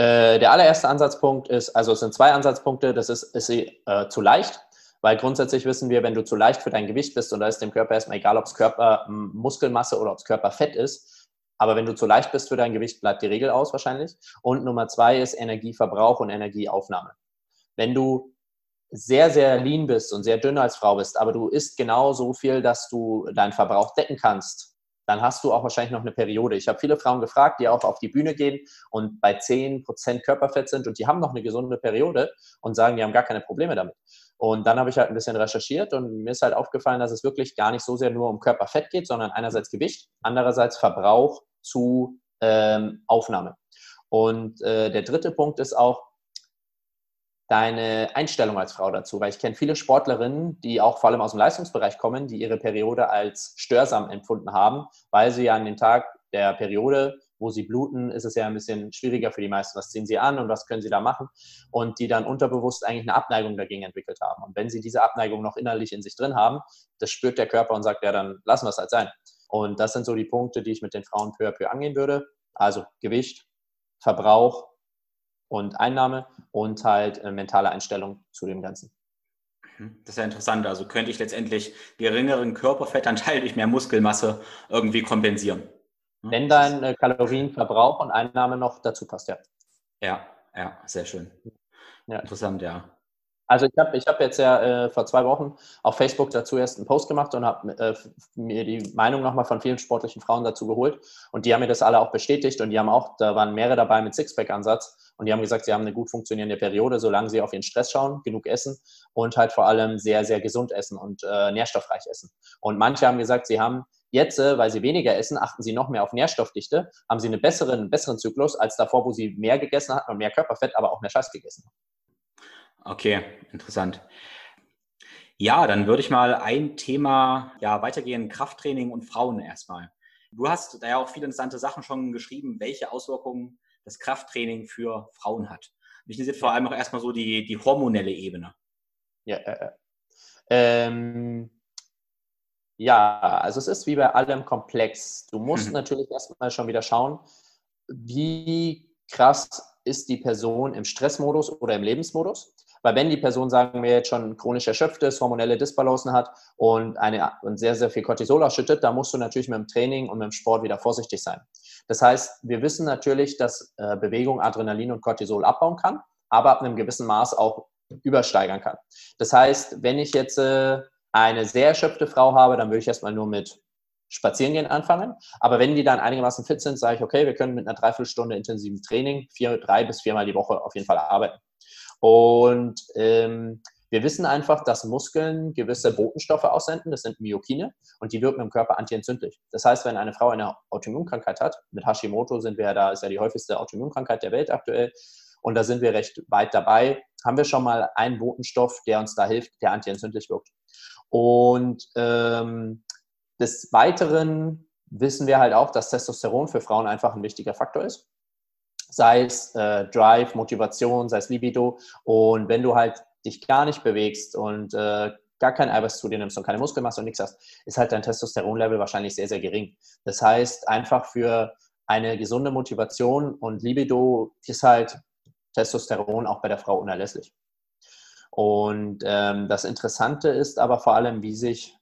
Äh, 0.00 0.38
der 0.38 0.50
allererste 0.50 0.88
Ansatzpunkt 0.88 1.48
ist, 1.48 1.76
also 1.76 1.92
es 1.92 2.00
sind 2.00 2.14
zwei 2.14 2.32
Ansatzpunkte, 2.32 2.94
das 2.94 3.10
ist, 3.10 3.22
ist 3.22 3.48
sie 3.48 3.82
äh, 3.84 4.08
zu 4.08 4.22
leicht, 4.22 4.58
weil 5.02 5.18
grundsätzlich 5.18 5.66
wissen 5.66 5.90
wir, 5.90 6.02
wenn 6.02 6.14
du 6.14 6.24
zu 6.24 6.36
leicht 6.36 6.62
für 6.62 6.70
dein 6.70 6.86
Gewicht 6.86 7.14
bist 7.14 7.34
und 7.34 7.40
da 7.40 7.48
ist 7.48 7.58
dem 7.58 7.70
Körper 7.70 7.92
erstmal 7.92 8.16
egal, 8.16 8.38
ob 8.38 8.46
es 8.46 8.54
Körpermuskelmasse 8.54 10.00
oder 10.00 10.12
ob 10.12 10.16
es 10.16 10.24
Körperfett 10.24 10.74
ist, 10.74 11.28
aber 11.58 11.76
wenn 11.76 11.84
du 11.84 11.94
zu 11.94 12.06
leicht 12.06 12.32
bist 12.32 12.48
für 12.48 12.56
dein 12.56 12.72
Gewicht, 12.72 13.02
bleibt 13.02 13.20
die 13.20 13.26
Regel 13.26 13.50
aus 13.50 13.74
wahrscheinlich. 13.74 14.16
Und 14.40 14.64
Nummer 14.64 14.88
zwei 14.88 15.20
ist 15.20 15.38
Energieverbrauch 15.38 16.20
und 16.20 16.30
Energieaufnahme. 16.30 17.10
Wenn 17.76 17.92
du 17.92 18.34
sehr, 18.90 19.28
sehr 19.28 19.60
lean 19.60 19.86
bist 19.86 20.14
und 20.14 20.24
sehr 20.24 20.38
dünn 20.38 20.56
als 20.56 20.76
Frau 20.76 20.96
bist, 20.96 21.20
aber 21.20 21.32
du 21.32 21.48
isst 21.48 21.76
genau 21.76 22.14
so 22.14 22.32
viel, 22.32 22.62
dass 22.62 22.88
du 22.88 23.28
deinen 23.34 23.52
Verbrauch 23.52 23.92
decken 23.94 24.16
kannst, 24.16 24.74
dann 25.10 25.22
hast 25.22 25.42
du 25.42 25.52
auch 25.52 25.64
wahrscheinlich 25.64 25.90
noch 25.90 26.02
eine 26.02 26.12
Periode. 26.12 26.54
Ich 26.54 26.68
habe 26.68 26.78
viele 26.78 26.96
Frauen 26.96 27.20
gefragt, 27.20 27.58
die 27.58 27.66
auch 27.66 27.82
auf 27.82 27.98
die 27.98 28.08
Bühne 28.08 28.32
gehen 28.36 28.60
und 28.90 29.20
bei 29.20 29.36
10% 29.36 30.20
Körperfett 30.20 30.68
sind 30.68 30.86
und 30.86 31.00
die 31.00 31.06
haben 31.08 31.18
noch 31.18 31.30
eine 31.30 31.42
gesunde 31.42 31.78
Periode 31.78 32.30
und 32.60 32.74
sagen, 32.76 32.96
die 32.96 33.02
haben 33.02 33.12
gar 33.12 33.24
keine 33.24 33.40
Probleme 33.40 33.74
damit. 33.74 33.94
Und 34.36 34.64
dann 34.66 34.78
habe 34.78 34.88
ich 34.88 34.98
halt 34.98 35.08
ein 35.08 35.14
bisschen 35.14 35.34
recherchiert 35.34 35.92
und 35.94 36.22
mir 36.22 36.30
ist 36.30 36.42
halt 36.42 36.54
aufgefallen, 36.54 37.00
dass 37.00 37.10
es 37.10 37.24
wirklich 37.24 37.56
gar 37.56 37.72
nicht 37.72 37.84
so 37.84 37.96
sehr 37.96 38.10
nur 38.10 38.30
um 38.30 38.38
Körperfett 38.38 38.88
geht, 38.90 39.08
sondern 39.08 39.32
einerseits 39.32 39.68
Gewicht, 39.68 40.08
andererseits 40.22 40.78
Verbrauch 40.78 41.42
zu 41.60 42.20
ähm, 42.40 43.02
Aufnahme. 43.08 43.56
Und 44.10 44.62
äh, 44.62 44.90
der 44.90 45.02
dritte 45.02 45.32
Punkt 45.32 45.58
ist 45.58 45.72
auch 45.72 46.02
deine 47.50 48.10
Einstellung 48.14 48.58
als 48.58 48.72
Frau 48.72 48.92
dazu, 48.92 49.20
weil 49.20 49.30
ich 49.30 49.40
kenne 49.40 49.56
viele 49.56 49.74
Sportlerinnen, 49.74 50.60
die 50.60 50.80
auch 50.80 50.98
vor 50.98 51.10
allem 51.10 51.20
aus 51.20 51.32
dem 51.32 51.38
Leistungsbereich 51.38 51.98
kommen, 51.98 52.28
die 52.28 52.40
ihre 52.40 52.58
Periode 52.58 53.10
als 53.10 53.54
störsam 53.56 54.08
empfunden 54.08 54.52
haben, 54.52 54.86
weil 55.10 55.32
sie 55.32 55.44
ja 55.44 55.56
an 55.56 55.64
den 55.64 55.76
Tag 55.76 56.06
der 56.32 56.54
Periode, 56.54 57.18
wo 57.40 57.50
sie 57.50 57.64
bluten, 57.64 58.12
ist 58.12 58.24
es 58.24 58.36
ja 58.36 58.46
ein 58.46 58.54
bisschen 58.54 58.92
schwieriger 58.92 59.32
für 59.32 59.40
die 59.40 59.48
meisten. 59.48 59.76
Was 59.76 59.90
ziehen 59.90 60.06
sie 60.06 60.16
an 60.16 60.38
und 60.38 60.48
was 60.48 60.66
können 60.66 60.80
sie 60.80 60.90
da 60.90 61.00
machen? 61.00 61.26
Und 61.72 61.98
die 61.98 62.06
dann 62.06 62.24
unterbewusst 62.24 62.86
eigentlich 62.86 63.08
eine 63.08 63.16
Abneigung 63.16 63.56
dagegen 63.56 63.82
entwickelt 63.82 64.20
haben. 64.20 64.44
Und 64.44 64.54
wenn 64.54 64.70
sie 64.70 64.80
diese 64.80 65.02
Abneigung 65.02 65.42
noch 65.42 65.56
innerlich 65.56 65.92
in 65.92 66.02
sich 66.02 66.14
drin 66.14 66.36
haben, 66.36 66.60
das 67.00 67.10
spürt 67.10 67.36
der 67.36 67.48
Körper 67.48 67.74
und 67.74 67.82
sagt, 67.82 68.04
ja, 68.04 68.12
dann 68.12 68.38
lassen 68.44 68.66
wir 68.66 68.70
es 68.70 68.78
halt 68.78 68.90
sein. 68.90 69.08
Und 69.48 69.80
das 69.80 69.92
sind 69.92 70.06
so 70.06 70.14
die 70.14 70.24
Punkte, 70.24 70.62
die 70.62 70.70
ich 70.70 70.82
mit 70.82 70.94
den 70.94 71.02
Frauen 71.02 71.32
peu 71.36 71.48
à 71.48 71.50
peu 71.50 71.68
angehen 71.68 71.96
würde. 71.96 72.28
Also 72.54 72.84
Gewicht, 73.00 73.44
Verbrauch 73.98 74.69
und 75.50 75.78
Einnahme 75.80 76.26
und 76.52 76.82
halt 76.84 77.18
äh, 77.18 77.32
mentale 77.32 77.70
Einstellung 77.70 78.24
zu 78.30 78.46
dem 78.46 78.62
Ganzen. 78.62 78.90
Mhm. 79.78 80.00
Das 80.04 80.14
ist 80.14 80.18
ja 80.18 80.24
interessant. 80.24 80.66
Also 80.66 80.86
könnte 80.86 81.10
ich 81.10 81.18
letztendlich 81.18 81.74
geringeren 81.98 82.54
Körperfettanteil 82.54 83.40
durch 83.40 83.56
mehr 83.56 83.66
Muskelmasse 83.66 84.40
irgendwie 84.68 85.02
kompensieren. 85.02 85.62
Hm? 86.22 86.30
Wenn 86.30 86.48
dein 86.48 86.82
äh, 86.82 86.94
Kalorienverbrauch 86.94 88.00
und 88.00 88.10
Einnahme 88.10 88.56
noch 88.56 88.80
dazu 88.80 89.06
passt, 89.06 89.28
ja. 89.28 89.38
Ja, 90.00 90.26
ja, 90.54 90.78
sehr 90.86 91.04
schön. 91.04 91.30
Ja. 92.06 92.20
Interessant, 92.20 92.62
ja. 92.62 92.88
Also 93.50 93.66
ich 93.66 93.72
habe 93.76 93.96
ich 93.96 94.06
hab 94.06 94.20
jetzt 94.20 94.38
ja 94.38 94.84
äh, 94.84 94.90
vor 94.90 95.06
zwei 95.06 95.24
Wochen 95.24 95.56
auf 95.82 95.96
Facebook 95.96 96.30
dazu 96.30 96.56
erst 96.56 96.78
einen 96.78 96.86
Post 96.86 97.08
gemacht 97.08 97.34
und 97.34 97.44
habe 97.44 97.76
äh, 97.78 97.94
mir 98.36 98.64
die 98.64 98.92
Meinung 98.94 99.22
nochmal 99.22 99.44
von 99.44 99.60
vielen 99.60 99.76
sportlichen 99.76 100.22
Frauen 100.22 100.44
dazu 100.44 100.68
geholt. 100.68 101.00
Und 101.32 101.46
die 101.46 101.52
haben 101.52 101.60
mir 101.60 101.66
das 101.66 101.82
alle 101.82 101.98
auch 101.98 102.12
bestätigt 102.12 102.60
und 102.60 102.70
die 102.70 102.78
haben 102.78 102.88
auch, 102.88 103.16
da 103.16 103.34
waren 103.34 103.52
mehrere 103.52 103.74
dabei 103.74 104.02
mit 104.02 104.14
Sixpack-Ansatz 104.14 105.14
und 105.16 105.26
die 105.26 105.32
haben 105.32 105.40
gesagt, 105.40 105.64
sie 105.64 105.72
haben 105.72 105.80
eine 105.80 105.92
gut 105.92 106.12
funktionierende 106.12 106.56
Periode, 106.58 107.00
solange 107.00 107.28
sie 107.28 107.40
auf 107.40 107.52
ihren 107.52 107.64
Stress 107.64 107.90
schauen, 107.90 108.20
genug 108.24 108.46
essen 108.46 108.78
und 109.14 109.36
halt 109.36 109.50
vor 109.50 109.66
allem 109.66 109.98
sehr, 109.98 110.24
sehr 110.24 110.40
gesund 110.40 110.70
essen 110.70 110.96
und 110.96 111.24
äh, 111.24 111.50
nährstoffreich 111.50 112.06
essen. 112.08 112.30
Und 112.60 112.78
manche 112.78 113.08
haben 113.08 113.18
gesagt, 113.18 113.48
sie 113.48 113.60
haben 113.60 113.82
jetzt, 114.12 114.38
äh, 114.38 114.58
weil 114.58 114.70
sie 114.70 114.82
weniger 114.82 115.16
essen, 115.16 115.36
achten 115.36 115.64
sie 115.64 115.72
noch 115.72 115.88
mehr 115.88 116.04
auf 116.04 116.12
Nährstoffdichte, 116.12 116.88
haben 117.08 117.18
sie 117.18 117.26
einen 117.26 117.42
besseren, 117.42 117.90
besseren 117.90 118.16
Zyklus 118.16 118.54
als 118.54 118.76
davor, 118.76 119.04
wo 119.04 119.10
sie 119.10 119.34
mehr 119.36 119.58
gegessen 119.58 119.96
hatten 119.96 120.12
und 120.12 120.18
mehr 120.18 120.30
Körperfett, 120.30 120.76
aber 120.76 120.92
auch 120.92 121.00
mehr 121.00 121.10
Scheiß 121.10 121.32
gegessen 121.32 121.64
haben. 121.66 121.99
Okay, 122.84 123.22
interessant. 123.52 124.00
Ja, 125.38 125.66
dann 125.66 125.86
würde 125.86 126.02
ich 126.02 126.10
mal 126.10 126.34
ein 126.34 126.76
Thema 126.76 127.54
ja, 127.60 127.80
weitergehen, 127.82 128.28
Krafttraining 128.28 128.90
und 128.90 129.02
Frauen 129.02 129.40
erstmal. 129.40 129.90
Du 130.32 130.48
hast 130.48 130.82
da 130.82 130.88
ja 130.88 130.96
auch 130.98 131.08
viele 131.08 131.26
interessante 131.26 131.58
Sachen 131.58 131.82
schon 131.82 132.12
geschrieben, 132.12 132.60
welche 132.60 132.92
Auswirkungen 132.92 133.58
das 133.84 133.98
Krafttraining 133.98 134.66
für 134.66 135.08
Frauen 135.14 135.48
hat. 135.48 135.72
Mich 136.04 136.18
interessiert 136.18 136.40
vor 136.40 136.52
allem 136.52 136.66
auch 136.66 136.72
erstmal 136.72 137.00
so 137.00 137.12
die, 137.12 137.44
die 137.44 137.56
hormonelle 137.58 138.10
Ebene. 138.10 138.54
Ja, 139.24 139.36
äh, 139.36 139.70
ähm, 140.50 141.50
ja, 142.76 143.20
also 143.20 143.58
es 143.58 143.68
ist 143.68 143.86
wie 143.86 143.96
bei 143.96 144.10
allem 144.14 144.44
komplex. 144.44 145.26
Du 145.26 145.38
musst 145.38 145.68
mhm. 145.68 145.74
natürlich 145.74 146.10
erstmal 146.10 146.50
schon 146.50 146.66
wieder 146.66 146.82
schauen, 146.82 147.18
wie 147.88 148.90
krass 149.10 149.78
ist 149.84 150.08
die 150.08 150.16
Person 150.16 150.74
im 150.74 150.84
Stressmodus 150.84 151.50
oder 151.60 151.74
im 151.74 151.82
Lebensmodus. 151.82 152.54
Weil 152.82 152.94
wenn 152.94 153.10
die 153.10 153.16
Person, 153.16 153.50
sagen 153.50 153.82
wir 153.82 153.90
jetzt 153.90 154.08
schon, 154.08 154.36
chronisch 154.36 154.66
erschöpft 154.66 155.02
ist, 155.02 155.20
hormonelle 155.20 155.58
Disbalancen 155.58 156.12
hat 156.12 156.30
und, 156.56 156.96
eine, 156.98 157.32
und 157.42 157.58
sehr, 157.58 157.74
sehr 157.74 157.90
viel 157.90 158.02
Cortisol 158.02 158.42
ausschüttet, 158.42 158.82
da 158.82 158.92
musst 158.92 159.12
du 159.12 159.18
natürlich 159.18 159.48
mit 159.48 159.58
dem 159.58 159.66
Training 159.66 160.08
und 160.08 160.18
mit 160.18 160.26
dem 160.26 160.32
Sport 160.32 160.62
wieder 160.62 160.78
vorsichtig 160.78 161.22
sein. 161.22 161.40
Das 161.88 162.00
heißt, 162.00 162.40
wir 162.42 162.62
wissen 162.62 162.86
natürlich, 162.86 163.36
dass 163.36 163.74
äh, 163.76 163.96
Bewegung 163.96 164.40
Adrenalin 164.40 164.92
und 164.92 165.02
Cortisol 165.02 165.44
abbauen 165.44 165.76
kann, 165.76 166.00
aber 166.28 166.50
ab 166.50 166.62
einem 166.62 166.76
gewissen 166.76 167.06
Maß 167.06 167.34
auch 167.34 167.66
übersteigern 168.04 168.60
kann. 168.60 168.76
Das 169.18 169.32
heißt, 169.32 169.82
wenn 169.82 169.98
ich 169.98 170.14
jetzt 170.14 170.38
äh, 170.38 170.78
eine 171.12 171.44
sehr 171.44 171.68
erschöpfte 171.68 172.06
Frau 172.06 172.34
habe, 172.34 172.56
dann 172.56 172.68
würde 172.68 172.78
ich 172.78 172.88
erstmal 172.88 173.12
nur 173.12 173.26
mit 173.26 173.60
Spazierengehen 174.08 174.66
anfangen. 174.66 175.14
Aber 175.38 175.58
wenn 175.58 175.74
die 175.74 175.84
dann 175.84 176.00
einigermaßen 176.00 176.44
fit 176.44 176.60
sind, 176.60 176.78
sage 176.78 176.96
ich, 176.96 177.02
okay, 177.02 177.26
wir 177.26 177.34
können 177.34 177.54
mit 177.54 177.66
einer 177.66 177.76
Dreiviertelstunde 177.76 178.36
intensiven 178.36 178.82
Training 178.82 179.28
vier, 179.32 179.58
drei 179.58 179.84
bis 179.84 180.02
viermal 180.02 180.26
die 180.26 180.34
Woche 180.34 180.62
auf 180.62 180.74
jeden 180.74 180.86
Fall 180.86 180.98
arbeiten. 180.98 181.38
Und 182.00 182.82
ähm, 182.96 183.62
wir 183.90 184.02
wissen 184.04 184.24
einfach, 184.24 184.62
dass 184.62 184.84
Muskeln 184.84 185.52
gewisse 185.52 185.94
Botenstoffe 185.94 186.44
aussenden, 186.44 186.92
das 186.92 187.02
sind 187.02 187.20
Myokine, 187.20 187.74
und 187.98 188.12
die 188.12 188.22
wirken 188.22 188.40
im 188.40 188.50
Körper 188.50 188.78
antientzündlich. 188.78 189.40
Das 189.50 189.64
heißt, 189.64 189.84
wenn 189.84 189.96
eine 189.96 190.12
Frau 190.12 190.30
eine 190.30 190.56
Autoimmunkrankheit 190.70 191.40
hat, 191.40 191.56
mit 191.72 191.84
Hashimoto 191.84 192.38
sind 192.40 192.56
wir 192.56 192.66
ja 192.66 192.74
da, 192.74 192.92
ist 192.92 193.02
ja 193.02 193.08
die 193.08 193.18
häufigste 193.18 193.58
Autoimmunkrankheit 193.58 194.22
der 194.22 194.32
Welt 194.32 194.50
aktuell, 194.50 194.92
und 195.42 195.54
da 195.54 195.64
sind 195.64 195.80
wir 195.80 195.94
recht 195.94 196.22
weit 196.28 196.54
dabei, 196.54 197.02
haben 197.24 197.36
wir 197.36 197.44
schon 197.44 197.64
mal 197.64 197.90
einen 197.94 198.18
Botenstoff, 198.18 198.80
der 198.86 199.00
uns 199.00 199.14
da 199.14 199.26
hilft, 199.26 199.50
der 199.62 199.72
antientzündlich 199.72 200.28
wirkt. 200.28 200.50
Und 201.08 201.88
ähm, 201.96 202.84
des 203.40 203.72
Weiteren 203.72 204.68
wissen 204.90 205.26
wir 205.26 205.38
halt 205.38 205.54
auch, 205.54 205.70
dass 205.70 205.90
Testosteron 205.90 206.46
für 206.46 206.60
Frauen 206.60 206.86
einfach 206.86 207.14
ein 207.14 207.22
wichtiger 207.22 207.54
Faktor 207.54 207.84
ist 207.84 208.10
sei 208.90 209.24
es 209.24 209.54
äh, 209.54 209.86
Drive, 209.86 210.34
Motivation, 210.34 211.08
sei 211.08 211.18
es 211.18 211.28
Libido. 211.28 211.78
Und 212.04 212.48
wenn 212.48 212.62
du 212.62 212.74
halt 212.74 213.02
dich 213.24 213.46
gar 213.46 213.64
nicht 213.64 213.82
bewegst 213.82 214.36
und 214.36 214.74
äh, 214.74 215.10
gar 215.38 215.52
kein 215.52 215.70
Eiweiß 215.70 215.98
zu 215.98 216.08
dir 216.08 216.18
nimmst 216.18 216.36
und 216.36 216.44
keine 216.44 216.58
Muskelmasse 216.58 217.00
und 217.00 217.06
nichts 217.06 217.20
hast, 217.20 217.40
ist 217.64 217.78
halt 217.78 217.92
dein 217.92 218.02
Testosteronlevel 218.02 218.78
wahrscheinlich 218.78 219.14
sehr, 219.14 219.28
sehr 219.28 219.40
gering. 219.40 219.76
Das 220.04 220.20
heißt, 220.22 220.68
einfach 220.68 221.06
für 221.06 221.54
eine 221.86 222.16
gesunde 222.18 222.50
Motivation 222.50 223.34
und 223.34 223.62
Libido 223.62 224.34
ist 224.46 224.62
halt 224.62 224.98
Testosteron 225.54 226.26
auch 226.26 226.40
bei 226.40 226.48
der 226.48 226.58
Frau 226.58 226.78
unerlässlich. 226.78 227.32
Und 228.30 229.02
ähm, 229.04 229.48
das 229.48 229.64
Interessante 229.64 230.28
ist 230.28 230.58
aber 230.58 230.78
vor 230.78 230.94
allem, 230.94 231.22
wie 231.22 231.34
sich, 231.34 231.76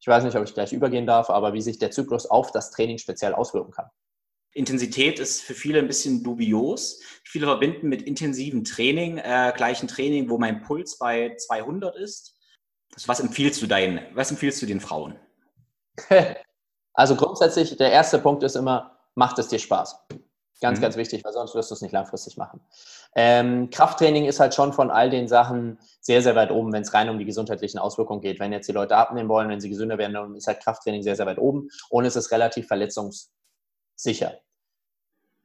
ich 0.00 0.08
weiß 0.08 0.24
nicht, 0.24 0.36
ob 0.36 0.42
ich 0.42 0.54
gleich 0.54 0.72
übergehen 0.72 1.06
darf, 1.06 1.30
aber 1.30 1.52
wie 1.52 1.62
sich 1.62 1.78
der 1.78 1.92
Zyklus 1.92 2.26
auf 2.26 2.50
das 2.50 2.72
Training 2.72 2.98
speziell 2.98 3.34
auswirken 3.34 3.70
kann. 3.70 3.86
Intensität 4.54 5.18
ist 5.18 5.42
für 5.42 5.54
viele 5.54 5.78
ein 5.78 5.86
bisschen 5.86 6.22
dubios. 6.22 7.00
Viele 7.24 7.46
verbinden 7.46 7.88
mit 7.88 8.02
intensivem 8.02 8.64
Training 8.64 9.18
äh, 9.18 9.52
gleich 9.56 9.82
ein 9.82 9.88
Training, 9.88 10.28
wo 10.28 10.38
mein 10.38 10.62
Puls 10.62 10.98
bei 10.98 11.34
200 11.36 11.96
ist. 11.96 12.36
Also 12.94 13.08
was 13.08 13.20
empfiehlst 13.20 13.62
du 13.62 13.66
deinen, 13.66 14.00
was 14.14 14.30
empfiehlst 14.30 14.60
du 14.62 14.66
den 14.66 14.80
Frauen? 14.80 15.18
Also 16.94 17.16
grundsätzlich, 17.16 17.74
der 17.78 17.90
erste 17.90 18.18
Punkt 18.18 18.42
ist 18.42 18.54
immer, 18.54 18.98
macht 19.14 19.38
es 19.38 19.48
dir 19.48 19.58
Spaß. 19.58 19.96
Ganz, 20.60 20.78
mhm. 20.78 20.82
ganz 20.82 20.96
wichtig, 20.96 21.24
weil 21.24 21.32
sonst 21.32 21.54
wirst 21.54 21.70
du 21.70 21.74
es 21.74 21.80
nicht 21.80 21.92
langfristig 21.92 22.36
machen. 22.36 22.60
Ähm, 23.16 23.70
Krafttraining 23.70 24.26
ist 24.26 24.40
halt 24.40 24.54
schon 24.54 24.74
von 24.74 24.90
all 24.90 25.08
den 25.08 25.26
Sachen 25.26 25.78
sehr, 26.02 26.20
sehr 26.20 26.36
weit 26.36 26.50
oben, 26.50 26.70
wenn 26.70 26.82
es 26.82 26.92
rein 26.92 27.08
um 27.08 27.18
die 27.18 27.24
gesundheitlichen 27.24 27.78
Auswirkungen 27.78 28.20
geht. 28.20 28.40
Wenn 28.40 28.52
jetzt 28.52 28.68
die 28.68 28.72
Leute 28.72 28.94
abnehmen 28.96 29.30
wollen, 29.30 29.48
wenn 29.48 29.60
sie 29.60 29.70
gesünder 29.70 29.96
werden, 29.96 30.12
dann 30.12 30.36
ist 30.36 30.46
halt 30.46 30.60
Krafttraining 30.62 31.02
sehr, 31.02 31.16
sehr 31.16 31.24
weit 31.24 31.38
oben 31.38 31.70
und 31.88 32.04
es 32.04 32.14
ist 32.14 32.30
relativ 32.30 32.70
verletzungs- 32.70 33.30
sicher. 34.02 34.38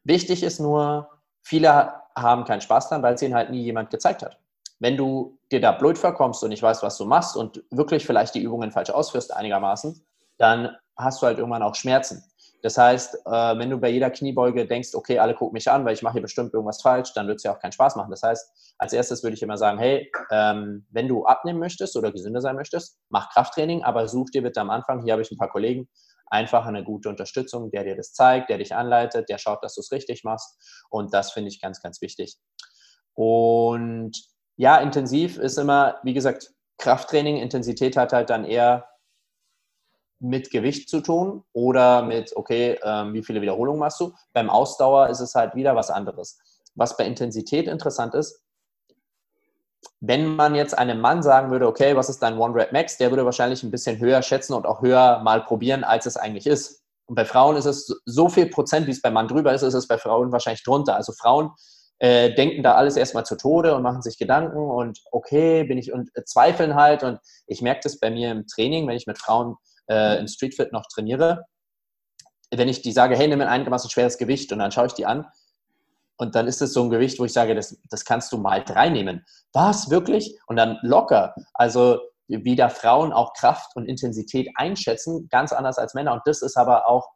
Wichtig 0.04 0.44
ist 0.44 0.60
nur, 0.60 1.10
viele 1.42 1.94
haben 2.16 2.46
keinen 2.46 2.62
Spaß 2.62 2.90
daran, 2.90 3.04
weil 3.04 3.14
es 3.14 3.22
ihnen 3.22 3.36
halt 3.36 3.50
nie 3.50 3.62
jemand 3.62 3.90
gezeigt 3.90 4.24
hat. 4.24 4.40
Wenn 4.80 4.98
du 4.98 5.38
dir 5.52 5.62
da 5.62 5.72
blöd 5.72 5.98
vorkommst 5.98 6.44
und 6.44 6.50
nicht 6.50 6.64
weißt, 6.64 6.84
was 6.84 6.98
du 6.98 7.06
machst 7.06 7.36
und 7.36 7.64
wirklich 7.72 8.06
vielleicht 8.06 8.36
die 8.36 8.42
Übungen 8.42 8.72
falsch 8.72 8.90
ausführst 8.90 9.36
einigermaßen, 9.36 10.06
dann 10.38 10.76
hast 10.96 11.22
du 11.22 11.28
halt 11.28 11.38
irgendwann 11.38 11.64
auch 11.64 11.76
Schmerzen. 11.76 12.24
Das 12.64 12.78
heißt, 12.78 13.26
äh, 13.26 13.58
wenn 13.60 13.70
du 13.70 13.78
bei 13.78 13.90
jeder 13.90 14.10
Kniebeuge 14.10 14.66
denkst, 14.66 14.96
okay, 14.96 15.20
alle 15.20 15.36
gucken 15.36 15.54
mich 15.54 15.70
an, 15.70 15.86
weil 15.86 15.94
ich 15.94 16.02
mache 16.02 16.14
hier 16.14 16.22
bestimmt 16.22 16.54
irgendwas 16.54 16.82
falsch, 16.82 17.14
dann 17.14 17.28
wird 17.28 17.38
es 17.38 17.44
ja 17.44 17.54
auch 17.54 17.60
keinen 17.60 17.72
Spaß 17.72 17.96
machen. 17.96 18.10
Das 18.10 18.24
heißt, 18.24 18.74
als 18.80 18.94
erstes 18.94 19.24
würde 19.24 19.36
ich 19.36 19.44
immer 19.44 19.58
sagen, 19.58 19.78
hey, 19.78 20.12
ähm, 20.32 20.86
wenn 20.90 21.08
du 21.08 21.26
abnehmen 21.26 21.60
möchtest 21.60 21.96
oder 21.96 22.12
gesünder 22.12 22.42
sein 22.42 22.56
möchtest, 22.56 22.98
mach 23.10 23.30
Krafttraining, 23.30 23.84
aber 23.84 24.08
such 24.08 24.32
dir 24.32 24.42
bitte 24.42 24.60
am 24.60 24.72
Anfang, 24.72 25.04
hier 25.04 25.14
habe 25.14 25.22
ich 25.22 25.32
ein 25.32 25.38
paar 25.38 25.50
Kollegen, 25.50 25.88
einfach 26.30 26.66
eine 26.66 26.84
gute 26.84 27.10
Unterstützung, 27.10 27.72
der 27.72 27.84
dir 27.84 27.96
das 27.96 28.14
zeigt, 28.14 28.50
der 28.50 28.58
dich 28.58 28.76
anleitet, 28.76 29.30
der 29.30 29.38
schaut, 29.38 29.64
dass 29.64 29.76
du 29.76 29.82
es 29.82 29.92
richtig 29.92 30.24
machst. 30.24 30.58
Und 30.90 31.14
das 31.14 31.32
finde 31.32 31.50
ich 31.50 31.62
ganz, 31.62 31.82
ganz 31.82 32.02
wichtig. 32.02 32.38
Und 33.14 34.12
ja, 34.56 34.78
intensiv 34.78 35.38
ist 35.38 35.58
immer, 35.58 36.00
wie 36.04 36.14
gesagt, 36.14 36.52
Krafttraining, 36.78 37.38
Intensität 37.38 37.98
hat 37.98 38.14
halt 38.14 38.30
dann 38.30 38.46
eher 38.46 38.88
mit 40.20 40.50
Gewicht 40.50 40.90
zu 40.90 41.02
tun 41.02 41.44
oder 41.54 42.02
mit, 42.02 42.36
okay, 42.36 42.80
ähm, 42.84 43.14
wie 43.14 43.24
viele 43.24 43.42
Wiederholungen 43.42 43.80
machst 43.80 44.00
du? 44.00 44.14
Beim 44.34 44.50
Ausdauer 44.50 45.10
ist 45.10 45.20
es 45.20 45.36
halt 45.36 45.56
wieder 45.56 45.76
was 45.76 45.90
anderes. 45.90 46.40
Was 46.76 46.98
bei 46.98 47.06
Intensität 47.06 47.68
interessant 47.68 48.16
ist, 48.16 48.44
wenn 50.00 50.36
man 50.36 50.56
jetzt 50.56 50.78
einem 50.78 51.00
Mann 51.00 51.24
sagen 51.24 51.52
würde, 51.52 51.68
okay, 51.68 51.96
was 51.96 52.10
ist 52.10 52.22
dein 52.22 52.38
One-Rep-Max, 52.38 52.98
der 52.98 53.10
würde 53.12 53.26
wahrscheinlich 53.26 53.64
ein 53.64 53.72
bisschen 53.72 54.00
höher 54.00 54.22
schätzen 54.22 54.54
und 54.54 54.66
auch 54.66 54.82
höher 54.82 55.20
mal 55.24 55.44
probieren, 55.44 55.84
als 55.84 56.06
es 56.06 56.18
eigentlich 56.18 56.48
ist. 56.48 56.84
Und 57.08 57.16
bei 57.16 57.26
Frauen 57.26 57.56
ist 57.56 57.66
es 57.66 58.02
so 58.06 58.30
viel 58.30 58.48
Prozent, 58.48 58.88
wie 58.88 58.92
es 58.92 59.02
beim 59.02 59.14
Mann 59.14 59.28
drüber 59.28 59.54
ist, 59.54 59.62
ist 59.62 59.74
es 59.74 59.88
bei 59.88 59.98
Frauen 59.98 60.32
wahrscheinlich 60.32 60.64
drunter. 60.64 60.96
Also 60.96 61.14
Frauen 61.14 61.52
äh, 62.00 62.34
denken 62.36 62.64
da 62.64 62.76
alles 62.76 62.96
erstmal 62.96 63.26
zu 63.26 63.38
Tode 63.38 63.76
und 63.76 63.82
machen 63.82 64.02
sich 64.02 64.18
Gedanken 64.18 64.58
und 64.58 65.00
okay, 65.12 65.64
bin 65.64 65.78
ich 65.78 65.94
und 65.94 66.10
äh, 66.16 66.24
zweifeln 66.26 66.76
halt. 66.76 67.04
Und 67.04 67.20
ich 67.48 67.62
merke 67.62 67.82
das 67.84 68.00
bei 68.00 68.12
mir 68.12 68.32
im 68.32 68.46
Training, 68.46 68.88
wenn 68.88 68.98
ich 68.98 69.08
mit 69.08 69.18
Frauen 69.18 69.56
äh, 69.90 70.20
im 70.20 70.28
Streetfit 70.28 70.74
noch 70.74 70.86
trainiere, 70.94 71.46
wenn 72.52 72.70
ich 72.70 72.82
die 72.82 72.92
sage, 72.92 73.16
hey, 73.16 73.28
nimm 73.28 73.42
ein 73.42 73.48
einigermaßen 73.48 73.90
schweres 73.90 74.18
Gewicht 74.18 74.52
und 74.52 74.60
dann 74.60 74.72
schaue 74.72 74.88
ich 74.88 74.94
die 74.94 75.06
an, 75.06 75.28
und 76.18 76.36
dann 76.36 76.48
ist 76.48 76.62
es 76.62 76.74
so 76.74 76.84
ein 76.84 76.90
Gewicht, 76.90 77.20
wo 77.20 77.26
ich 77.26 77.34
sage, 77.34 77.56
das, 77.56 77.80
das 77.90 78.04
kannst 78.04 78.32
du 78.32 78.38
mal 78.38 78.64
drei 78.64 78.90
nehmen. 78.90 79.26
Was, 79.54 79.90
wirklich? 79.90 80.38
Und 80.48 80.56
dann 80.56 80.80
locker. 80.82 81.36
Also 81.54 82.00
wie 82.28 82.56
da 82.56 82.70
Frauen 82.70 83.14
auch 83.14 83.34
Kraft 83.34 83.76
und 83.76 83.86
Intensität 83.86 84.50
einschätzen, 84.56 85.28
ganz 85.30 85.54
anders 85.54 85.78
als 85.78 85.94
Männer. 85.94 86.14
Und 86.14 86.22
das 86.26 86.42
ist 86.42 86.58
aber 86.58 86.88
auch, 86.88 87.08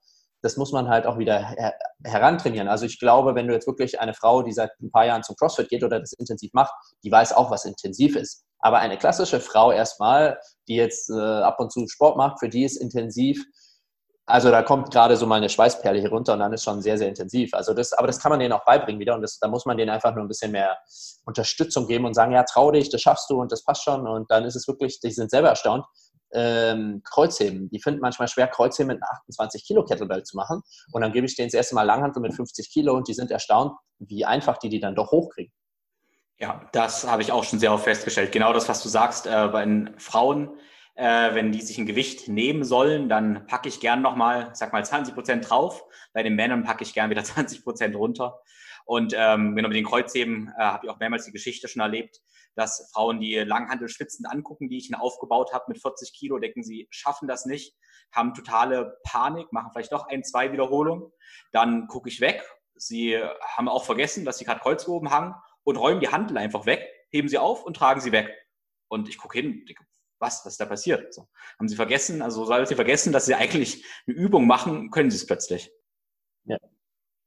das 0.41 0.55
muss 0.55 0.71
man 0.71 0.87
halt 0.87 1.05
auch 1.05 1.17
wieder 1.17 1.49
her 1.49 1.73
herantrainieren. 2.03 2.67
Also 2.67 2.85
ich 2.85 2.99
glaube, 2.99 3.35
wenn 3.35 3.47
du 3.47 3.53
jetzt 3.53 3.67
wirklich 3.67 3.99
eine 3.99 4.13
Frau, 4.13 4.41
die 4.41 4.53
seit 4.53 4.71
ein 4.81 4.89
paar 4.89 5.05
Jahren 5.05 5.23
zum 5.23 5.35
CrossFit 5.35 5.69
geht 5.69 5.83
oder 5.83 5.99
das 5.99 6.13
intensiv 6.13 6.51
macht, 6.53 6.73
die 7.03 7.11
weiß 7.11 7.33
auch, 7.33 7.51
was 7.51 7.65
intensiv 7.65 8.15
ist. 8.15 8.43
Aber 8.59 8.79
eine 8.79 8.97
klassische 8.97 9.39
Frau 9.39 9.71
erstmal, 9.71 10.39
die 10.67 10.75
jetzt 10.75 11.09
äh, 11.09 11.13
ab 11.13 11.59
und 11.59 11.71
zu 11.71 11.85
Sport 11.87 12.17
macht, 12.17 12.39
für 12.39 12.49
die 12.49 12.63
ist 12.63 12.77
intensiv 12.77 13.43
also 14.25 14.51
da 14.51 14.61
kommt 14.61 14.91
gerade 14.91 15.17
so 15.17 15.25
mal 15.25 15.35
eine 15.35 15.49
Schweißperle 15.49 15.99
hier 15.99 16.09
runter 16.09 16.33
und 16.33 16.39
dann 16.39 16.53
ist 16.53 16.63
schon 16.63 16.81
sehr, 16.81 16.97
sehr 16.97 17.09
intensiv. 17.09 17.53
Also 17.53 17.73
das, 17.73 17.93
aber 17.93 18.07
das 18.07 18.19
kann 18.19 18.29
man 18.29 18.39
denen 18.39 18.53
auch 18.53 18.63
beibringen 18.63 18.99
wieder 18.99 19.15
und 19.15 19.21
das, 19.21 19.39
da 19.39 19.47
muss 19.47 19.65
man 19.65 19.77
denen 19.77 19.89
einfach 19.89 20.13
nur 20.13 20.23
ein 20.23 20.27
bisschen 20.27 20.51
mehr 20.51 20.77
Unterstützung 21.25 21.87
geben 21.87 22.05
und 22.05 22.13
sagen, 22.13 22.31
ja, 22.31 22.43
trau 22.43 22.71
dich, 22.71 22.89
das 22.89 23.01
schaffst 23.01 23.29
du 23.29 23.41
und 23.41 23.51
das 23.51 23.63
passt 23.63 23.83
schon. 23.83 24.07
Und 24.07 24.29
dann 24.31 24.45
ist 24.45 24.55
es 24.55 24.67
wirklich, 24.67 24.99
die 24.99 25.11
sind 25.11 25.31
selber 25.31 25.49
erstaunt. 25.49 25.85
Ähm, 26.33 27.01
Kreuzheben. 27.03 27.69
Die 27.71 27.81
finden 27.81 27.99
manchmal 27.99 28.29
schwer, 28.29 28.47
Kreuzheben 28.47 28.93
mit 28.93 29.03
einer 29.03 29.11
28 29.11 29.65
Kilo 29.65 29.83
Kettlebell 29.83 30.23
zu 30.23 30.37
machen. 30.37 30.61
Und 30.93 31.01
dann 31.01 31.11
gebe 31.11 31.25
ich 31.25 31.35
denen 31.35 31.49
das 31.49 31.55
erste 31.55 31.75
Mal 31.75 31.83
Langhantel 31.83 32.21
mit 32.21 32.33
50 32.33 32.71
Kilo 32.71 32.93
und 32.95 33.09
die 33.09 33.13
sind 33.13 33.31
erstaunt, 33.31 33.73
wie 33.99 34.23
einfach 34.23 34.57
die 34.57 34.69
die 34.69 34.79
dann 34.79 34.95
doch 34.95 35.11
hochkriegen. 35.11 35.51
Ja, 36.39 36.61
das 36.71 37.05
habe 37.05 37.21
ich 37.21 37.33
auch 37.33 37.43
schon 37.43 37.59
sehr 37.59 37.73
oft 37.73 37.83
festgestellt. 37.83 38.31
Genau 38.31 38.53
das, 38.53 38.69
was 38.69 38.81
du 38.81 38.87
sagst, 38.87 39.27
äh, 39.27 39.49
bei 39.49 39.65
den 39.65 39.93
Frauen, 39.99 40.49
äh, 41.01 41.33
wenn 41.33 41.51
die 41.51 41.61
sich 41.61 41.79
ein 41.79 41.87
Gewicht 41.87 42.27
nehmen 42.27 42.63
sollen, 42.63 43.09
dann 43.09 43.47
packe 43.47 43.67
ich 43.67 43.79
gern 43.79 44.03
nochmal, 44.03 44.51
sag 44.53 44.71
mal 44.71 44.85
20 44.85 45.15
Prozent 45.15 45.49
drauf. 45.49 45.83
Bei 46.13 46.21
den 46.21 46.35
Männern 46.35 46.63
packe 46.63 46.83
ich 46.83 46.93
gern 46.93 47.09
wieder 47.09 47.23
20 47.23 47.63
Prozent 47.63 47.95
runter. 47.95 48.39
Und 48.85 49.13
ähm, 49.17 49.55
genau 49.55 49.69
mit 49.69 49.77
den 49.77 49.85
Kreuzheben 49.85 50.53
äh, 50.55 50.61
habe 50.61 50.85
ich 50.85 50.91
auch 50.91 50.99
mehrmals 50.99 51.25
die 51.25 51.31
Geschichte 51.31 51.67
schon 51.67 51.81
erlebt, 51.81 52.19
dass 52.53 52.91
Frauen 52.93 53.19
die 53.19 53.33
Langhandel 53.35 53.89
schwitzend 53.89 54.29
angucken, 54.29 54.69
die 54.69 54.77
ich 54.77 54.89
ihnen 54.89 54.99
aufgebaut 54.99 55.53
habe 55.53 55.65
mit 55.69 55.81
40 55.81 56.13
Kilo, 56.13 56.37
denken 56.37 56.61
sie, 56.61 56.87
schaffen 56.91 57.27
das 57.27 57.47
nicht, 57.47 57.75
haben 58.11 58.35
totale 58.35 58.99
Panik, 59.03 59.51
machen 59.51 59.71
vielleicht 59.73 59.93
doch 59.93 60.07
ein, 60.07 60.23
zwei 60.23 60.51
Wiederholungen. 60.51 61.11
Dann 61.51 61.87
gucke 61.87 62.09
ich 62.09 62.21
weg. 62.21 62.43
Sie 62.75 63.17
haben 63.55 63.67
auch 63.67 63.85
vergessen, 63.85 64.23
dass 64.23 64.37
sie 64.37 64.45
gerade 64.45 64.59
Kreuz 64.59 64.87
oben 64.87 65.09
haben 65.09 65.33
und 65.63 65.77
räumen 65.77 65.99
die 65.99 66.09
Handel 66.09 66.37
einfach 66.37 66.67
weg, 66.67 66.87
heben 67.09 67.27
sie 67.27 67.39
auf 67.39 67.63
und 67.65 67.75
tragen 67.75 68.01
sie 68.01 68.11
weg. 68.11 68.31
Und 68.87 69.09
ich 69.09 69.17
gucke 69.17 69.39
hin, 69.39 69.65
denke, 69.65 69.83
was, 70.21 70.45
was 70.45 70.53
ist 70.53 70.59
da 70.61 70.65
passiert? 70.65 71.13
So. 71.13 71.27
Haben 71.59 71.67
sie 71.67 71.75
vergessen, 71.75 72.21
also 72.21 72.45
soll 72.45 72.65
sie 72.67 72.75
vergessen, 72.75 73.11
dass 73.11 73.25
sie 73.25 73.35
eigentlich 73.35 73.85
eine 74.07 74.15
Übung 74.15 74.47
machen, 74.47 74.91
können 74.91 75.11
sie 75.11 75.17
es 75.17 75.25
plötzlich. 75.25 75.71
Ja. 76.45 76.57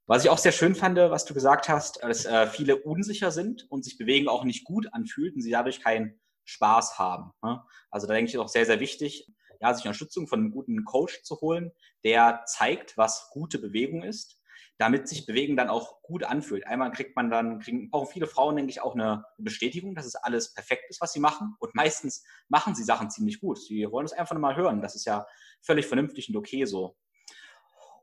Was 0.07 0.25
ich 0.25 0.31
auch 0.31 0.39
sehr 0.39 0.53
schön 0.53 0.75
fand, 0.75 0.99
was 0.99 1.25
du 1.25 1.35
gesagt 1.35 1.69
hast, 1.69 2.03
dass 2.03 2.25
äh, 2.27 2.47
viele 2.47 2.77
unsicher 2.77 3.31
sind 3.31 3.67
und 3.71 3.85
sich 3.85 3.97
bewegen 3.97 4.29
auch 4.29 4.45
nicht 4.45 4.65
gut 4.65 4.87
anfühlt 4.93 5.35
und 5.35 5.41
sie 5.41 5.51
dadurch 5.51 5.81
keinen 5.81 6.21
Spaß 6.45 6.99
haben. 6.99 7.33
Ne? 7.43 7.63
Also 7.91 8.07
da 8.07 8.15
denke 8.15 8.31
ich 8.31 8.39
auch 8.39 8.49
sehr, 8.49 8.67
sehr 8.67 8.81
wichtig, 8.81 9.27
ja, 9.61 9.73
sich 9.73 9.85
Unterstützung 9.87 10.27
von 10.27 10.41
einem 10.41 10.51
guten 10.51 10.85
Coach 10.85 11.23
zu 11.23 11.41
holen, 11.41 11.73
der 12.05 12.43
zeigt, 12.47 12.99
was 12.99 13.31
gute 13.31 13.59
Bewegung 13.59 14.03
ist 14.03 14.39
damit 14.79 15.09
sich 15.09 15.27
Bewegen 15.27 15.57
dann 15.57 15.69
auch 15.69 16.03
gut 16.03 16.25
anfühlt. 16.25 16.67
Einmal 16.67 16.91
kriegt 16.91 17.15
man 17.15 17.31
dann, 17.31 17.61
kriegen, 17.61 17.91
brauchen 17.91 18.09
viele 18.09 18.27
Frauen, 18.27 18.57
denke 18.57 18.71
ich, 18.71 18.81
auch 18.81 18.95
eine 18.95 19.25
Bestätigung, 19.39 19.95
dass 19.95 20.07
es 20.07 20.17
alles 20.17 20.53
perfekt 20.53 20.85
ist, 20.89 21.01
was 21.01 21.13
sie 21.13 21.21
machen. 21.21 21.55
Und 21.61 21.75
meistens 21.75 22.25
machen 22.49 22.75
sie 22.75 22.83
Sachen 22.83 23.11
ziemlich 23.11 23.41
gut. 23.41 23.59
Sie 23.59 23.87
wollen 23.91 24.07
es 24.07 24.13
einfach 24.13 24.35
nur 24.35 24.41
mal 24.41 24.57
hören. 24.57 24.83
Das 24.83 24.97
ist 24.97 25.07
ja 25.07 25.27
völlig 25.61 25.87
vernünftig 25.87 26.29
und 26.29 26.37
okay 26.37 26.65
so. 26.65 26.97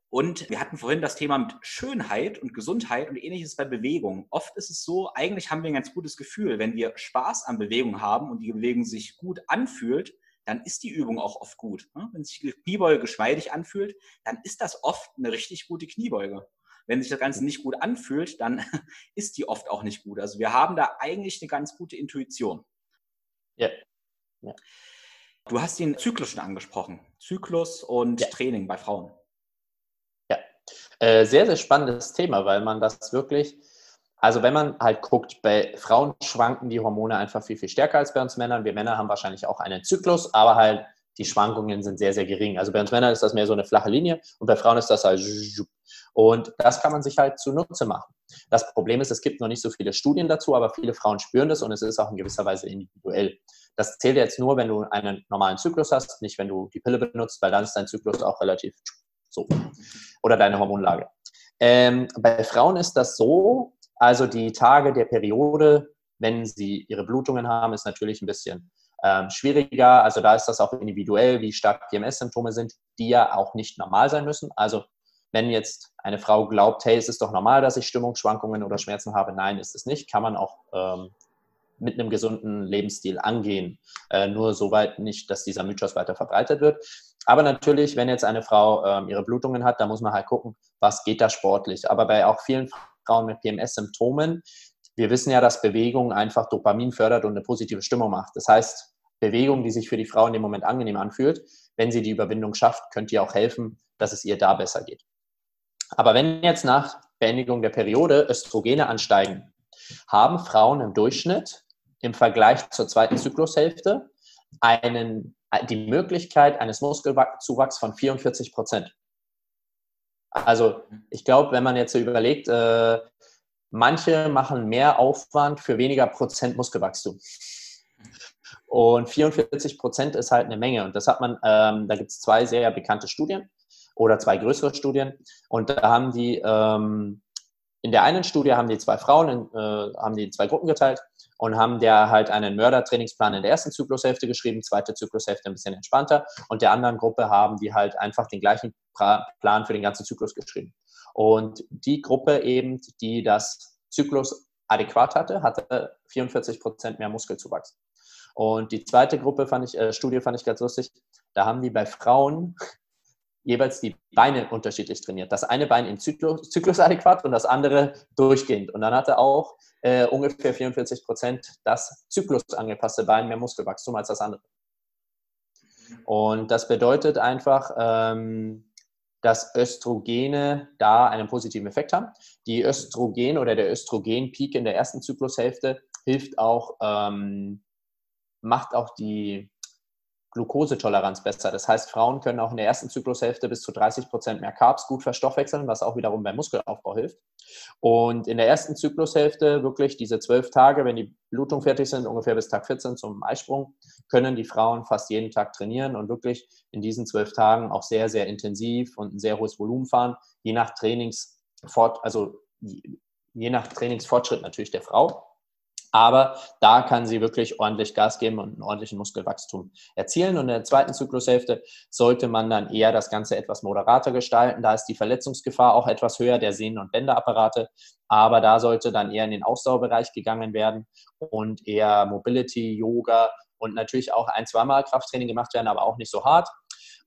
Und 0.10 0.50
wir 0.50 0.60
hatten 0.60 0.78
vorhin 0.78 1.02
das 1.02 1.16
Thema 1.16 1.38
mit 1.38 1.56
Schönheit 1.62 2.38
und 2.40 2.54
Gesundheit 2.54 3.10
und 3.10 3.16
ähnliches 3.16 3.56
bei 3.56 3.64
Bewegung. 3.64 4.28
Oft 4.30 4.58
ist 4.58 4.70
es 4.70 4.84
so, 4.84 5.14
eigentlich 5.14 5.52
haben 5.52 5.64
wir 5.64 5.70
ein 5.70 5.76
ganz 5.76 5.94
gutes 5.94 6.18
Gefühl, 6.18 6.60
wenn 6.60 6.76
wir 6.76 6.92
Spaß 6.96 7.46
an 7.46 7.58
Bewegung 7.58 8.02
haben 8.02 8.30
und 8.30 8.40
die 8.40 8.52
Bewegung 8.52 8.84
sich 8.84 9.16
gut 9.16 9.40
anfühlt, 9.48 10.14
dann 10.44 10.64
ist 10.66 10.84
die 10.84 10.90
Übung 10.90 11.18
auch 11.18 11.40
oft 11.40 11.58
gut. 11.58 11.90
Ne? 11.96 12.10
Wenn 12.12 12.26
sich 12.26 12.40
die 12.40 12.52
Kniebeuge 12.52 13.00
geschmeidig 13.00 13.54
anfühlt, 13.54 13.96
dann 14.26 14.40
ist 14.44 14.60
das 14.60 14.84
oft 14.84 15.12
eine 15.18 15.32
richtig 15.32 15.68
gute 15.68 15.88
Kniebeuge 15.88 16.46
wenn 16.88 17.02
sich 17.02 17.10
das 17.10 17.20
Ganze 17.20 17.44
nicht 17.44 17.64
gut 17.64 17.76
anfühlt, 17.82 18.40
dann 18.40 18.64
ist 19.16 19.38
die 19.38 19.48
oft 19.48 19.70
auch 19.70 19.84
nicht 19.84 20.04
gut. 20.04 20.20
Also 20.20 20.40
wir 20.40 20.54
haben 20.54 20.76
da 20.76 20.98
eigentlich 21.00 21.42
eine 21.42 21.50
ganz 21.50 21.78
gute 21.78 21.96
Intuition. 21.96 22.66
Ja. 23.58 23.70
ja. 24.42 24.54
Du 25.46 25.62
hast 25.62 25.80
den 25.80 25.98
Zyklus 25.98 26.30
schon 26.30 26.40
angesprochen. 26.40 27.00
Zyklus 27.20 27.84
und 27.84 28.22
ja. 28.22 28.28
Training 28.28 28.68
bei 28.68 28.78
Frauen. 28.78 29.12
Ja, 30.30 30.38
äh, 31.00 31.26
sehr, 31.26 31.46
sehr 31.46 31.58
spannendes 31.58 32.14
Thema, 32.14 32.46
weil 32.46 32.62
man 32.62 32.80
das 32.80 33.12
wirklich, 33.14 33.58
also 34.18 34.44
wenn 34.44 34.54
man 34.54 34.78
halt 34.80 35.02
guckt, 35.02 35.42
bei 35.42 35.76
Frauen 35.78 36.14
schwanken 36.24 36.70
die 36.70 36.80
Hormone 36.80 37.18
einfach 37.18 37.44
viel, 37.44 37.58
viel 37.58 37.70
stärker 37.70 37.98
als 37.98 38.14
bei 38.14 38.22
uns 38.22 38.38
Männern. 38.38 38.66
Wir 38.66 38.74
Männer 38.74 38.98
haben 38.98 39.10
wahrscheinlich 39.10 39.46
auch 39.46 39.60
einen 39.60 39.84
Zyklus, 39.84 40.34
aber 40.34 40.56
halt 40.56 40.86
die 41.18 41.26
Schwankungen 41.26 41.84
sind 41.84 41.98
sehr, 41.98 42.14
sehr 42.14 42.26
gering. 42.26 42.58
Also 42.58 42.72
bei 42.72 42.80
uns 42.80 42.92
Männern 42.92 43.12
ist 43.12 43.24
das 43.24 43.34
mehr 43.34 43.48
so 43.48 43.54
eine 43.54 43.66
flache 43.66 43.90
Linie 43.90 44.22
und 44.40 44.48
bei 44.48 44.56
Frauen 44.56 44.78
ist 44.78 44.88
das 44.88 45.04
halt 45.04 45.20
und 46.14 46.54
das 46.58 46.82
kann 46.82 46.92
man 46.92 47.04
sich 47.04 47.18
halt 47.18 47.40
zunutze 47.40 47.86
machen. 47.86 48.14
Das 48.50 48.74
Problem 48.74 49.02
ist, 49.02 49.12
es 49.12 49.22
gibt 49.22 49.42
noch 49.42 49.48
nicht 49.48 49.62
so 49.62 49.70
viele 49.70 49.94
Studien 49.94 50.28
dazu, 50.28 50.56
aber 50.56 50.70
viele 50.70 50.94
Frauen 50.94 51.20
spüren 51.20 51.50
das 51.50 51.62
und 51.62 51.72
es 51.72 51.82
ist 51.82 52.00
auch 52.00 52.12
in 52.12 52.18
gewisser 52.18 52.46
Weise 52.46 52.68
individuell. 52.68 53.38
Das 53.76 53.98
zählt 53.98 54.18
jetzt 54.18 54.40
nur, 54.40 54.58
wenn 54.58 54.68
du 54.68 54.82
einen 54.92 55.26
normalen 55.30 55.58
Zyklus 55.58 55.92
hast, 55.92 56.22
nicht 56.22 56.38
wenn 56.38 56.48
du 56.48 56.70
die 56.74 56.80
Pille 56.80 56.98
benutzt, 56.98 57.42
weil 57.42 57.52
dann 57.52 57.64
ist 57.64 57.74
dein 57.74 57.88
Zyklus 57.88 58.22
auch 58.22 58.40
relativ 58.42 58.76
so. 59.30 59.48
Oder 60.24 60.38
deine 60.38 60.60
Hormonlage. 60.60 61.08
Ähm, 61.60 62.08
bei 62.20 62.44
Frauen 62.44 62.76
ist 62.76 62.94
das 62.94 63.16
so, 63.16 63.74
also 63.96 64.28
die 64.28 64.52
Tage 64.52 64.94
der 64.94 65.06
Periode, 65.06 65.94
wenn 66.20 66.46
sie 66.46 66.86
ihre 66.90 67.06
Blutungen 67.06 67.48
haben, 67.48 67.74
ist 67.74 67.86
natürlich 67.86 68.22
ein 68.22 68.26
bisschen 68.26 68.72
ähm, 69.04 69.30
schwieriger. 69.30 70.04
Also 70.04 70.22
da 70.22 70.36
ist 70.36 70.46
das 70.46 70.60
auch 70.60 70.74
individuell, 70.74 71.42
wie 71.42 71.54
stark 71.54 71.90
PMS-Symptome 71.90 72.52
sind, 72.52 72.74
die 73.00 73.10
ja 73.10 73.36
auch 73.36 73.54
nicht 73.56 73.78
normal 73.78 74.10
sein 74.10 74.26
müssen. 74.26 74.50
Also 74.56 74.84
wenn 75.32 75.50
jetzt 75.50 75.94
eine 75.98 76.18
Frau 76.18 76.48
glaubt, 76.48 76.86
hey, 76.86 76.98
es 76.98 77.10
ist 77.10 77.22
doch 77.22 77.32
normal, 77.32 77.62
dass 77.62 77.78
ich 77.78 77.88
Stimmungsschwankungen 77.88 78.64
oder 78.64 78.78
Schmerzen 78.78 79.16
habe, 79.16 79.34
nein, 79.34 79.60
ist 79.60 79.76
es 79.76 79.86
nicht, 79.86 80.12
kann 80.12 80.24
man 80.24 80.36
auch 80.36 80.58
ähm, 80.74 81.12
mit 81.80 82.00
einem 82.00 82.10
gesunden 82.10 82.64
Lebensstil 82.64 83.18
angehen. 83.20 83.80
Äh, 84.10 84.28
nur 84.28 84.54
soweit 84.54 85.00
nicht, 85.00 85.30
dass 85.30 85.44
dieser 85.44 85.64
Mythos 85.64 85.96
weiter 85.96 86.16
verbreitet 86.16 86.62
wird. 86.62 86.86
Aber 87.26 87.44
natürlich, 87.44 87.96
wenn 87.96 88.10
jetzt 88.10 88.24
eine 88.24 88.44
Frau 88.44 88.86
ähm, 88.86 89.10
ihre 89.10 89.24
Blutungen 89.24 89.64
hat, 89.64 89.80
da 89.80 89.88
muss 89.88 90.02
man 90.02 90.14
halt 90.14 90.28
gucken, 90.28 90.56
was 90.80 91.04
geht 91.04 91.22
da 91.22 91.30
sportlich. 91.30 91.90
Aber 91.90 92.06
bei 92.06 92.26
auch 92.26 92.40
vielen 92.42 92.70
Frauen 93.06 93.26
mit 93.26 93.42
PMS-Symptomen, 93.42 94.42
wir 94.96 95.10
wissen 95.10 95.32
ja, 95.32 95.42
dass 95.42 95.62
Bewegung 95.62 96.12
einfach 96.12 96.50
Dopamin 96.50 96.92
fördert 96.92 97.26
und 97.26 97.32
eine 97.32 97.42
positive 97.42 97.82
Stimmung 97.82 98.12
macht. 98.12 98.32
Das 98.36 98.48
heißt, 98.48 98.94
Bewegung, 99.20 99.64
die 99.64 99.72
sich 99.72 99.88
für 99.88 99.98
die 99.98 100.06
Frau 100.06 100.28
in 100.28 100.34
dem 100.34 100.42
Moment 100.42 100.64
angenehm 100.64 100.98
anfühlt, 100.98 101.42
wenn 101.78 101.92
sie 101.92 102.02
die 102.02 102.10
Überwindung 102.10 102.54
schafft, 102.54 102.84
könnte 102.92 103.16
ihr 103.16 103.24
auch 103.24 103.34
helfen, 103.34 103.80
dass 103.98 104.14
es 104.14 104.26
ihr 104.26 104.38
da 104.38 104.54
besser 104.56 104.84
geht. 104.84 105.04
Aber 105.92 106.14
wenn 106.14 106.44
jetzt 106.44 106.66
nach 106.66 107.02
Beendigung 107.20 107.62
der 107.62 107.70
Periode 107.70 108.28
Östrogene 108.30 108.88
ansteigen, 108.88 109.54
haben 110.08 110.40
Frauen 110.40 110.82
im 110.82 110.94
Durchschnitt 110.94 111.64
im 112.00 112.14
Vergleich 112.14 112.70
zur 112.72 112.88
zweiten 112.88 113.18
Zyklushälfte 113.18 114.10
einen, 114.60 115.36
die 115.70 115.88
Möglichkeit 115.88 116.60
eines 116.60 116.82
Muskelzuwachs 116.82 117.78
von 117.78 117.94
44 117.94 118.54
Prozent. 118.54 118.96
Also 120.30 120.82
ich 121.10 121.26
glaube, 121.26 121.52
wenn 121.52 121.64
man 121.64 121.76
jetzt 121.76 121.92
so 121.92 122.00
überlegt, 122.00 122.48
äh, 122.48 123.00
manche 123.70 124.30
machen 124.30 124.68
mehr 124.68 124.98
Aufwand 124.98 125.60
für 125.60 125.78
weniger 125.78 126.08
Prozent 126.08 126.56
Muskelwachstum. 126.56 127.20
Und 128.66 129.10
44 129.10 129.78
Prozent 129.78 130.16
ist 130.16 130.32
halt 130.32 130.46
eine 130.46 130.58
Menge. 130.58 130.86
Und 130.86 130.96
das 130.96 131.08
hat 131.08 131.20
man, 131.20 131.38
ähm, 131.44 131.88
da 131.90 131.96
gibt 131.96 132.12
es 132.12 132.22
zwei 132.22 132.46
sehr 132.46 132.72
bekannte 132.72 133.10
Studien 133.10 133.50
oder 134.02 134.18
zwei 134.18 134.38
größere 134.38 134.74
Studien. 134.74 135.14
Und 135.48 135.70
da 135.70 135.84
haben 135.84 136.12
die, 136.12 136.42
ähm, 136.44 137.22
in 137.84 137.92
der 137.92 138.02
einen 138.02 138.24
Studie 138.24 138.54
haben 138.54 138.68
die 138.68 138.80
zwei 138.80 138.98
Frauen, 138.98 139.30
in, 139.30 139.40
äh, 139.54 139.94
haben 139.98 140.16
die 140.16 140.32
zwei 140.32 140.48
Gruppen 140.48 140.68
geteilt 140.68 141.00
und 141.38 141.56
haben 141.56 141.80
der 141.80 142.10
halt 142.10 142.32
einen 142.32 142.56
Mördertrainingsplan 142.56 143.36
in 143.36 143.44
der 143.44 143.52
ersten 143.52 143.72
Zyklushälfte 143.72 144.26
geschrieben, 144.26 144.64
zweite 144.64 144.96
Zyklushälfte 144.96 145.50
ein 145.50 145.54
bisschen 145.54 145.76
entspannter. 145.76 146.26
Und 146.50 146.64
der 146.64 146.72
anderen 146.72 146.98
Gruppe 146.98 147.30
haben 147.30 147.58
die 147.58 147.76
halt 147.76 147.98
einfach 148.00 148.26
den 148.28 148.42
gleichen 148.42 148.74
Plan 148.96 149.66
für 149.66 149.74
den 149.74 149.84
ganzen 149.84 150.04
Zyklus 150.04 150.34
geschrieben. 150.34 150.74
Und 151.14 151.64
die 151.70 152.02
Gruppe 152.02 152.42
eben, 152.42 152.82
die 153.02 153.22
das 153.22 153.78
Zyklus 153.90 154.48
adäquat 154.68 155.14
hatte, 155.14 155.44
hatte 155.44 155.96
44 156.08 156.60
Prozent 156.60 156.98
mehr 156.98 157.10
Muskelzuwachs. 157.10 157.78
Und 158.34 158.72
die 158.72 158.84
zweite 158.84 159.20
Gruppe 159.20 159.46
fand 159.46 159.66
ich, 159.66 159.78
äh, 159.78 159.94
Studie 159.94 160.22
fand 160.22 160.40
ich 160.40 160.46
ganz 160.46 160.60
lustig. 160.60 160.92
Da 161.34 161.46
haben 161.46 161.62
die 161.62 161.70
bei 161.70 161.86
Frauen 161.86 162.56
jeweils 163.44 163.82
die 163.82 163.96
Beine 164.14 164.50
unterschiedlich 164.50 165.02
trainiert. 165.02 165.32
Das 165.32 165.44
eine 165.44 165.68
Bein 165.68 165.86
im 165.88 166.00
Zyklus, 166.00 166.50
zyklusadäquat 166.50 167.26
und 167.26 167.32
das 167.32 167.46
andere 167.46 167.94
durchgehend. 168.16 168.72
Und 168.72 168.82
dann 168.82 168.94
hatte 168.94 169.18
auch 169.18 169.58
äh, 169.82 170.06
ungefähr 170.06 170.54
44 170.54 171.04
Prozent 171.04 171.48
das 171.64 172.06
zyklusangepasste 172.10 173.04
Bein 173.04 173.28
mehr 173.28 173.38
Muskelwachstum 173.38 173.96
als 173.96 174.10
das 174.10 174.22
andere. 174.22 174.42
Und 176.06 176.52
das 176.52 176.68
bedeutet 176.68 177.18
einfach, 177.18 177.72
ähm, 177.78 178.72
dass 179.22 179.54
Östrogene 179.56 180.70
da 180.78 181.08
einen 181.08 181.28
positiven 181.28 181.68
Effekt 181.68 181.94
haben. 181.94 182.08
Die 182.48 182.64
Östrogen 182.64 183.38
oder 183.38 183.56
der 183.56 183.72
Östrogenpeak 183.72 184.56
in 184.56 184.64
der 184.64 184.76
ersten 184.76 185.02
Zyklushälfte 185.02 185.82
hilft 186.06 186.40
auch, 186.40 186.78
ähm, 186.82 187.64
macht 188.42 188.74
auch 188.74 188.96
die 188.96 189.51
Glukosetoleranz 190.32 191.24
besser. 191.24 191.52
Das 191.52 191.68
heißt, 191.68 191.92
Frauen 191.92 192.22
können 192.22 192.40
auch 192.40 192.52
in 192.52 192.58
der 192.58 192.66
ersten 192.66 192.90
Zyklushälfte 192.90 193.50
bis 193.50 193.62
zu 193.62 193.72
30 193.72 194.10
Prozent 194.10 194.42
mehr 194.42 194.54
Carbs 194.54 194.88
gut 194.88 195.04
verstoffwechseln, 195.04 195.68
was 195.68 195.84
auch 195.84 195.98
wiederum 195.98 196.24
beim 196.24 196.38
Muskelaufbau 196.38 196.96
hilft. 196.96 197.18
Und 197.82 198.28
in 198.28 198.38
der 198.38 198.48
ersten 198.48 198.76
Zyklushälfte 198.76 199.62
wirklich 199.64 199.98
diese 199.98 200.20
zwölf 200.20 200.50
Tage, 200.50 200.86
wenn 200.86 200.96
die 200.96 201.16
Blutungen 201.30 201.64
fertig 201.64 201.90
sind, 201.90 202.08
ungefähr 202.08 202.36
bis 202.36 202.48
Tag 202.48 202.66
14 202.66 202.96
zum 202.96 203.22
Eisprung, 203.24 203.76
können 204.10 204.36
die 204.38 204.46
Frauen 204.46 204.86
fast 204.86 205.10
jeden 205.10 205.32
Tag 205.32 205.52
trainieren 205.52 205.98
und 205.98 206.08
wirklich 206.08 206.48
in 206.72 206.82
diesen 206.82 207.06
zwölf 207.06 207.34
Tagen 207.34 207.72
auch 207.72 207.84
sehr, 207.84 208.08
sehr 208.08 208.28
intensiv 208.28 208.98
und 208.98 209.14
ein 209.14 209.20
sehr 209.20 209.38
hohes 209.38 209.60
Volumen 209.60 209.86
fahren, 209.86 210.16
je 210.44 210.54
nach 210.54 210.74
Trainingsfort, 210.76 212.00
also 212.04 212.40
je 212.62 213.50
nach 213.50 213.68
Trainingsfortschritt 213.68 214.42
natürlich 214.42 214.72
der 214.72 214.82
Frau. 214.82 215.31
Aber 215.92 216.38
da 216.60 216.82
kann 216.82 217.06
sie 217.06 217.22
wirklich 217.22 217.60
ordentlich 217.60 217.94
Gas 217.94 218.20
geben 218.20 218.40
und 218.40 218.54
einen 218.54 218.62
ordentlichen 218.62 218.98
Muskelwachstum 218.98 219.72
erzielen. 219.96 220.38
Und 220.38 220.44
in 220.44 220.48
der 220.48 220.64
zweiten 220.64 220.94
Zyklushälfte 220.94 221.64
sollte 221.90 222.28
man 222.28 222.50
dann 222.50 222.70
eher 222.70 222.92
das 222.92 223.10
Ganze 223.10 223.38
etwas 223.38 223.64
moderater 223.64 224.12
gestalten. 224.12 224.62
Da 224.62 224.74
ist 224.74 224.86
die 224.86 224.96
Verletzungsgefahr 224.96 225.74
auch 225.76 225.88
etwas 225.88 226.20
höher 226.20 226.40
der 226.40 226.54
Sehnen- 226.54 226.80
und 226.80 226.92
Bänderapparate. 226.92 227.70
Aber 228.08 228.42
da 228.42 228.60
sollte 228.60 228.92
dann 228.92 229.12
eher 229.12 229.26
in 229.26 229.32
den 229.32 229.44
Ausdauerbereich 229.44 230.14
gegangen 230.14 230.54
werden 230.54 230.88
und 231.20 231.68
eher 231.68 232.06
Mobility, 232.06 232.74
Yoga 232.74 233.30
und 233.58 233.76
natürlich 233.76 234.14
auch 234.14 234.28
ein, 234.28 234.48
zweimal 234.48 234.84
Krafttraining 234.84 235.28
gemacht 235.28 235.54
werden, 235.54 235.68
aber 235.68 235.84
auch 235.84 235.98
nicht 235.98 236.12
so 236.12 236.26
hart. 236.26 236.50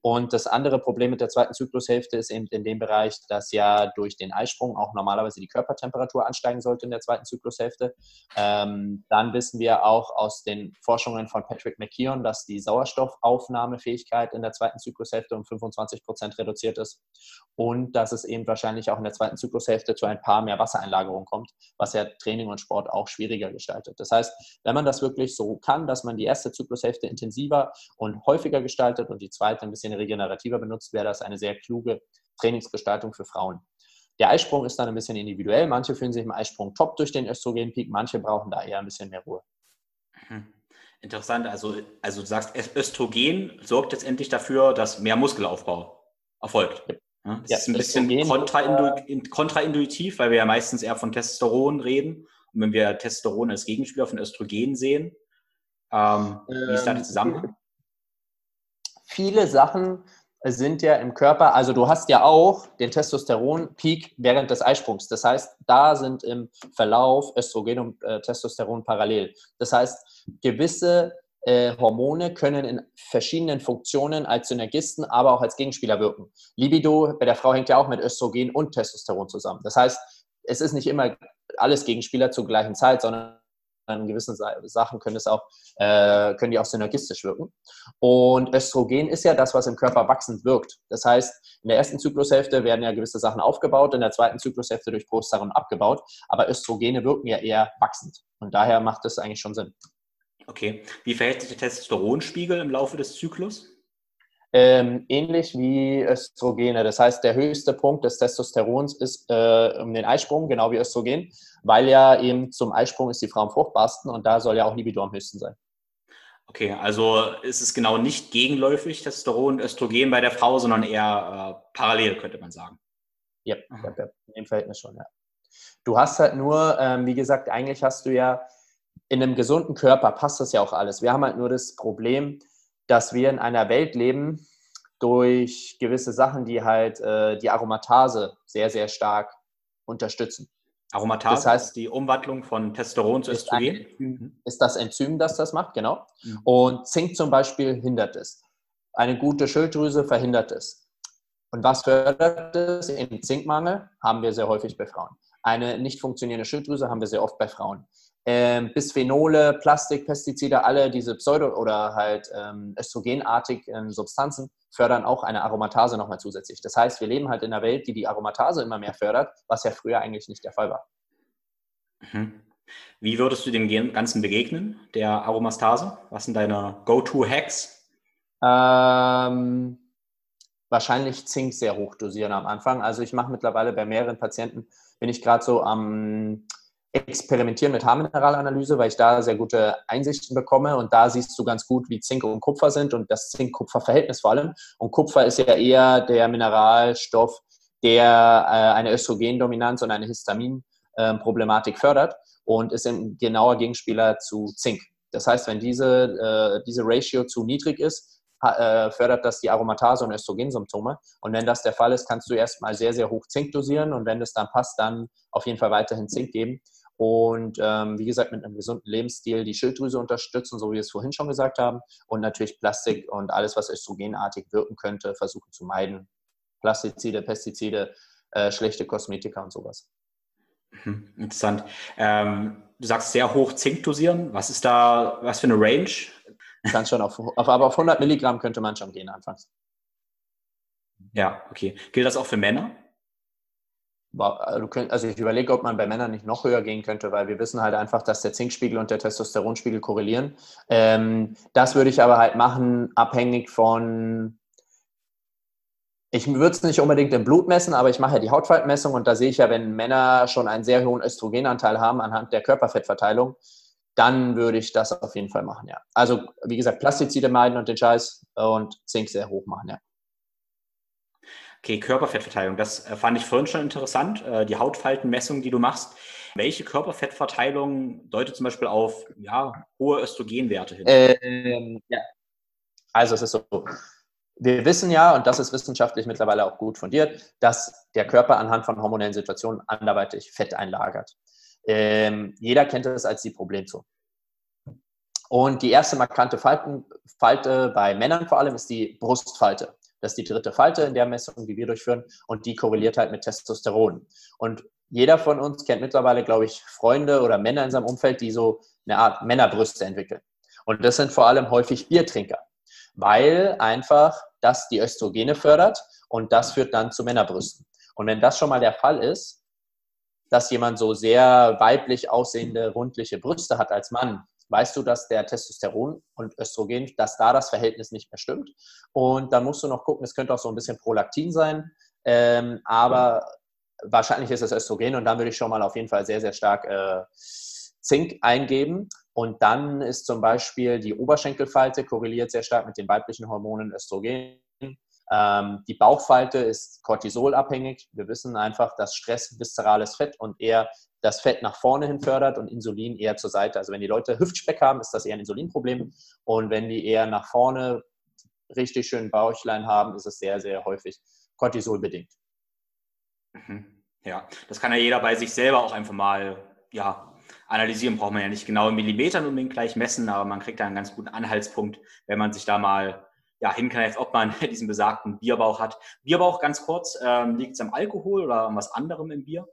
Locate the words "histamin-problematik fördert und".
200.07-202.73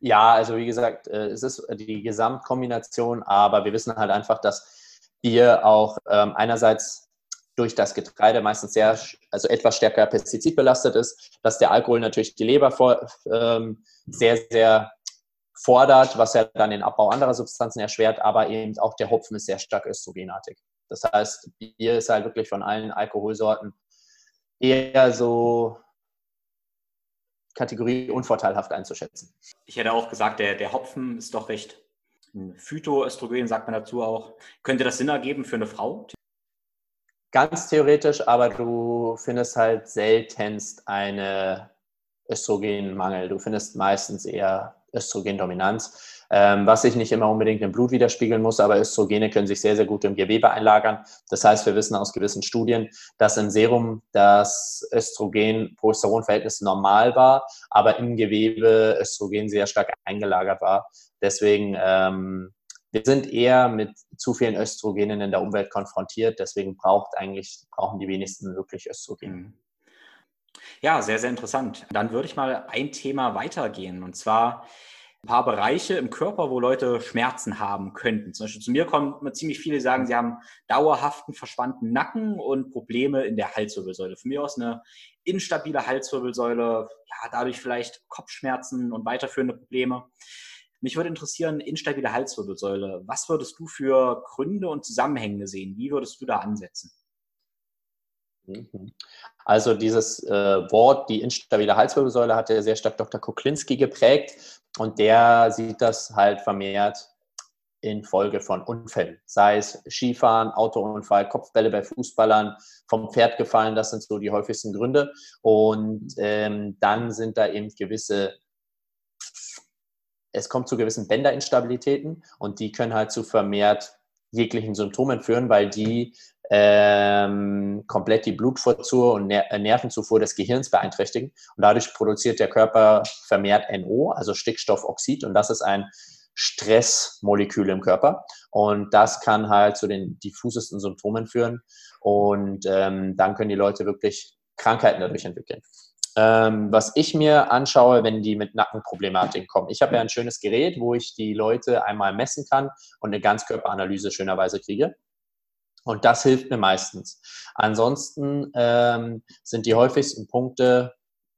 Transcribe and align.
Ja, 0.00 0.32
also 0.32 0.56
wie 0.56 0.64
gesagt, 0.64 1.08
äh, 1.08 1.26
es 1.26 1.42
ist 1.42 1.66
die 1.74 2.02
Gesamtkombination, 2.02 3.22
aber 3.22 3.64
wir 3.64 3.72
wissen 3.74 3.94
halt 3.94 4.10
einfach, 4.10 4.40
dass 4.40 5.10
Bier 5.20 5.66
auch 5.66 5.98
ähm, 6.08 6.34
einerseits 6.34 7.10
durch 7.56 7.74
das 7.74 7.92
Getreide 7.92 8.40
meistens 8.40 8.72
sehr, 8.72 8.98
also 9.30 9.48
etwas 9.48 9.76
stärker 9.76 10.06
pestizidbelastet 10.06 10.94
ist, 10.94 11.38
dass 11.42 11.58
der 11.58 11.72
Alkohol 11.72 12.00
natürlich 12.00 12.36
die 12.36 12.44
Leber 12.44 12.70
vor, 12.70 13.06
ähm, 13.30 13.84
sehr, 14.06 14.38
sehr 14.50 14.90
fordert, 15.54 16.16
was 16.16 16.32
ja 16.32 16.44
dann 16.44 16.70
den 16.70 16.82
Abbau 16.82 17.10
anderer 17.10 17.34
Substanzen 17.34 17.80
erschwert, 17.80 18.20
aber 18.20 18.48
eben 18.48 18.78
auch 18.78 18.94
der 18.94 19.10
Hopfen 19.10 19.36
ist 19.36 19.44
sehr 19.44 19.58
stark 19.58 19.84
östrogenartig. 19.84 20.56
Das 20.92 21.04
heißt, 21.04 21.50
Bier 21.58 21.96
ist 21.96 22.10
halt 22.10 22.26
wirklich 22.26 22.50
von 22.50 22.62
allen 22.62 22.90
Alkoholsorten 22.90 23.72
eher 24.60 25.10
so 25.10 25.78
Kategorie 27.54 28.10
unvorteilhaft 28.10 28.72
einzuschätzen. 28.72 29.34
Ich 29.64 29.76
hätte 29.76 29.92
auch 29.92 30.10
gesagt, 30.10 30.38
der, 30.38 30.54
der 30.54 30.72
Hopfen 30.72 31.16
ist 31.16 31.32
doch 31.34 31.48
recht 31.48 31.82
Phytoöstrogen, 32.56 33.48
sagt 33.48 33.68
man 33.68 33.72
dazu 33.72 34.02
auch. 34.02 34.34
Könnte 34.62 34.84
das 34.84 34.98
Sinn 34.98 35.08
ergeben 35.08 35.46
für 35.46 35.56
eine 35.56 35.66
Frau? 35.66 36.06
Ganz 37.30 37.70
theoretisch, 37.70 38.26
aber 38.28 38.50
du 38.50 39.16
findest 39.16 39.56
halt 39.56 39.88
seltenst 39.88 40.86
eine 40.86 41.70
Östrogenmangel. 42.28 43.30
Du 43.30 43.38
findest 43.38 43.76
meistens 43.76 44.26
eher 44.26 44.76
Östrogendominanz 44.92 46.11
was 46.32 46.82
sich 46.82 46.96
nicht 46.96 47.12
immer 47.12 47.30
unbedingt 47.30 47.60
im 47.60 47.72
Blut 47.72 47.90
widerspiegeln 47.90 48.40
muss, 48.40 48.58
aber 48.58 48.80
Östrogene 48.80 49.28
können 49.28 49.46
sich 49.46 49.60
sehr, 49.60 49.76
sehr 49.76 49.84
gut 49.84 50.04
im 50.04 50.16
Gewebe 50.16 50.50
einlagern. 50.50 51.04
Das 51.28 51.44
heißt, 51.44 51.66
wir 51.66 51.74
wissen 51.74 51.94
aus 51.94 52.12
gewissen 52.12 52.42
Studien, 52.42 52.88
dass 53.18 53.36
im 53.36 53.50
Serum 53.50 54.02
das 54.12 54.88
Östrogen-Progesteron-Verhältnis 54.92 56.62
normal 56.62 57.14
war, 57.14 57.46
aber 57.70 57.98
im 57.98 58.16
Gewebe 58.16 58.96
Östrogen 59.00 59.48
sehr 59.48 59.66
stark 59.66 59.92
eingelagert 60.04 60.62
war. 60.62 60.88
Deswegen 61.20 61.76
ähm, 61.78 62.52
wir 62.92 63.02
sind 63.04 63.32
eher 63.32 63.68
mit 63.68 63.90
zu 64.18 64.34
vielen 64.34 64.54
Östrogenen 64.54 65.22
in 65.22 65.30
der 65.30 65.40
Umwelt 65.40 65.70
konfrontiert, 65.70 66.38
deswegen 66.38 66.76
braucht 66.76 67.16
eigentlich, 67.16 67.64
brauchen 67.70 67.98
die 67.98 68.06
wenigsten 68.06 68.54
wirklich 68.54 68.88
Östrogen. 68.88 69.32
Mhm. 69.32 69.52
Ja, 70.82 71.00
sehr, 71.00 71.18
sehr 71.18 71.30
interessant. 71.30 71.86
Dann 71.90 72.12
würde 72.12 72.26
ich 72.26 72.36
mal 72.36 72.66
ein 72.68 72.92
Thema 72.92 73.34
weitergehen 73.34 74.02
und 74.02 74.14
zwar 74.14 74.66
ein 75.24 75.28
paar 75.28 75.44
Bereiche 75.44 75.94
im 75.94 76.10
Körper, 76.10 76.50
wo 76.50 76.58
Leute 76.58 77.00
Schmerzen 77.00 77.60
haben 77.60 77.92
könnten. 77.92 78.34
Zum 78.34 78.44
Beispiel 78.44 78.60
zu 78.60 78.72
mir 78.72 78.86
kommen 78.86 79.32
ziemlich 79.34 79.60
viele, 79.60 79.80
sagen, 79.80 80.04
sie 80.04 80.16
haben 80.16 80.38
dauerhaften 80.66 81.32
verspannten 81.32 81.92
Nacken 81.92 82.40
und 82.40 82.72
Probleme 82.72 83.24
in 83.24 83.36
der 83.36 83.54
Halswirbelsäule. 83.54 84.16
Von 84.16 84.30
mir 84.30 84.42
aus 84.42 84.58
eine 84.58 84.82
instabile 85.22 85.86
Halswirbelsäule, 85.86 86.88
ja, 86.88 87.28
dadurch 87.30 87.60
vielleicht 87.60 88.02
Kopfschmerzen 88.08 88.92
und 88.92 89.04
weiterführende 89.04 89.54
Probleme. 89.54 90.06
Mich 90.80 90.96
würde 90.96 91.10
interessieren, 91.10 91.60
instabile 91.60 92.12
Halswirbelsäule. 92.12 93.04
Was 93.06 93.28
würdest 93.28 93.56
du 93.60 93.68
für 93.68 94.24
Gründe 94.26 94.68
und 94.68 94.84
Zusammenhänge 94.84 95.46
sehen? 95.46 95.76
Wie 95.76 95.92
würdest 95.92 96.20
du 96.20 96.26
da 96.26 96.38
ansetzen? 96.38 96.90
Mhm. 98.46 98.92
Also 99.44 99.74
dieses 99.74 100.22
äh, 100.24 100.70
Wort, 100.70 101.08
die 101.08 101.20
instabile 101.20 101.76
Halswirbelsäule, 101.76 102.34
hat 102.34 102.50
ja 102.50 102.62
sehr 102.62 102.76
stark 102.76 102.96
Dr. 102.96 103.20
Kuklinski 103.20 103.76
geprägt 103.76 104.62
und 104.78 104.98
der 104.98 105.50
sieht 105.50 105.80
das 105.80 106.10
halt 106.10 106.40
vermehrt 106.40 106.96
in 107.82 108.04
Folge 108.04 108.40
von 108.40 108.62
Unfällen, 108.62 109.20
sei 109.26 109.56
es 109.56 109.82
Skifahren, 109.88 110.50
Autounfall, 110.52 111.28
Kopfbälle 111.28 111.68
bei 111.68 111.82
Fußballern, 111.82 112.56
vom 112.88 113.10
Pferd 113.10 113.36
gefallen, 113.36 113.74
das 113.74 113.90
sind 113.90 114.04
so 114.04 114.18
die 114.18 114.30
häufigsten 114.30 114.72
Gründe. 114.72 115.12
Und 115.42 116.14
ähm, 116.18 116.76
dann 116.78 117.10
sind 117.10 117.36
da 117.36 117.48
eben 117.48 117.68
gewisse, 117.76 118.34
es 120.30 120.48
kommt 120.48 120.68
zu 120.68 120.76
gewissen 120.76 121.08
Bänderinstabilitäten 121.08 122.22
und 122.38 122.60
die 122.60 122.70
können 122.70 122.94
halt 122.94 123.10
zu 123.10 123.24
vermehrt 123.24 123.98
jeglichen 124.32 124.74
Symptomen 124.74 125.22
führen, 125.22 125.48
weil 125.48 125.70
die 125.70 126.14
ähm, 126.50 127.84
komplett 127.86 128.26
die 128.26 128.32
Blutvorzuhr 128.32 129.14
und 129.14 129.26
Ner 129.26 129.44
Nervenzufuhr 129.58 130.20
des 130.20 130.34
Gehirns 130.34 130.70
beeinträchtigen. 130.70 131.30
Und 131.56 131.62
dadurch 131.62 131.94
produziert 131.94 132.40
der 132.40 132.48
Körper 132.48 133.02
vermehrt 133.26 133.66
NO, 133.70 134.10
also 134.10 134.34
Stickstoffoxid. 134.34 135.24
Und 135.24 135.34
das 135.34 135.50
ist 135.50 135.62
ein 135.62 135.88
Stressmolekül 136.34 137.68
im 137.70 137.80
Körper. 137.80 138.24
Und 138.50 138.92
das 138.92 139.20
kann 139.20 139.48
halt 139.48 139.76
zu 139.76 139.86
den 139.86 140.18
diffusesten 140.18 140.80
Symptomen 140.80 141.26
führen. 141.26 141.62
Und 142.00 142.66
ähm, 142.66 143.16
dann 143.16 143.34
können 143.34 143.50
die 143.50 143.54
Leute 143.54 143.86
wirklich 143.86 144.34
Krankheiten 144.56 145.00
dadurch 145.00 145.24
entwickeln. 145.24 145.60
Ähm, 146.16 146.70
was 146.70 146.92
ich 146.94 147.14
mir 147.14 147.50
anschaue, 147.50 148.04
wenn 148.04 148.22
die 148.22 148.36
mit 148.36 148.54
Nackenproblematiken 148.54 149.46
kommen. 149.46 149.70
Ich 149.70 149.80
habe 149.80 149.94
ja 149.94 150.00
ein 150.00 150.08
schönes 150.08 150.40
Gerät, 150.40 150.78
wo 150.78 150.94
ich 150.94 151.14
die 151.14 151.32
Leute 151.32 151.84
einmal 151.84 152.14
messen 152.14 152.44
kann 152.50 152.70
und 153.00 153.10
eine 153.10 153.20
Ganzkörperanalyse 153.20 154.10
schönerweise 154.10 154.60
kriege. 154.60 154.94
Und 155.84 156.04
das 156.04 156.22
hilft 156.22 156.50
mir 156.50 156.58
meistens. 156.58 157.20
Ansonsten 157.54 158.52
ähm, 158.54 159.22
sind 159.42 159.66
die 159.66 159.74
häufigsten 159.74 160.28
Punkte, 160.28 160.94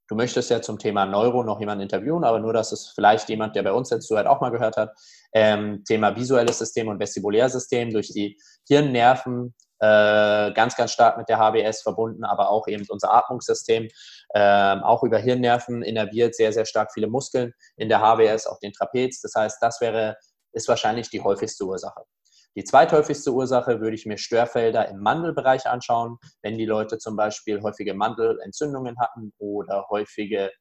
du 0.09 0.17
möchtest 0.17 0.51
ja 0.51 0.61
zum 0.61 0.79
Thema 0.79 1.07
Neuro 1.07 1.43
noch 1.45 1.61
jemanden 1.61 1.83
interviewen, 1.83 2.25
aber 2.25 2.41
nur, 2.41 2.53
dass 2.53 2.73
es 2.73 2.89
vielleicht 2.95 3.29
jemand, 3.29 3.57
der 3.57 3.63
bei 3.63 3.73
uns 3.73 3.91
jetzt 3.91 4.07
zuhört, 4.07 4.27
auch 4.27 4.41
mal 4.41 4.51
gehört 4.51 4.77
hat, 4.77 4.91
ähm, 5.33 5.83
Thema 5.85 6.15
visuelles 6.15 6.59
System 6.59 6.89
und 6.89 6.99
Vestibulärsystem 7.01 7.91
durch 7.91 8.09
die 8.09 8.39
Hirnnerven, 8.69 9.55
ganz, 9.81 10.77
ganz 10.77 10.93
stark 10.93 11.19
mit 11.19 11.29
der 11.29 11.39
HBS 11.39 11.83
verbunden, 11.83 12.25
aber 12.25 12.51
auch 12.51 12.69
eben 12.69 12.85
unser 12.89 13.13
Atmungssystem, 13.13 13.89
äh, 14.31 14.77
auch 14.81 15.03
über 15.03 15.19
Hirnnerven 15.19 15.83
innerviert 15.83 16.35
sehr, 16.35 16.53
sehr 16.53 16.65
stark 16.65 16.93
viele 16.93 17.09
Muskeln 17.09 17.53
in 17.77 17.89
der 17.89 18.01
HBS, 18.01 18.47
auch 18.47 18.59
den 18.61 18.73
Trapez. 18.73 19.21
Das 19.21 19.35
heißt, 19.37 19.59
das 19.61 19.81
wäre, 19.81 20.17
ist 20.53 20.69
wahrscheinlich 20.69 21.11
die 21.11 21.21
häufigste 21.21 21.65
Ursache. 21.65 22.03
Die 22.57 22.65
zweithäufigste 22.65 23.33
Ursache 23.33 23.81
würde 23.81 23.97
ich 23.97 24.07
mir 24.07 24.17
Störfelder 24.17 24.89
im 24.89 25.01
Mandelbereich 25.01 25.67
anschauen, 25.67 26.19
wenn 26.43 26.57
die 26.57 26.67
Leute 26.67 26.99
zum 26.99 27.17
Beispiel 27.17 27.61
häufige 27.63 27.95
Mandelentzündungen 27.95 28.97
hatten 29.01 29.33
oder 29.39 29.87
häufige 29.91 30.53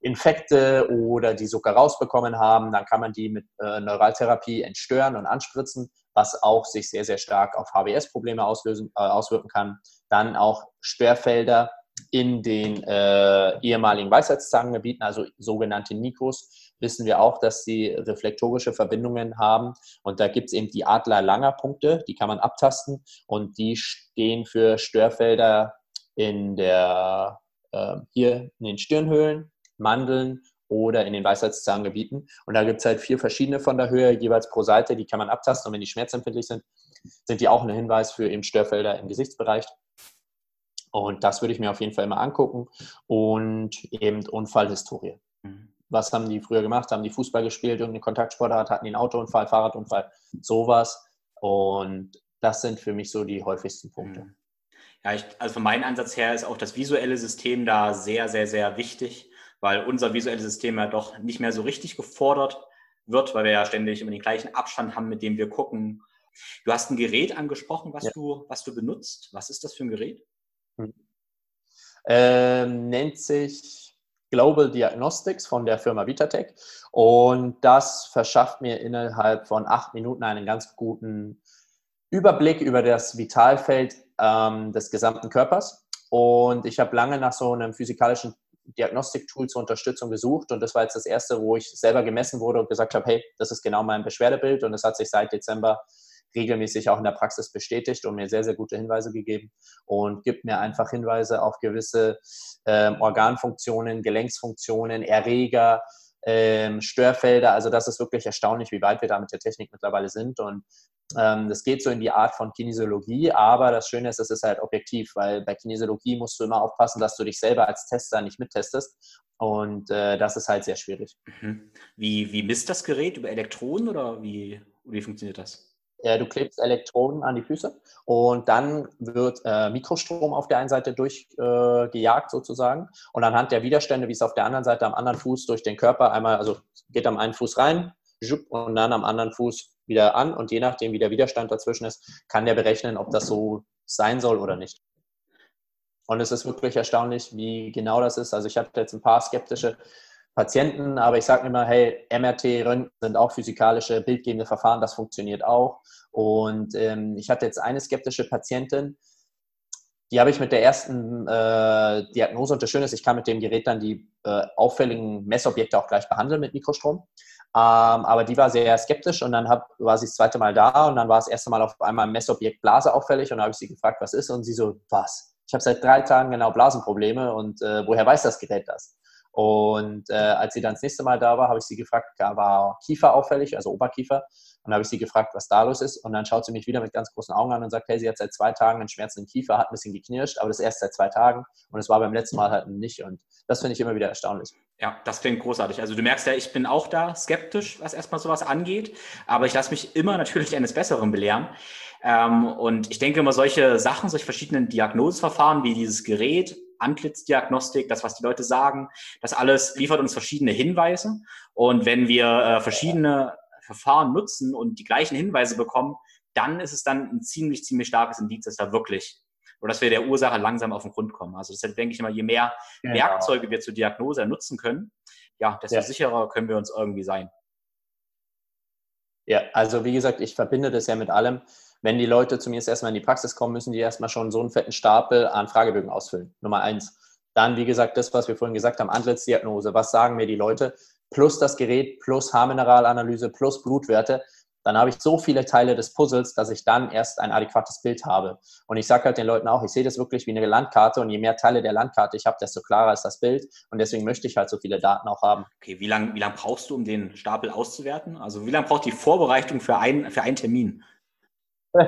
Infekte 0.00 0.88
oder 0.90 1.32
die 1.32 1.46
Zucker 1.46 1.72
rausbekommen 1.72 2.38
haben, 2.38 2.70
dann 2.70 2.84
kann 2.84 3.00
man 3.00 3.12
die 3.12 3.30
mit 3.30 3.46
äh, 3.58 3.80
Neuraltherapie 3.80 4.62
entstören 4.62 5.16
und 5.16 5.24
anspritzen, 5.24 5.90
was 6.16 6.42
auch 6.42 6.64
sich 6.64 6.90
sehr, 6.90 7.04
sehr 7.04 7.18
stark 7.18 7.56
auf 7.56 7.72
HBS-Probleme 7.72 8.42
äh, 8.42 8.90
auswirken 8.94 9.48
kann. 9.48 9.78
Dann 10.08 10.34
auch 10.34 10.64
Sperrfelder 10.80 11.70
in 12.10 12.42
den 12.42 12.82
äh, 12.84 13.60
ehemaligen 13.60 14.10
Weisheitszangengebieten, 14.10 15.02
also 15.02 15.24
sogenannte 15.38 15.94
Nikos, 15.94 16.72
wissen 16.80 17.06
wir 17.06 17.20
auch, 17.20 17.38
dass 17.38 17.64
sie 17.64 17.88
reflektorische 17.88 18.72
Verbindungen 18.72 19.38
haben. 19.38 19.74
Und 20.02 20.20
da 20.20 20.28
gibt 20.28 20.46
es 20.46 20.52
eben 20.52 20.68
die 20.68 20.84
Adler-Langer-Punkte, 20.84 22.04
die 22.06 22.14
kann 22.14 22.28
man 22.28 22.38
abtasten 22.38 23.04
und 23.26 23.56
die 23.58 23.76
stehen 23.76 24.46
für 24.46 24.78
Störfelder 24.78 25.74
in 26.14 26.56
der, 26.56 27.38
äh, 27.72 27.96
hier 28.12 28.50
in 28.58 28.66
den 28.66 28.78
Stirnhöhlen, 28.78 29.52
Mandeln 29.78 30.42
oder 30.68 31.04
in 31.06 31.12
den 31.12 31.24
Weisheitszahlengebieten. 31.24 32.28
Und 32.46 32.54
da 32.54 32.64
gibt 32.64 32.80
es 32.80 32.84
halt 32.84 33.00
vier 33.00 33.18
verschiedene 33.18 33.60
von 33.60 33.76
der 33.76 33.90
Höhe, 33.90 34.10
jeweils 34.12 34.48
pro 34.50 34.62
Seite, 34.62 34.96
die 34.96 35.06
kann 35.06 35.18
man 35.18 35.30
abtasten. 35.30 35.68
Und 35.68 35.74
wenn 35.74 35.80
die 35.80 35.86
schmerzempfindlich 35.86 36.46
sind, 36.46 36.64
sind 37.24 37.40
die 37.40 37.48
auch 37.48 37.62
ein 37.62 37.70
Hinweis 37.70 38.12
für 38.12 38.28
eben 38.28 38.42
Störfelder 38.42 38.98
im 38.98 39.08
Gesichtsbereich. 39.08 39.66
Und 40.90 41.24
das 41.24 41.42
würde 41.42 41.52
ich 41.52 41.60
mir 41.60 41.70
auf 41.70 41.80
jeden 41.80 41.92
Fall 41.92 42.04
immer 42.04 42.20
angucken. 42.20 42.68
Und 43.06 43.84
eben 43.92 44.26
Unfallhistorie. 44.28 45.20
Mhm. 45.42 45.72
Was 45.88 46.12
haben 46.12 46.28
die 46.28 46.40
früher 46.40 46.62
gemacht? 46.62 46.90
Haben 46.90 47.04
die 47.04 47.10
Fußball 47.10 47.44
gespielt, 47.44 47.80
irgendeine 47.80 48.00
Kontaktsportart, 48.00 48.70
hatten 48.70 48.84
die 48.84 48.88
einen 48.88 48.96
Autounfall, 48.96 49.46
Fahrradunfall, 49.46 50.10
sowas. 50.40 51.06
Und 51.40 52.12
das 52.40 52.62
sind 52.62 52.80
für 52.80 52.92
mich 52.92 53.10
so 53.10 53.24
die 53.24 53.44
häufigsten 53.44 53.92
Punkte. 53.92 54.20
Mhm. 54.22 54.36
Ja, 55.04 55.14
ich, 55.14 55.24
also 55.38 55.54
von 55.54 55.62
meinem 55.62 55.84
Ansatz 55.84 56.16
her 56.16 56.34
ist 56.34 56.44
auch 56.44 56.56
das 56.56 56.76
visuelle 56.76 57.16
System 57.16 57.64
da 57.64 57.94
sehr, 57.94 58.28
sehr, 58.28 58.48
sehr 58.48 58.76
wichtig, 58.76 59.30
weil 59.66 59.84
unser 59.84 60.14
visuelles 60.14 60.44
System 60.44 60.78
ja 60.78 60.86
doch 60.86 61.18
nicht 61.18 61.40
mehr 61.40 61.50
so 61.50 61.62
richtig 61.62 61.96
gefordert 61.96 62.56
wird, 63.06 63.34
weil 63.34 63.42
wir 63.42 63.50
ja 63.50 63.66
ständig 63.66 64.00
immer 64.00 64.12
den 64.12 64.20
gleichen 64.20 64.54
Abstand 64.54 64.94
haben, 64.94 65.08
mit 65.08 65.22
dem 65.22 65.36
wir 65.38 65.50
gucken. 65.50 66.04
Du 66.64 66.72
hast 66.72 66.92
ein 66.92 66.96
Gerät 66.96 67.36
angesprochen, 67.36 67.92
was, 67.92 68.04
ja. 68.04 68.10
du, 68.14 68.44
was 68.46 68.62
du 68.62 68.72
benutzt. 68.76 69.30
Was 69.32 69.50
ist 69.50 69.64
das 69.64 69.74
für 69.74 69.82
ein 69.82 69.88
Gerät? 69.88 70.24
Hm. 70.78 70.94
Ähm, 72.06 72.90
nennt 72.90 73.18
sich 73.18 73.98
Global 74.30 74.70
Diagnostics 74.70 75.48
von 75.48 75.66
der 75.66 75.80
Firma 75.80 76.06
Vitatech 76.06 76.54
und 76.92 77.56
das 77.64 78.06
verschafft 78.06 78.60
mir 78.60 78.80
innerhalb 78.80 79.48
von 79.48 79.66
acht 79.66 79.94
Minuten 79.94 80.22
einen 80.22 80.46
ganz 80.46 80.76
guten 80.76 81.42
Überblick 82.10 82.60
über 82.60 82.84
das 82.84 83.18
Vitalfeld 83.18 83.96
ähm, 84.20 84.70
des 84.70 84.92
gesamten 84.92 85.28
Körpers. 85.28 85.88
Und 86.08 86.66
ich 86.66 86.78
habe 86.78 86.94
lange 86.94 87.18
nach 87.18 87.32
so 87.32 87.52
einem 87.52 87.74
physikalischen 87.74 88.36
Diagnostiktool 88.78 89.46
zur 89.46 89.60
Unterstützung 89.60 90.10
gesucht 90.10 90.52
und 90.52 90.60
das 90.60 90.74
war 90.74 90.82
jetzt 90.82 90.96
das 90.96 91.06
erste, 91.06 91.40
wo 91.40 91.56
ich 91.56 91.70
selber 91.70 92.02
gemessen 92.02 92.40
wurde 92.40 92.60
und 92.60 92.68
gesagt 92.68 92.94
habe, 92.94 93.04
hey, 93.06 93.24
das 93.38 93.50
ist 93.50 93.62
genau 93.62 93.82
mein 93.82 94.04
Beschwerdebild 94.04 94.64
und 94.64 94.74
es 94.74 94.82
hat 94.82 94.96
sich 94.96 95.08
seit 95.08 95.32
Dezember 95.32 95.80
regelmäßig 96.34 96.88
auch 96.90 96.98
in 96.98 97.04
der 97.04 97.12
Praxis 97.12 97.50
bestätigt 97.50 98.04
und 98.04 98.14
mir 98.14 98.28
sehr, 98.28 98.44
sehr 98.44 98.54
gute 98.54 98.76
Hinweise 98.76 99.10
gegeben 99.12 99.50
und 99.86 100.22
gibt 100.22 100.44
mir 100.44 100.58
einfach 100.58 100.90
Hinweise 100.90 101.42
auf 101.42 101.58
gewisse 101.60 102.18
äh, 102.64 102.92
Organfunktionen, 103.00 104.02
Gelenksfunktionen, 104.02 105.02
Erreger, 105.02 105.82
ähm, 106.26 106.80
Störfelder. 106.80 107.52
Also 107.52 107.70
das 107.70 107.88
ist 107.88 108.00
wirklich 108.00 108.26
erstaunlich, 108.26 108.70
wie 108.72 108.82
weit 108.82 109.00
wir 109.00 109.08
da 109.08 109.18
mit 109.18 109.32
der 109.32 109.38
Technik 109.38 109.70
mittlerweile 109.72 110.08
sind. 110.08 110.38
Und 110.40 110.54
ähm, 110.54 110.64
das 111.14 111.62
geht 111.62 111.82
so 111.82 111.90
in 111.90 112.00
die 112.00 112.10
Art 112.10 112.34
von 112.34 112.52
Kinesiologie, 112.52 113.30
aber 113.30 113.70
das 113.70 113.88
Schöne 113.88 114.08
ist, 114.08 114.18
es 114.18 114.30
ist 114.30 114.42
halt 114.42 114.60
objektiv, 114.60 115.12
weil 115.14 115.42
bei 115.42 115.54
Kinesiologie 115.54 116.16
musst 116.16 116.40
du 116.40 116.44
immer 116.44 116.60
aufpassen, 116.60 117.00
dass 117.00 117.16
du 117.16 117.24
dich 117.24 117.38
selber 117.38 117.68
als 117.68 117.86
Tester 117.86 118.20
nicht 118.22 118.40
mittestest. 118.40 119.22
Und 119.38 119.90
äh, 119.90 120.16
das 120.16 120.36
ist 120.36 120.48
halt 120.48 120.64
sehr 120.64 120.76
schwierig. 120.76 121.16
Mhm. 121.40 121.70
Wie, 121.96 122.32
wie 122.32 122.42
misst 122.42 122.68
das 122.70 122.84
Gerät? 122.84 123.18
Über 123.18 123.28
Elektronen 123.28 123.88
oder 123.88 124.22
wie, 124.22 124.60
wie 124.84 125.02
funktioniert 125.02 125.38
das? 125.38 125.76
Ja, 126.02 126.18
du 126.18 126.26
klebst 126.26 126.60
Elektronen 126.60 127.22
an 127.22 127.36
die 127.36 127.42
Füße 127.42 127.80
und 128.04 128.48
dann 128.48 128.86
wird 128.98 129.40
äh, 129.44 129.70
Mikrostrom 129.70 130.34
auf 130.34 130.46
der 130.46 130.58
einen 130.58 130.68
Seite 130.68 130.92
durchgejagt 130.92 132.26
äh, 132.26 132.30
sozusagen 132.30 132.88
und 133.12 133.24
anhand 133.24 133.50
der 133.50 133.62
Widerstände, 133.62 134.06
wie 134.06 134.12
es 134.12 134.20
auf 134.20 134.34
der 134.34 134.44
anderen 134.44 134.64
Seite 134.64 134.84
am 134.84 134.94
anderen 134.94 135.18
Fuß 135.18 135.46
durch 135.46 135.62
den 135.62 135.76
Körper 135.76 136.12
einmal, 136.12 136.36
also 136.36 136.58
geht 136.90 137.06
am 137.06 137.16
einen 137.16 137.32
Fuß 137.32 137.56
rein 137.56 137.92
und 138.50 138.76
dann 138.76 138.92
am 138.92 139.04
anderen 139.04 139.32
Fuß 139.32 139.75
wieder 139.86 140.14
an 140.14 140.34
und 140.34 140.50
je 140.50 140.60
nachdem, 140.60 140.92
wie 140.92 140.98
der 140.98 141.10
Widerstand 141.10 141.50
dazwischen 141.50 141.84
ist, 141.84 142.24
kann 142.28 142.46
der 142.46 142.54
berechnen, 142.54 142.96
ob 142.96 143.10
das 143.10 143.26
so 143.26 143.64
sein 143.84 144.20
soll 144.20 144.38
oder 144.38 144.56
nicht. 144.56 144.80
Und 146.06 146.20
es 146.20 146.32
ist 146.32 146.44
wirklich 146.44 146.76
erstaunlich, 146.76 147.36
wie 147.36 147.72
genau 147.72 148.00
das 148.00 148.16
ist. 148.16 148.32
Also 148.32 148.46
ich 148.46 148.56
hatte 148.56 148.80
jetzt 148.80 148.92
ein 148.92 149.00
paar 149.00 149.20
skeptische 149.20 149.76
Patienten, 150.34 150.98
aber 150.98 151.18
ich 151.18 151.24
sage 151.24 151.46
immer, 151.46 151.64
hey, 151.64 152.06
MRT, 152.12 152.44
Röntgen 152.66 152.90
sind 153.00 153.16
auch 153.16 153.32
physikalische, 153.32 154.02
bildgebende 154.02 154.46
Verfahren, 154.46 154.80
das 154.80 154.94
funktioniert 154.94 155.42
auch. 155.42 155.80
Und 156.10 156.74
ähm, 156.74 157.16
ich 157.16 157.30
hatte 157.30 157.46
jetzt 157.46 157.58
eine 157.58 157.80
skeptische 157.80 158.28
Patientin, 158.28 158.96
die 160.12 160.20
habe 160.20 160.30
ich 160.30 160.38
mit 160.38 160.52
der 160.52 160.62
ersten 160.62 161.26
äh, 161.26 162.04
Diagnose, 162.12 162.52
und 162.52 162.62
das 162.62 162.70
Schöne 162.70 162.84
ist, 162.84 162.92
ich 162.92 163.02
kann 163.02 163.16
mit 163.16 163.26
dem 163.26 163.40
Gerät 163.40 163.66
dann 163.66 163.80
die 163.80 164.08
äh, 164.24 164.46
auffälligen 164.56 165.24
Messobjekte 165.24 165.78
auch 165.78 165.88
gleich 165.88 166.08
behandeln 166.08 166.40
mit 166.40 166.54
Mikrostrom. 166.54 167.04
Ähm, 167.56 168.04
aber 168.04 168.24
die 168.24 168.36
war 168.36 168.50
sehr 168.50 168.76
skeptisch 168.76 169.22
und 169.22 169.32
dann 169.32 169.48
hab, 169.48 169.70
war 169.78 169.96
sie 169.96 170.04
das 170.04 170.14
zweite 170.14 170.36
Mal 170.36 170.52
da 170.52 170.88
und 170.88 170.96
dann 170.96 171.08
war 171.08 171.16
das 171.16 171.28
erste 171.28 171.48
Mal 171.48 171.62
auf 171.62 171.80
einmal 171.80 172.06
ein 172.06 172.12
Messobjekt 172.12 172.60
Blase 172.60 172.92
auffällig 172.92 173.32
und 173.32 173.38
dann 173.38 173.44
habe 173.44 173.52
ich 173.52 173.56
sie 173.56 173.68
gefragt, 173.68 174.02
was 174.02 174.12
ist? 174.12 174.28
Und 174.28 174.44
sie 174.44 174.52
so, 174.52 174.78
was? 174.90 175.34
Ich 175.46 175.54
habe 175.54 175.62
seit 175.62 175.82
drei 175.82 176.02
Tagen 176.02 176.30
genau 176.30 176.50
Blasenprobleme 176.50 177.32
und 177.32 177.62
äh, 177.62 177.86
woher 177.86 178.04
weiß 178.04 178.24
das 178.24 178.38
Gerät 178.38 178.68
das? 178.68 178.94
Und 179.32 180.10
äh, 180.10 180.14
als 180.14 180.52
sie 180.52 180.60
dann 180.60 180.74
das 180.74 180.82
nächste 180.82 181.02
Mal 181.02 181.18
da 181.18 181.38
war, 181.38 181.48
habe 181.48 181.58
ich 181.58 181.64
sie 181.64 181.76
gefragt, 181.76 182.18
war 182.18 182.78
Kiefer 182.84 183.14
auffällig, 183.14 183.56
also 183.56 183.70
Oberkiefer. 183.70 184.24
Und 184.64 184.72
habe 184.72 184.82
ich 184.82 184.88
sie 184.88 184.98
gefragt, 184.98 185.34
was 185.34 185.48
da 185.48 185.62
los 185.62 185.80
ist. 185.80 185.98
Und 186.04 186.12
dann 186.12 186.26
schaut 186.26 186.44
sie 186.44 186.52
mich 186.52 186.66
wieder 186.66 186.80
mit 186.80 186.92
ganz 186.92 187.12
großen 187.14 187.34
Augen 187.34 187.52
an 187.52 187.62
und 187.62 187.70
sagt, 187.70 187.86
hey, 187.88 187.98
sie 187.98 188.08
hat 188.08 188.18
seit 188.18 188.34
zwei 188.34 188.52
Tagen 188.52 188.80
einen 188.80 188.88
schmerzenden 188.88 189.30
Kiefer, 189.30 189.56
hat 189.58 189.68
ein 189.68 189.72
bisschen 189.74 189.92
geknirscht, 189.92 190.38
aber 190.38 190.48
das 190.48 190.58
erst 190.58 190.80
seit 190.80 190.92
zwei 190.92 191.08
Tagen. 191.08 191.44
Und 191.70 191.80
es 191.80 191.88
war 191.88 192.00
beim 192.00 192.12
letzten 192.12 192.36
Mal 192.36 192.50
halt 192.50 192.66
nicht. 192.68 193.02
Und 193.04 193.20
das 193.46 193.60
finde 193.60 193.74
ich 193.74 193.80
immer 193.80 193.94
wieder 193.94 194.08
erstaunlich. 194.08 194.52
Ja, 194.78 195.00
das 195.04 195.22
klingt 195.22 195.40
großartig. 195.40 195.80
Also 195.80 195.94
du 195.94 196.02
merkst 196.02 196.26
ja, 196.26 196.34
ich 196.34 196.52
bin 196.52 196.66
auch 196.66 196.86
da 196.88 197.14
skeptisch, 197.14 197.80
was 197.80 197.94
erstmal 197.94 198.20
sowas 198.20 198.42
angeht. 198.42 198.94
Aber 199.26 199.46
ich 199.46 199.54
lasse 199.54 199.70
mich 199.70 199.96
immer 199.96 200.18
natürlich 200.18 200.54
eines 200.54 200.74
Besseren 200.74 201.10
belehren. 201.10 201.48
Ähm, 202.02 202.46
und 202.46 202.90
ich 202.90 202.98
denke 202.98 203.20
immer, 203.20 203.32
solche 203.32 203.78
Sachen, 203.78 204.10
solche 204.10 204.26
verschiedenen 204.26 204.68
Diagnoseverfahren 204.68 205.64
wie 205.64 205.74
dieses 205.74 206.04
Gerät, 206.04 206.56
Antlitzdiagnostik, 206.78 207.88
das, 207.88 208.04
was 208.04 208.16
die 208.16 208.22
Leute 208.22 208.44
sagen, 208.44 208.88
das 209.22 209.32
alles 209.32 209.76
liefert 209.76 209.98
uns 209.98 210.12
verschiedene 210.12 210.52
Hinweise. 210.52 211.20
Und 211.54 211.86
wenn 211.86 212.06
wir 212.06 212.26
äh, 212.26 212.60
verschiedene 212.60 213.34
Verfahren 213.62 214.12
nutzen 214.12 214.54
und 214.54 214.78
die 214.78 214.84
gleichen 214.84 215.16
Hinweise 215.16 215.56
bekommen, 215.56 215.96
dann 216.34 216.60
ist 216.60 216.74
es 216.74 216.82
dann 216.82 217.10
ein 217.10 217.22
ziemlich, 217.22 217.64
ziemlich 217.64 217.88
starkes 217.88 218.18
Indiz, 218.18 218.44
dass 218.44 218.56
da 218.56 218.72
wirklich 218.72 219.22
oder 219.66 219.72
dass 219.72 219.80
wir 219.82 219.90
der 219.90 220.06
Ursache 220.06 220.38
langsam 220.38 220.72
auf 220.72 220.82
den 220.82 220.92
Grund 220.92 221.12
kommen. 221.12 221.36
Also 221.36 221.52
deshalb 221.52 221.76
denke 221.76 221.92
ich 221.94 222.00
immer, 222.00 222.08
je 222.08 222.22
mehr 222.22 222.52
genau. 222.82 222.94
Werkzeuge 222.94 223.50
wir 223.50 223.60
zur 223.60 223.74
Diagnose 223.74 224.26
nutzen 224.26 224.56
können, 224.56 224.90
ja, 225.38 225.58
desto 225.62 225.76
ja. 225.76 225.82
sicherer 225.82 226.28
können 226.28 226.48
wir 226.48 226.56
uns 226.56 226.72
irgendwie 226.74 227.02
sein. 227.02 227.30
Ja, 229.26 229.42
also 229.52 229.84
wie 229.84 229.92
gesagt, 229.92 230.20
ich 230.20 230.34
verbinde 230.34 230.70
das 230.70 230.86
ja 230.86 230.94
mit 230.94 231.10
allem 231.10 231.42
wenn 231.86 231.98
die 231.98 232.06
Leute 232.06 232.40
zu 232.40 232.50
mir 232.50 232.56
jetzt 232.56 232.68
erstmal 232.68 232.90
in 232.90 232.96
die 232.96 233.04
Praxis 233.04 233.36
kommen, 233.36 233.52
müssen 233.52 233.72
die 233.72 233.78
erstmal 233.78 234.08
schon 234.08 234.32
so 234.32 234.40
einen 234.40 234.50
fetten 234.50 234.72
Stapel 234.72 235.26
an 235.28 235.46
Fragebögen 235.46 235.88
ausfüllen. 235.88 236.34
Nummer 236.40 236.60
eins. 236.62 236.98
Dann, 237.34 237.56
wie 237.56 237.64
gesagt, 237.64 237.96
das, 237.96 238.12
was 238.12 238.28
wir 238.28 238.36
vorhin 238.36 238.54
gesagt 238.54 238.80
haben, 238.80 238.90
Antlitzdiagnose. 238.90 239.72
Was 239.72 239.90
sagen 239.90 240.16
mir 240.16 240.26
die 240.26 240.34
Leute? 240.34 240.74
Plus 241.10 241.38
das 241.38 241.56
Gerät, 241.56 242.00
plus 242.00 242.32
Haarmineralanalyse, 242.32 243.28
plus 243.28 243.62
Blutwerte. 243.62 244.24
Dann 244.66 244.76
habe 244.76 244.90
ich 244.90 244.96
so 244.98 245.16
viele 245.16 245.44
Teile 245.44 245.76
des 245.76 245.94
Puzzles, 245.94 246.34
dass 246.34 246.50
ich 246.50 246.64
dann 246.64 246.90
erst 246.90 247.20
ein 247.20 247.30
adäquates 247.30 247.82
Bild 247.82 248.04
habe. 248.04 248.40
Und 248.66 248.78
ich 248.78 248.88
sage 248.88 249.04
halt 249.04 249.16
den 249.16 249.24
Leuten 249.24 249.46
auch, 249.46 249.62
ich 249.62 249.70
sehe 249.70 249.84
das 249.84 249.96
wirklich 249.96 250.26
wie 250.26 250.32
eine 250.32 250.44
Landkarte 250.44 251.00
und 251.00 251.08
je 251.08 251.18
mehr 251.18 251.36
Teile 251.36 251.62
der 251.62 251.72
Landkarte 251.72 252.16
ich 252.16 252.26
habe, 252.26 252.36
desto 252.40 252.62
klarer 252.62 252.92
ist 252.92 253.02
das 253.02 253.20
Bild. 253.20 253.46
Und 253.70 253.78
deswegen 253.78 254.02
möchte 254.02 254.26
ich 254.26 254.36
halt 254.36 254.50
so 254.50 254.58
viele 254.58 254.80
Daten 254.80 255.06
auch 255.06 255.22
haben. 255.22 255.44
Okay, 255.62 255.78
wie 255.78 255.86
lange 255.86 256.14
wie 256.14 256.18
lang 256.18 256.34
brauchst 256.34 256.68
du, 256.68 256.74
um 256.74 256.84
den 256.84 257.16
Stapel 257.16 257.50
auszuwerten? 257.50 258.16
Also 258.16 258.44
wie 258.44 258.50
lange 258.50 258.66
braucht 258.66 258.86
die 258.86 258.90
Vorbereitung 258.90 259.60
für, 259.60 259.78
ein, 259.78 260.10
für 260.10 260.22
einen 260.22 260.34
Termin? 260.34 260.82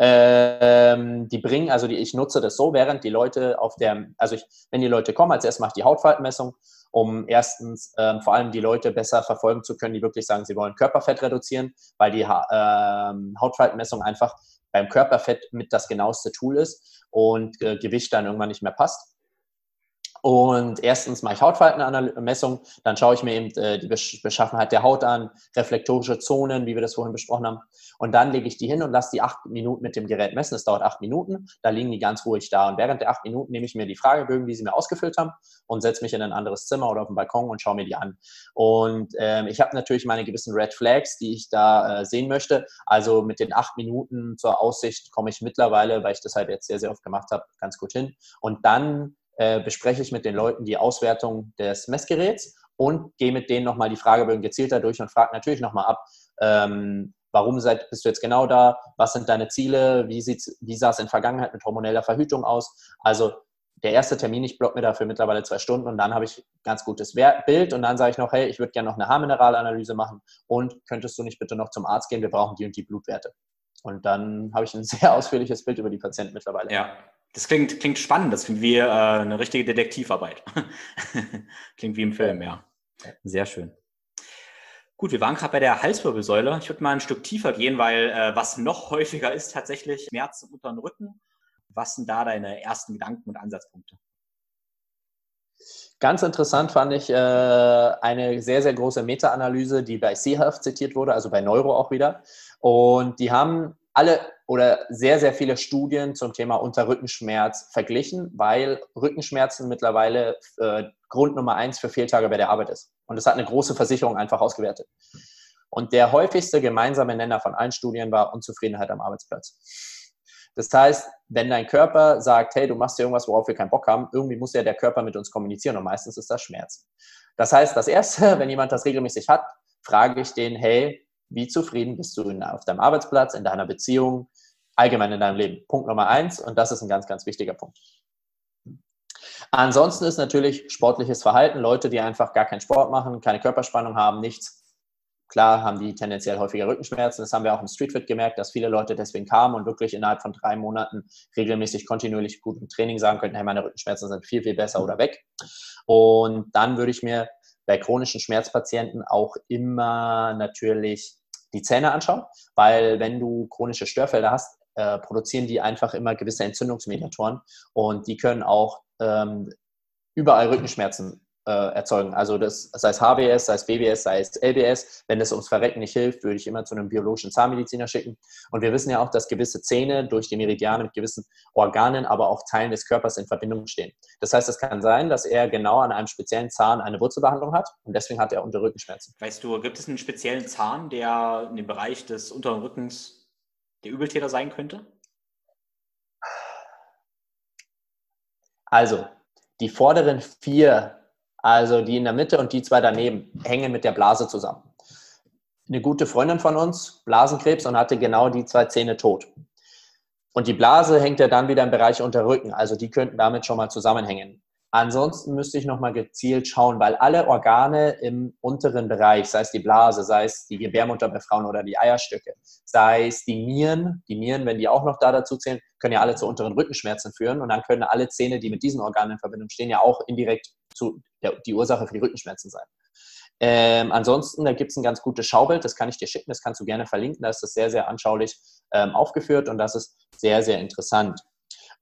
ähm, 0.00 1.28
die 1.28 1.38
bringen, 1.38 1.70
also 1.70 1.86
die, 1.86 1.98
ich 1.98 2.14
nutze 2.14 2.40
das 2.40 2.56
so, 2.56 2.72
während 2.72 3.04
die 3.04 3.10
Leute 3.10 3.60
auf 3.60 3.76
der, 3.76 4.08
also 4.18 4.34
ich, 4.34 4.44
wenn 4.72 4.80
die 4.80 4.88
Leute 4.88 5.12
kommen, 5.12 5.30
als 5.30 5.44
erstes 5.44 5.60
mache 5.60 5.68
ich 5.68 5.74
die 5.74 5.84
Hautfaltenmessung, 5.84 6.56
um 6.96 7.28
erstens 7.28 7.92
ähm, 7.98 8.22
vor 8.22 8.32
allem 8.32 8.52
die 8.52 8.60
Leute 8.60 8.90
besser 8.90 9.22
verfolgen 9.22 9.62
zu 9.62 9.76
können, 9.76 9.92
die 9.92 10.00
wirklich 10.00 10.24
sagen, 10.24 10.46
sie 10.46 10.56
wollen 10.56 10.74
Körperfett 10.76 11.20
reduzieren, 11.20 11.74
weil 11.98 12.10
die 12.10 12.22
ähm, 12.22 13.36
Hautfaltenmessung 13.38 14.00
einfach 14.00 14.34
beim 14.72 14.88
Körperfett 14.88 15.46
mit 15.52 15.74
das 15.74 15.88
genaueste 15.88 16.32
Tool 16.32 16.56
ist 16.56 17.04
und 17.10 17.60
äh, 17.60 17.76
Gewicht 17.76 18.14
dann 18.14 18.24
irgendwann 18.24 18.48
nicht 18.48 18.62
mehr 18.62 18.72
passt. 18.72 19.14
Und 20.22 20.82
erstens 20.82 21.22
mache 21.22 21.34
ich 21.34 21.42
Hautfaltenmessung, 21.42 22.60
dann 22.84 22.96
schaue 22.96 23.14
ich 23.14 23.22
mir 23.22 23.34
eben 23.34 23.50
äh, 23.56 23.78
die 23.78 23.88
Beschaffenheit 23.88 24.72
der 24.72 24.82
Haut 24.82 25.04
an, 25.04 25.30
reflektorische 25.56 26.18
Zonen, 26.18 26.66
wie 26.66 26.74
wir 26.74 26.82
das 26.82 26.94
vorhin 26.94 27.12
besprochen 27.12 27.46
haben. 27.46 27.60
Und 27.98 28.12
dann 28.12 28.32
lege 28.32 28.46
ich 28.46 28.56
die 28.56 28.66
hin 28.66 28.82
und 28.82 28.92
lasse 28.92 29.10
die 29.12 29.22
acht 29.22 29.46
Minuten 29.46 29.82
mit 29.82 29.96
dem 29.96 30.06
Gerät 30.06 30.34
messen. 30.34 30.54
Es 30.54 30.64
dauert 30.64 30.82
acht 30.82 31.00
Minuten, 31.00 31.46
da 31.62 31.70
liegen 31.70 31.90
die 31.90 31.98
ganz 31.98 32.26
ruhig 32.26 32.50
da. 32.50 32.68
Und 32.68 32.78
während 32.78 33.00
der 33.00 33.10
acht 33.10 33.24
Minuten 33.24 33.52
nehme 33.52 33.66
ich 33.66 33.74
mir 33.74 33.86
die 33.86 33.96
Fragebögen, 33.96 34.46
die 34.46 34.54
sie 34.54 34.64
mir 34.64 34.74
ausgefüllt 34.74 35.16
haben, 35.16 35.30
und 35.66 35.80
setze 35.80 36.02
mich 36.02 36.14
in 36.14 36.22
ein 36.22 36.32
anderes 36.32 36.66
Zimmer 36.66 36.90
oder 36.90 37.02
auf 37.02 37.08
den 37.08 37.16
Balkon 37.16 37.48
und 37.48 37.60
schaue 37.60 37.76
mir 37.76 37.84
die 37.84 37.96
an. 37.96 38.18
Und 38.54 39.12
ähm, 39.18 39.46
ich 39.46 39.60
habe 39.60 39.74
natürlich 39.74 40.04
meine 40.04 40.24
gewissen 40.24 40.54
Red 40.54 40.74
Flags, 40.74 41.18
die 41.18 41.32
ich 41.32 41.48
da 41.48 42.00
äh, 42.00 42.04
sehen 42.04 42.28
möchte. 42.28 42.66
Also 42.84 43.22
mit 43.22 43.40
den 43.40 43.52
acht 43.52 43.76
Minuten 43.76 44.36
zur 44.38 44.60
Aussicht 44.60 45.10
komme 45.10 45.30
ich 45.30 45.40
mittlerweile, 45.40 46.02
weil 46.04 46.12
ich 46.12 46.20
das 46.20 46.34
halt 46.34 46.48
jetzt 46.48 46.66
sehr, 46.66 46.78
sehr 46.78 46.90
oft 46.90 47.02
gemacht 47.02 47.30
habe, 47.30 47.44
ganz 47.60 47.78
gut 47.78 47.92
hin. 47.92 48.14
Und 48.40 48.64
dann 48.64 49.16
äh, 49.36 49.60
bespreche 49.60 50.02
ich 50.02 50.12
mit 50.12 50.24
den 50.24 50.34
Leuten 50.34 50.64
die 50.64 50.76
Auswertung 50.76 51.52
des 51.58 51.88
Messgeräts 51.88 52.54
und 52.76 53.16
gehe 53.16 53.32
mit 53.32 53.50
denen 53.50 53.64
nochmal 53.64 53.88
die 53.88 53.96
Fragebögen 53.96 54.42
gezielter 54.42 54.80
durch 54.80 55.00
und 55.00 55.10
frage 55.10 55.34
natürlich 55.34 55.60
nochmal 55.60 55.86
ab, 55.86 56.04
ähm, 56.40 57.14
warum 57.32 57.60
seid, 57.60 57.88
bist 57.90 58.04
du 58.04 58.08
jetzt 58.08 58.20
genau 58.20 58.46
da, 58.46 58.78
was 58.96 59.12
sind 59.12 59.28
deine 59.28 59.48
Ziele, 59.48 60.06
wie, 60.08 60.24
wie 60.60 60.76
sah 60.76 60.90
es 60.90 60.98
in 60.98 61.08
Vergangenheit 61.08 61.52
mit 61.52 61.64
hormoneller 61.64 62.02
Verhütung 62.02 62.44
aus. 62.44 62.94
Also 63.00 63.32
der 63.82 63.92
erste 63.92 64.16
Termin, 64.16 64.42
ich 64.44 64.58
block 64.58 64.74
mir 64.74 64.80
dafür 64.80 65.06
mittlerweile 65.06 65.42
zwei 65.42 65.58
Stunden 65.58 65.86
und 65.86 65.98
dann 65.98 66.14
habe 66.14 66.24
ich 66.24 66.44
ganz 66.64 66.84
gutes 66.84 67.14
Bild 67.46 67.74
und 67.74 67.82
dann 67.82 67.98
sage 67.98 68.12
ich 68.12 68.18
noch, 68.18 68.32
hey, 68.32 68.46
ich 68.46 68.58
würde 68.58 68.72
gerne 68.72 68.88
noch 68.88 68.96
eine 68.96 69.08
Haarmineralanalyse 69.08 69.94
machen 69.94 70.22
und 70.46 70.74
könntest 70.88 71.18
du 71.18 71.22
nicht 71.22 71.38
bitte 71.38 71.56
noch 71.56 71.70
zum 71.70 71.84
Arzt 71.84 72.08
gehen, 72.08 72.22
wir 72.22 72.30
brauchen 72.30 72.56
die 72.56 72.64
und 72.64 72.74
die 72.74 72.84
Blutwerte. 72.84 73.32
Und 73.82 74.04
dann 74.06 74.50
habe 74.54 74.64
ich 74.64 74.74
ein 74.74 74.84
sehr 74.84 75.14
ausführliches 75.14 75.64
Bild 75.64 75.78
über 75.78 75.90
die 75.90 75.98
Patienten 75.98 76.32
mittlerweile. 76.32 76.72
Ja, 76.72 76.96
das 77.36 77.48
klingt, 77.48 77.80
klingt 77.80 77.98
spannend, 77.98 78.32
das 78.32 78.46
klingt 78.46 78.62
wie 78.62 78.76
äh, 78.76 78.88
eine 78.88 79.38
richtige 79.38 79.62
Detektivarbeit. 79.66 80.42
klingt 81.76 81.98
wie 81.98 82.02
im 82.02 82.14
Film, 82.14 82.40
ja. 82.40 82.64
Sehr 83.24 83.44
schön. 83.44 83.76
Gut, 84.96 85.12
wir 85.12 85.20
waren 85.20 85.34
gerade 85.34 85.52
bei 85.52 85.60
der 85.60 85.82
Halswirbelsäule. 85.82 86.56
Ich 86.62 86.70
würde 86.70 86.82
mal 86.82 86.92
ein 86.92 87.00
Stück 87.00 87.22
tiefer 87.24 87.52
gehen, 87.52 87.76
weil 87.76 88.08
äh, 88.08 88.34
was 88.34 88.56
noch 88.56 88.90
häufiger 88.90 89.34
ist 89.34 89.52
tatsächlich 89.52 90.06
Schmerzen 90.08 90.48
unter 90.50 90.70
den 90.70 90.78
Rücken. 90.78 91.20
Was 91.68 91.96
sind 91.96 92.08
da 92.08 92.24
deine 92.24 92.62
ersten 92.62 92.94
Gedanken 92.94 93.28
und 93.28 93.36
Ansatzpunkte? 93.36 93.98
Ganz 96.00 96.22
interessant 96.22 96.72
fand 96.72 96.94
ich 96.94 97.10
äh, 97.10 97.14
eine 97.14 98.40
sehr, 98.40 98.62
sehr 98.62 98.72
große 98.72 99.02
Meta-Analyse, 99.02 99.82
die 99.82 99.98
bei 99.98 100.14
Seahealth 100.14 100.62
zitiert 100.62 100.96
wurde, 100.96 101.12
also 101.12 101.30
bei 101.30 101.42
Neuro 101.42 101.76
auch 101.76 101.90
wieder. 101.90 102.22
Und 102.60 103.20
die 103.20 103.30
haben 103.30 103.76
alle 103.96 104.20
oder 104.46 104.80
sehr, 104.90 105.18
sehr 105.18 105.32
viele 105.32 105.56
Studien 105.56 106.14
zum 106.14 106.34
Thema 106.34 106.56
Unterrückenschmerz 106.56 107.70
verglichen, 107.72 108.30
weil 108.36 108.80
Rückenschmerzen 108.94 109.68
mittlerweile 109.68 110.36
äh, 110.58 110.84
Grund 111.08 111.34
Nummer 111.34 111.54
eins 111.54 111.78
für 111.78 111.88
Fehltage 111.88 112.28
bei 112.28 112.36
der 112.36 112.50
Arbeit 112.50 112.68
ist. 112.68 112.92
Und 113.06 113.16
das 113.16 113.24
hat 113.24 113.34
eine 113.34 113.46
große 113.46 113.74
Versicherung 113.74 114.18
einfach 114.18 114.40
ausgewertet. 114.40 114.86
Und 115.70 115.94
der 115.94 116.12
häufigste 116.12 116.60
gemeinsame 116.60 117.16
Nenner 117.16 117.40
von 117.40 117.54
allen 117.54 117.72
Studien 117.72 118.12
war 118.12 118.34
Unzufriedenheit 118.34 118.90
am 118.90 119.00
Arbeitsplatz. 119.00 119.58
Das 120.54 120.68
heißt, 120.72 121.08
wenn 121.28 121.48
dein 121.48 121.66
Körper 121.66 122.20
sagt, 122.20 122.54
hey, 122.54 122.66
du 122.66 122.74
machst 122.74 123.00
irgendwas, 123.00 123.26
worauf 123.28 123.48
wir 123.48 123.54
keinen 123.54 123.70
Bock 123.70 123.86
haben, 123.86 124.08
irgendwie 124.12 124.36
muss 124.36 124.52
ja 124.52 124.62
der 124.62 124.74
Körper 124.74 125.02
mit 125.02 125.16
uns 125.16 125.30
kommunizieren 125.30 125.76
und 125.78 125.84
meistens 125.84 126.18
ist 126.18 126.30
das 126.30 126.42
Schmerz. 126.42 126.86
Das 127.36 127.52
heißt, 127.52 127.74
das 127.74 127.88
Erste, 127.88 128.38
wenn 128.38 128.50
jemand 128.50 128.72
das 128.72 128.84
regelmäßig 128.84 129.28
hat, 129.28 129.42
frage 129.82 130.20
ich 130.20 130.32
den, 130.32 130.54
hey, 130.54 131.05
wie 131.28 131.48
zufrieden 131.48 131.96
bist 131.96 132.16
du 132.16 132.22
in, 132.28 132.42
auf 132.42 132.64
deinem 132.64 132.80
Arbeitsplatz, 132.80 133.34
in 133.34 133.44
deiner 133.44 133.66
Beziehung, 133.66 134.28
allgemein 134.76 135.12
in 135.12 135.20
deinem 135.20 135.36
Leben? 135.36 135.66
Punkt 135.68 135.88
Nummer 135.88 136.08
eins 136.08 136.40
und 136.40 136.56
das 136.56 136.72
ist 136.72 136.82
ein 136.82 136.88
ganz, 136.88 137.06
ganz 137.06 137.26
wichtiger 137.26 137.54
Punkt. 137.54 137.78
Ansonsten 139.50 140.04
ist 140.04 140.18
natürlich 140.18 140.64
sportliches 140.72 141.22
Verhalten, 141.22 141.58
Leute, 141.58 141.88
die 141.88 142.00
einfach 142.00 142.32
gar 142.32 142.44
keinen 142.44 142.60
Sport 142.60 142.90
machen, 142.90 143.20
keine 143.20 143.40
Körperspannung 143.40 143.96
haben, 143.96 144.20
nichts. 144.20 144.62
Klar 145.28 145.62
haben 145.62 145.80
die 145.80 145.94
tendenziell 145.94 146.38
häufiger 146.38 146.68
Rückenschmerzen. 146.68 147.22
Das 147.22 147.32
haben 147.32 147.42
wir 147.42 147.52
auch 147.52 147.60
im 147.60 147.66
Streetfit 147.66 148.06
gemerkt, 148.06 148.38
dass 148.38 148.52
viele 148.52 148.68
Leute 148.68 148.94
deswegen 148.94 149.26
kamen 149.26 149.56
und 149.56 149.66
wirklich 149.66 149.92
innerhalb 149.92 150.22
von 150.22 150.32
drei 150.32 150.54
Monaten 150.54 151.04
regelmäßig 151.36 151.84
kontinuierlich 151.86 152.40
gut 152.40 152.58
im 152.60 152.68
Training 152.68 152.98
sagen 152.98 153.18
könnten, 153.18 153.34
hey, 153.34 153.44
meine 153.44 153.64
Rückenschmerzen 153.64 154.08
sind 154.08 154.24
viel, 154.24 154.42
viel 154.42 154.54
besser 154.54 154.82
oder 154.82 154.98
weg. 154.98 155.24
Und 155.86 156.54
dann 156.54 156.76
würde 156.76 156.92
ich 156.92 157.02
mir 157.02 157.28
bei 157.66 157.78
chronischen 157.78 158.20
Schmerzpatienten 158.20 159.02
auch 159.02 159.36
immer 159.48 160.34
natürlich 160.34 161.16
die 161.52 161.62
Zähne 161.62 161.92
anschauen, 161.92 162.22
weil 162.54 163.00
wenn 163.00 163.20
du 163.20 163.48
chronische 163.48 163.86
Störfelder 163.86 164.30
hast, 164.30 164.58
äh, 164.74 164.98
produzieren 164.98 165.46
die 165.46 165.60
einfach 165.60 165.94
immer 165.94 166.14
gewisse 166.14 166.44
Entzündungsmediatoren 166.44 167.40
und 167.72 168.06
die 168.06 168.16
können 168.16 168.42
auch 168.42 168.82
ähm, 169.00 169.50
überall 170.14 170.48
Rückenschmerzen 170.48 171.25
äh, 171.46 171.74
erzeugen. 171.74 172.12
Also 172.12 172.38
das, 172.38 172.70
sei 172.72 172.90
es 172.90 173.00
HBS, 173.00 173.46
sei 173.46 173.54
es 173.54 173.66
BBS, 173.66 174.02
sei 174.02 174.20
es 174.20 174.40
LBS. 174.42 175.04
Wenn 175.06 175.20
es 175.20 175.32
ums 175.32 175.48
Verrecken 175.48 175.80
nicht 175.80 175.92
hilft, 175.92 176.24
würde 176.24 176.36
ich 176.36 176.46
immer 176.46 176.64
zu 176.64 176.74
einem 176.74 176.88
biologischen 176.88 177.30
Zahnmediziner 177.30 177.86
schicken. 177.86 178.18
Und 178.50 178.62
wir 178.62 178.72
wissen 178.72 178.90
ja 178.90 179.00
auch, 179.00 179.10
dass 179.10 179.28
gewisse 179.28 179.62
Zähne 179.62 180.08
durch 180.08 180.28
die 180.28 180.36
Meridiane 180.36 180.84
mit 180.84 180.92
gewissen 180.92 181.24
Organen, 181.54 182.04
aber 182.04 182.28
auch 182.28 182.42
Teilen 182.50 182.70
des 182.70 182.86
Körpers 182.86 183.16
in 183.16 183.26
Verbindung 183.26 183.66
stehen. 183.66 183.92
Das 184.20 184.32
heißt, 184.32 184.48
es 184.48 184.58
kann 184.58 184.82
sein, 184.82 185.08
dass 185.08 185.24
er 185.24 185.48
genau 185.48 185.78
an 185.80 185.92
einem 185.92 186.08
speziellen 186.08 186.50
Zahn 186.50 186.80
eine 186.80 187.00
Wurzelbehandlung 187.00 187.54
hat 187.54 187.68
und 187.84 187.94
deswegen 187.94 188.20
hat 188.20 188.32
er 188.32 188.42
Unterrückenschmerzen. 188.42 189.14
Weißt 189.18 189.42
du, 189.44 189.60
gibt 189.60 189.78
es 189.78 189.88
einen 189.88 189.98
speziellen 189.98 190.46
Zahn, 190.46 190.90
der 190.90 191.46
in 191.50 191.56
dem 191.56 191.66
Bereich 191.66 192.06
des 192.06 192.32
unteren 192.32 192.62
Rückens 192.62 193.30
der 193.84 193.92
Übeltäter 193.92 194.28
sein 194.28 194.50
könnte? 194.50 194.84
Also, 198.66 199.06
die 199.60 199.68
vorderen 199.68 200.20
vier 200.20 201.05
also 201.46 201.80
die 201.80 201.96
in 201.96 202.02
der 202.02 202.12
Mitte 202.12 202.40
und 202.40 202.52
die 202.52 202.60
zwei 202.60 202.80
daneben 202.80 203.30
hängen 203.44 203.70
mit 203.70 203.84
der 203.84 203.92
Blase 203.92 204.26
zusammen. 204.26 204.64
Eine 205.68 205.80
gute 205.80 206.04
Freundin 206.04 206.40
von 206.40 206.56
uns, 206.56 207.02
Blasenkrebs, 207.04 207.66
und 207.66 207.76
hatte 207.76 207.96
genau 207.98 208.30
die 208.30 208.44
zwei 208.44 208.64
Zähne 208.64 208.96
tot. 208.96 209.28
Und 210.32 210.48
die 210.48 210.54
Blase 210.54 211.00
hängt 211.00 211.20
ja 211.20 211.28
dann 211.28 211.46
wieder 211.46 211.62
im 211.62 211.70
Bereich 211.70 212.02
unter 212.02 212.26
Rücken, 212.26 212.52
also 212.52 212.74
die 212.74 212.90
könnten 212.90 213.16
damit 213.16 213.46
schon 213.46 213.58
mal 213.58 213.68
zusammenhängen. 213.68 214.42
Ansonsten 214.72 215.36
müsste 215.36 215.58
ich 215.58 215.66
nochmal 215.66 215.92
gezielt 215.92 216.48
schauen, 216.48 216.80
weil 216.80 216.96
alle 216.96 217.28
Organe 217.28 217.90
im 218.02 218.36
unteren 218.40 218.88
Bereich, 218.88 219.28
sei 219.28 219.42
es 219.42 219.52
die 219.52 219.60
Blase, 219.60 220.02
sei 220.02 220.24
es 220.24 220.48
die 220.48 220.58
Gebärmutter 220.58 221.08
bei 221.08 221.20
Frauen 221.20 221.46
oder 221.46 221.62
die 221.62 221.78
Eierstöcke, 221.78 222.34
sei 222.64 223.06
es 223.06 223.24
die 223.24 223.46
Nieren, 223.46 224.02
die 224.08 224.16
Nieren, 224.16 224.44
wenn 224.46 224.58
die 224.58 224.66
auch 224.66 224.84
noch 224.84 224.98
da 224.98 225.12
dazu 225.12 225.36
zählen, 225.36 225.60
können 225.78 225.92
ja 225.92 226.00
alle 226.00 226.16
zu 226.16 226.26
unteren 226.26 226.54
Rückenschmerzen 226.54 227.12
führen 227.16 227.40
und 227.40 227.50
dann 227.50 227.62
können 227.62 227.84
alle 227.84 228.08
Zähne, 228.08 228.40
die 228.40 228.50
mit 228.50 228.64
diesen 228.64 228.80
Organen 228.80 229.12
in 229.12 229.18
Verbindung 229.18 229.48
stehen, 229.48 229.70
ja 229.70 229.80
auch 229.80 230.00
indirekt 230.08 230.48
zu 230.74 231.00
der, 231.26 231.40
die 231.46 231.54
Ursache 231.54 231.86
für 231.86 231.94
die 231.94 232.00
Rückenschmerzen 232.00 232.50
sein. 232.50 232.64
Ähm, 233.38 233.92
ansonsten, 233.92 234.44
da 234.44 234.52
gibt 234.52 234.70
es 234.70 234.76
ein 234.76 234.82
ganz 234.82 235.02
gutes 235.02 235.26
Schaubild, 235.26 235.64
das 235.64 235.76
kann 235.76 235.88
ich 235.90 235.98
dir 235.98 236.06
schicken, 236.06 236.30
das 236.30 236.40
kannst 236.40 236.60
du 236.60 236.64
gerne 236.64 236.86
verlinken, 236.86 237.22
da 237.22 237.28
ist 237.28 237.42
das 237.42 237.52
sehr, 237.52 237.70
sehr 237.70 237.88
anschaulich 237.88 238.34
ähm, 238.72 238.94
aufgeführt 238.94 239.48
und 239.48 239.58
das 239.58 239.74
ist 239.74 239.94
sehr, 240.16 240.42
sehr 240.42 240.58
interessant. 240.58 241.20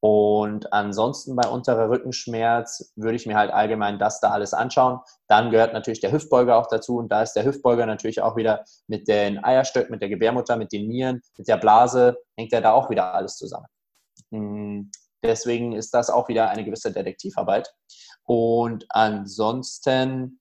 Und 0.01 0.71
ansonsten 0.71 1.35
bei 1.35 1.49
unterer 1.49 1.89
Rückenschmerz 1.89 2.93
würde 2.95 3.17
ich 3.17 3.25
mir 3.25 3.37
halt 3.37 3.51
allgemein 3.51 3.99
das 3.99 4.21
da 4.21 4.33
alles 4.33 4.53
anschauen. 4.53 5.01
Dann 5.29 5.51
gehört 5.51 5.73
natürlich 5.73 6.01
der 6.01 6.13
Hüftbeuger 6.13 6.59
auch 6.59 6.67
dazu. 6.67 6.99
Und 6.99 7.11
da 7.11 7.23
ist 7.23 7.33
der 7.33 7.47
Hüftbeuger 7.47 7.87
natürlich 7.87 8.21
auch 8.21 8.37
wieder 8.37 8.65
mit 8.87 9.09
den 9.09 9.43
Eierstöcken, 9.43 9.93
mit 9.93 10.03
der 10.03 10.11
Gebärmutter, 10.11 10.57
mit 10.59 10.73
den 10.73 10.89
Nieren, 10.89 11.23
mit 11.39 11.49
der 11.49 11.57
Blase, 11.57 12.19
hängt 12.37 12.53
ja 12.53 12.61
da 12.61 12.73
auch 12.73 12.91
wieder 12.91 13.15
alles 13.15 13.39
zusammen. 13.39 13.65
Hm, 14.31 14.91
deswegen 15.23 15.73
ist 15.73 15.95
das 15.95 16.11
auch 16.11 16.29
wieder 16.29 16.51
eine 16.51 16.67
gewisse 16.67 16.93
Detektivarbeit. 16.93 17.73
Und 18.25 18.87
ansonsten 18.89 20.41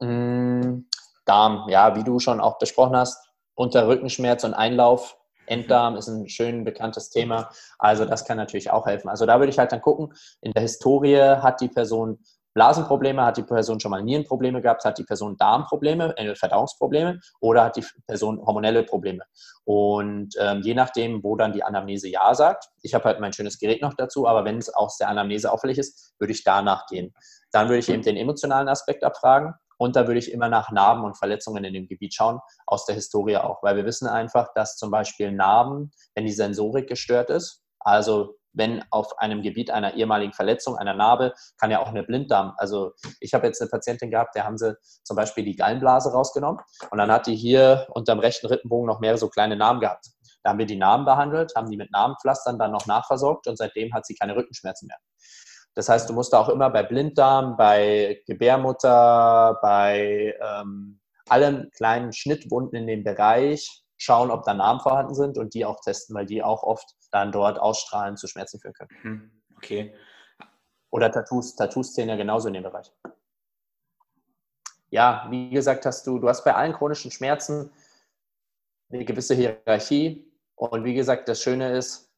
mh, 0.00 0.62
hm, 0.62 0.88
Darm, 1.24 1.68
ja, 1.68 1.94
wie 1.96 2.04
du 2.04 2.18
schon 2.18 2.40
auch 2.40 2.58
besprochen 2.58 2.96
hast, 2.96 3.16
unter 3.54 3.86
Rückenschmerz 3.86 4.44
und 4.44 4.54
Einlauf 4.54 5.16
Enddarm 5.46 5.96
ist 5.96 6.08
ein 6.08 6.28
schön 6.28 6.64
bekanntes 6.64 7.10
Thema. 7.10 7.50
Also 7.78 8.04
das 8.04 8.24
kann 8.24 8.36
natürlich 8.36 8.70
auch 8.70 8.86
helfen. 8.86 9.08
Also 9.08 9.26
da 9.26 9.38
würde 9.38 9.50
ich 9.50 9.58
halt 9.58 9.72
dann 9.72 9.82
gucken, 9.82 10.14
in 10.40 10.52
der 10.52 10.62
Historie 10.62 11.18
hat 11.18 11.60
die 11.60 11.68
Person 11.68 12.18
Blasenprobleme, 12.54 13.24
hat 13.24 13.36
die 13.36 13.42
Person 13.42 13.80
schon 13.80 13.90
mal 13.90 14.02
Nierenprobleme 14.02 14.60
gehabt, 14.60 14.84
hat 14.84 14.98
die 14.98 15.04
Person 15.04 15.36
Darmprobleme, 15.36 16.16
äh, 16.16 16.34
Verdauungsprobleme 16.34 17.20
oder 17.40 17.64
hat 17.64 17.76
die 17.76 17.84
Person 18.06 18.40
hormonelle 18.44 18.82
Probleme. 18.82 19.24
Und 19.64 20.34
ähm, 20.38 20.60
je 20.62 20.74
nachdem, 20.74 21.22
wo 21.22 21.36
dann 21.36 21.52
die 21.52 21.64
Anamnese 21.64 22.08
Ja 22.08 22.34
sagt, 22.34 22.68
ich 22.82 22.94
habe 22.94 23.04
halt 23.04 23.20
mein 23.20 23.32
schönes 23.32 23.58
Gerät 23.58 23.82
noch 23.82 23.94
dazu, 23.94 24.26
aber 24.26 24.44
wenn 24.44 24.58
es 24.58 24.68
aus 24.68 24.98
der 24.98 25.08
Anamnese 25.08 25.50
auffällig 25.52 25.78
ist, 25.78 26.14
würde 26.18 26.32
ich 26.32 26.44
danach 26.44 26.86
gehen. 26.86 27.14
Dann 27.52 27.68
würde 27.68 27.78
ich 27.78 27.88
eben 27.88 28.02
den 28.02 28.16
emotionalen 28.16 28.68
Aspekt 28.68 29.04
abfragen 29.04 29.54
und 29.78 29.96
da 29.96 30.06
würde 30.06 30.18
ich 30.18 30.30
immer 30.30 30.48
nach 30.48 30.70
Narben 30.70 31.04
und 31.04 31.18
Verletzungen 31.18 31.64
in 31.64 31.74
dem 31.74 31.86
Gebiet 31.88 32.14
schauen, 32.14 32.38
aus 32.66 32.86
der 32.86 32.94
Historie 32.94 33.36
auch, 33.36 33.62
weil 33.62 33.76
wir 33.76 33.84
wissen 33.84 34.06
einfach, 34.06 34.48
dass 34.54 34.76
zum 34.76 34.90
Beispiel 34.90 35.32
Narben, 35.32 35.90
wenn 36.14 36.24
die 36.24 36.32
Sensorik 36.32 36.88
gestört 36.88 37.30
ist, 37.30 37.62
also 37.80 38.36
wenn 38.52 38.84
auf 38.90 39.18
einem 39.18 39.42
Gebiet 39.42 39.70
einer 39.70 39.94
ehemaligen 39.94 40.32
Verletzung, 40.32 40.76
einer 40.76 40.94
Narbe, 40.94 41.34
kann 41.58 41.70
ja 41.70 41.80
auch 41.80 41.88
eine 41.88 42.02
Blinddarm. 42.02 42.54
Also 42.56 42.92
ich 43.20 43.34
habe 43.34 43.46
jetzt 43.46 43.60
eine 43.60 43.70
Patientin 43.70 44.10
gehabt, 44.10 44.34
der 44.34 44.44
haben 44.44 44.58
sie 44.58 44.76
zum 45.04 45.16
Beispiel 45.16 45.44
die 45.44 45.56
Gallenblase 45.56 46.12
rausgenommen 46.12 46.60
und 46.90 46.98
dann 46.98 47.10
hat 47.10 47.26
die 47.26 47.36
hier 47.36 47.86
unterm 47.90 48.18
rechten 48.18 48.46
Rippenbogen 48.46 48.86
noch 48.86 49.00
mehrere 49.00 49.18
so 49.18 49.28
kleine 49.28 49.56
Narben 49.56 49.80
gehabt. 49.80 50.06
Da 50.42 50.50
haben 50.50 50.58
wir 50.58 50.66
die 50.66 50.76
Narben 50.76 51.04
behandelt, 51.04 51.54
haben 51.56 51.70
die 51.70 51.76
mit 51.76 51.90
Narbenpflastern 51.92 52.58
dann 52.58 52.72
noch 52.72 52.86
nachversorgt 52.86 53.46
und 53.46 53.56
seitdem 53.56 53.94
hat 53.94 54.06
sie 54.06 54.14
keine 54.14 54.36
Rückenschmerzen 54.36 54.88
mehr. 54.88 54.98
Das 55.74 55.88
heißt, 55.88 56.08
du 56.08 56.12
musst 56.12 56.34
auch 56.34 56.48
immer 56.48 56.68
bei 56.68 56.82
Blinddarm, 56.82 57.56
bei 57.56 58.20
Gebärmutter, 58.26 59.58
bei 59.62 60.34
ähm, 60.40 61.00
allen 61.28 61.70
kleinen 61.70 62.12
Schnittwunden 62.12 62.76
in 62.76 62.86
dem 62.86 63.04
Bereich 63.04 63.82
schauen, 63.96 64.30
ob 64.30 64.44
da 64.44 64.52
Narben 64.52 64.80
vorhanden 64.80 65.14
sind 65.14 65.38
und 65.38 65.54
die 65.54 65.64
auch 65.64 65.80
testen, 65.80 66.14
weil 66.14 66.26
die 66.26 66.42
auch 66.42 66.62
oft 66.62 66.94
dann 67.12 67.30
dort 67.30 67.58
ausstrahlen 67.58 68.16
zu 68.16 68.26
Schmerzen 68.26 68.58
führen 68.58 68.74
können. 68.74 68.90
Mhm. 69.02 69.30
Okay. 69.56 69.94
Oder 70.90 71.10
Tattoos. 71.12 71.54
Tattoos 71.54 71.94
zählen 71.94 72.08
ja 72.08 72.16
genauso 72.16 72.48
in 72.48 72.54
dem 72.54 72.64
Bereich. 72.64 72.92
Ja, 74.90 75.26
wie 75.30 75.50
gesagt, 75.50 75.86
hast 75.86 76.06
du, 76.06 76.18
du 76.18 76.28
hast 76.28 76.44
bei 76.44 76.54
allen 76.54 76.74
chronischen 76.74 77.10
Schmerzen 77.10 77.70
eine 78.90 79.04
gewisse 79.04 79.34
Hierarchie. 79.34 80.30
Und 80.54 80.84
wie 80.84 80.94
gesagt, 80.94 81.28
das 81.28 81.40
Schöne 81.40 81.76
ist, 81.76 82.10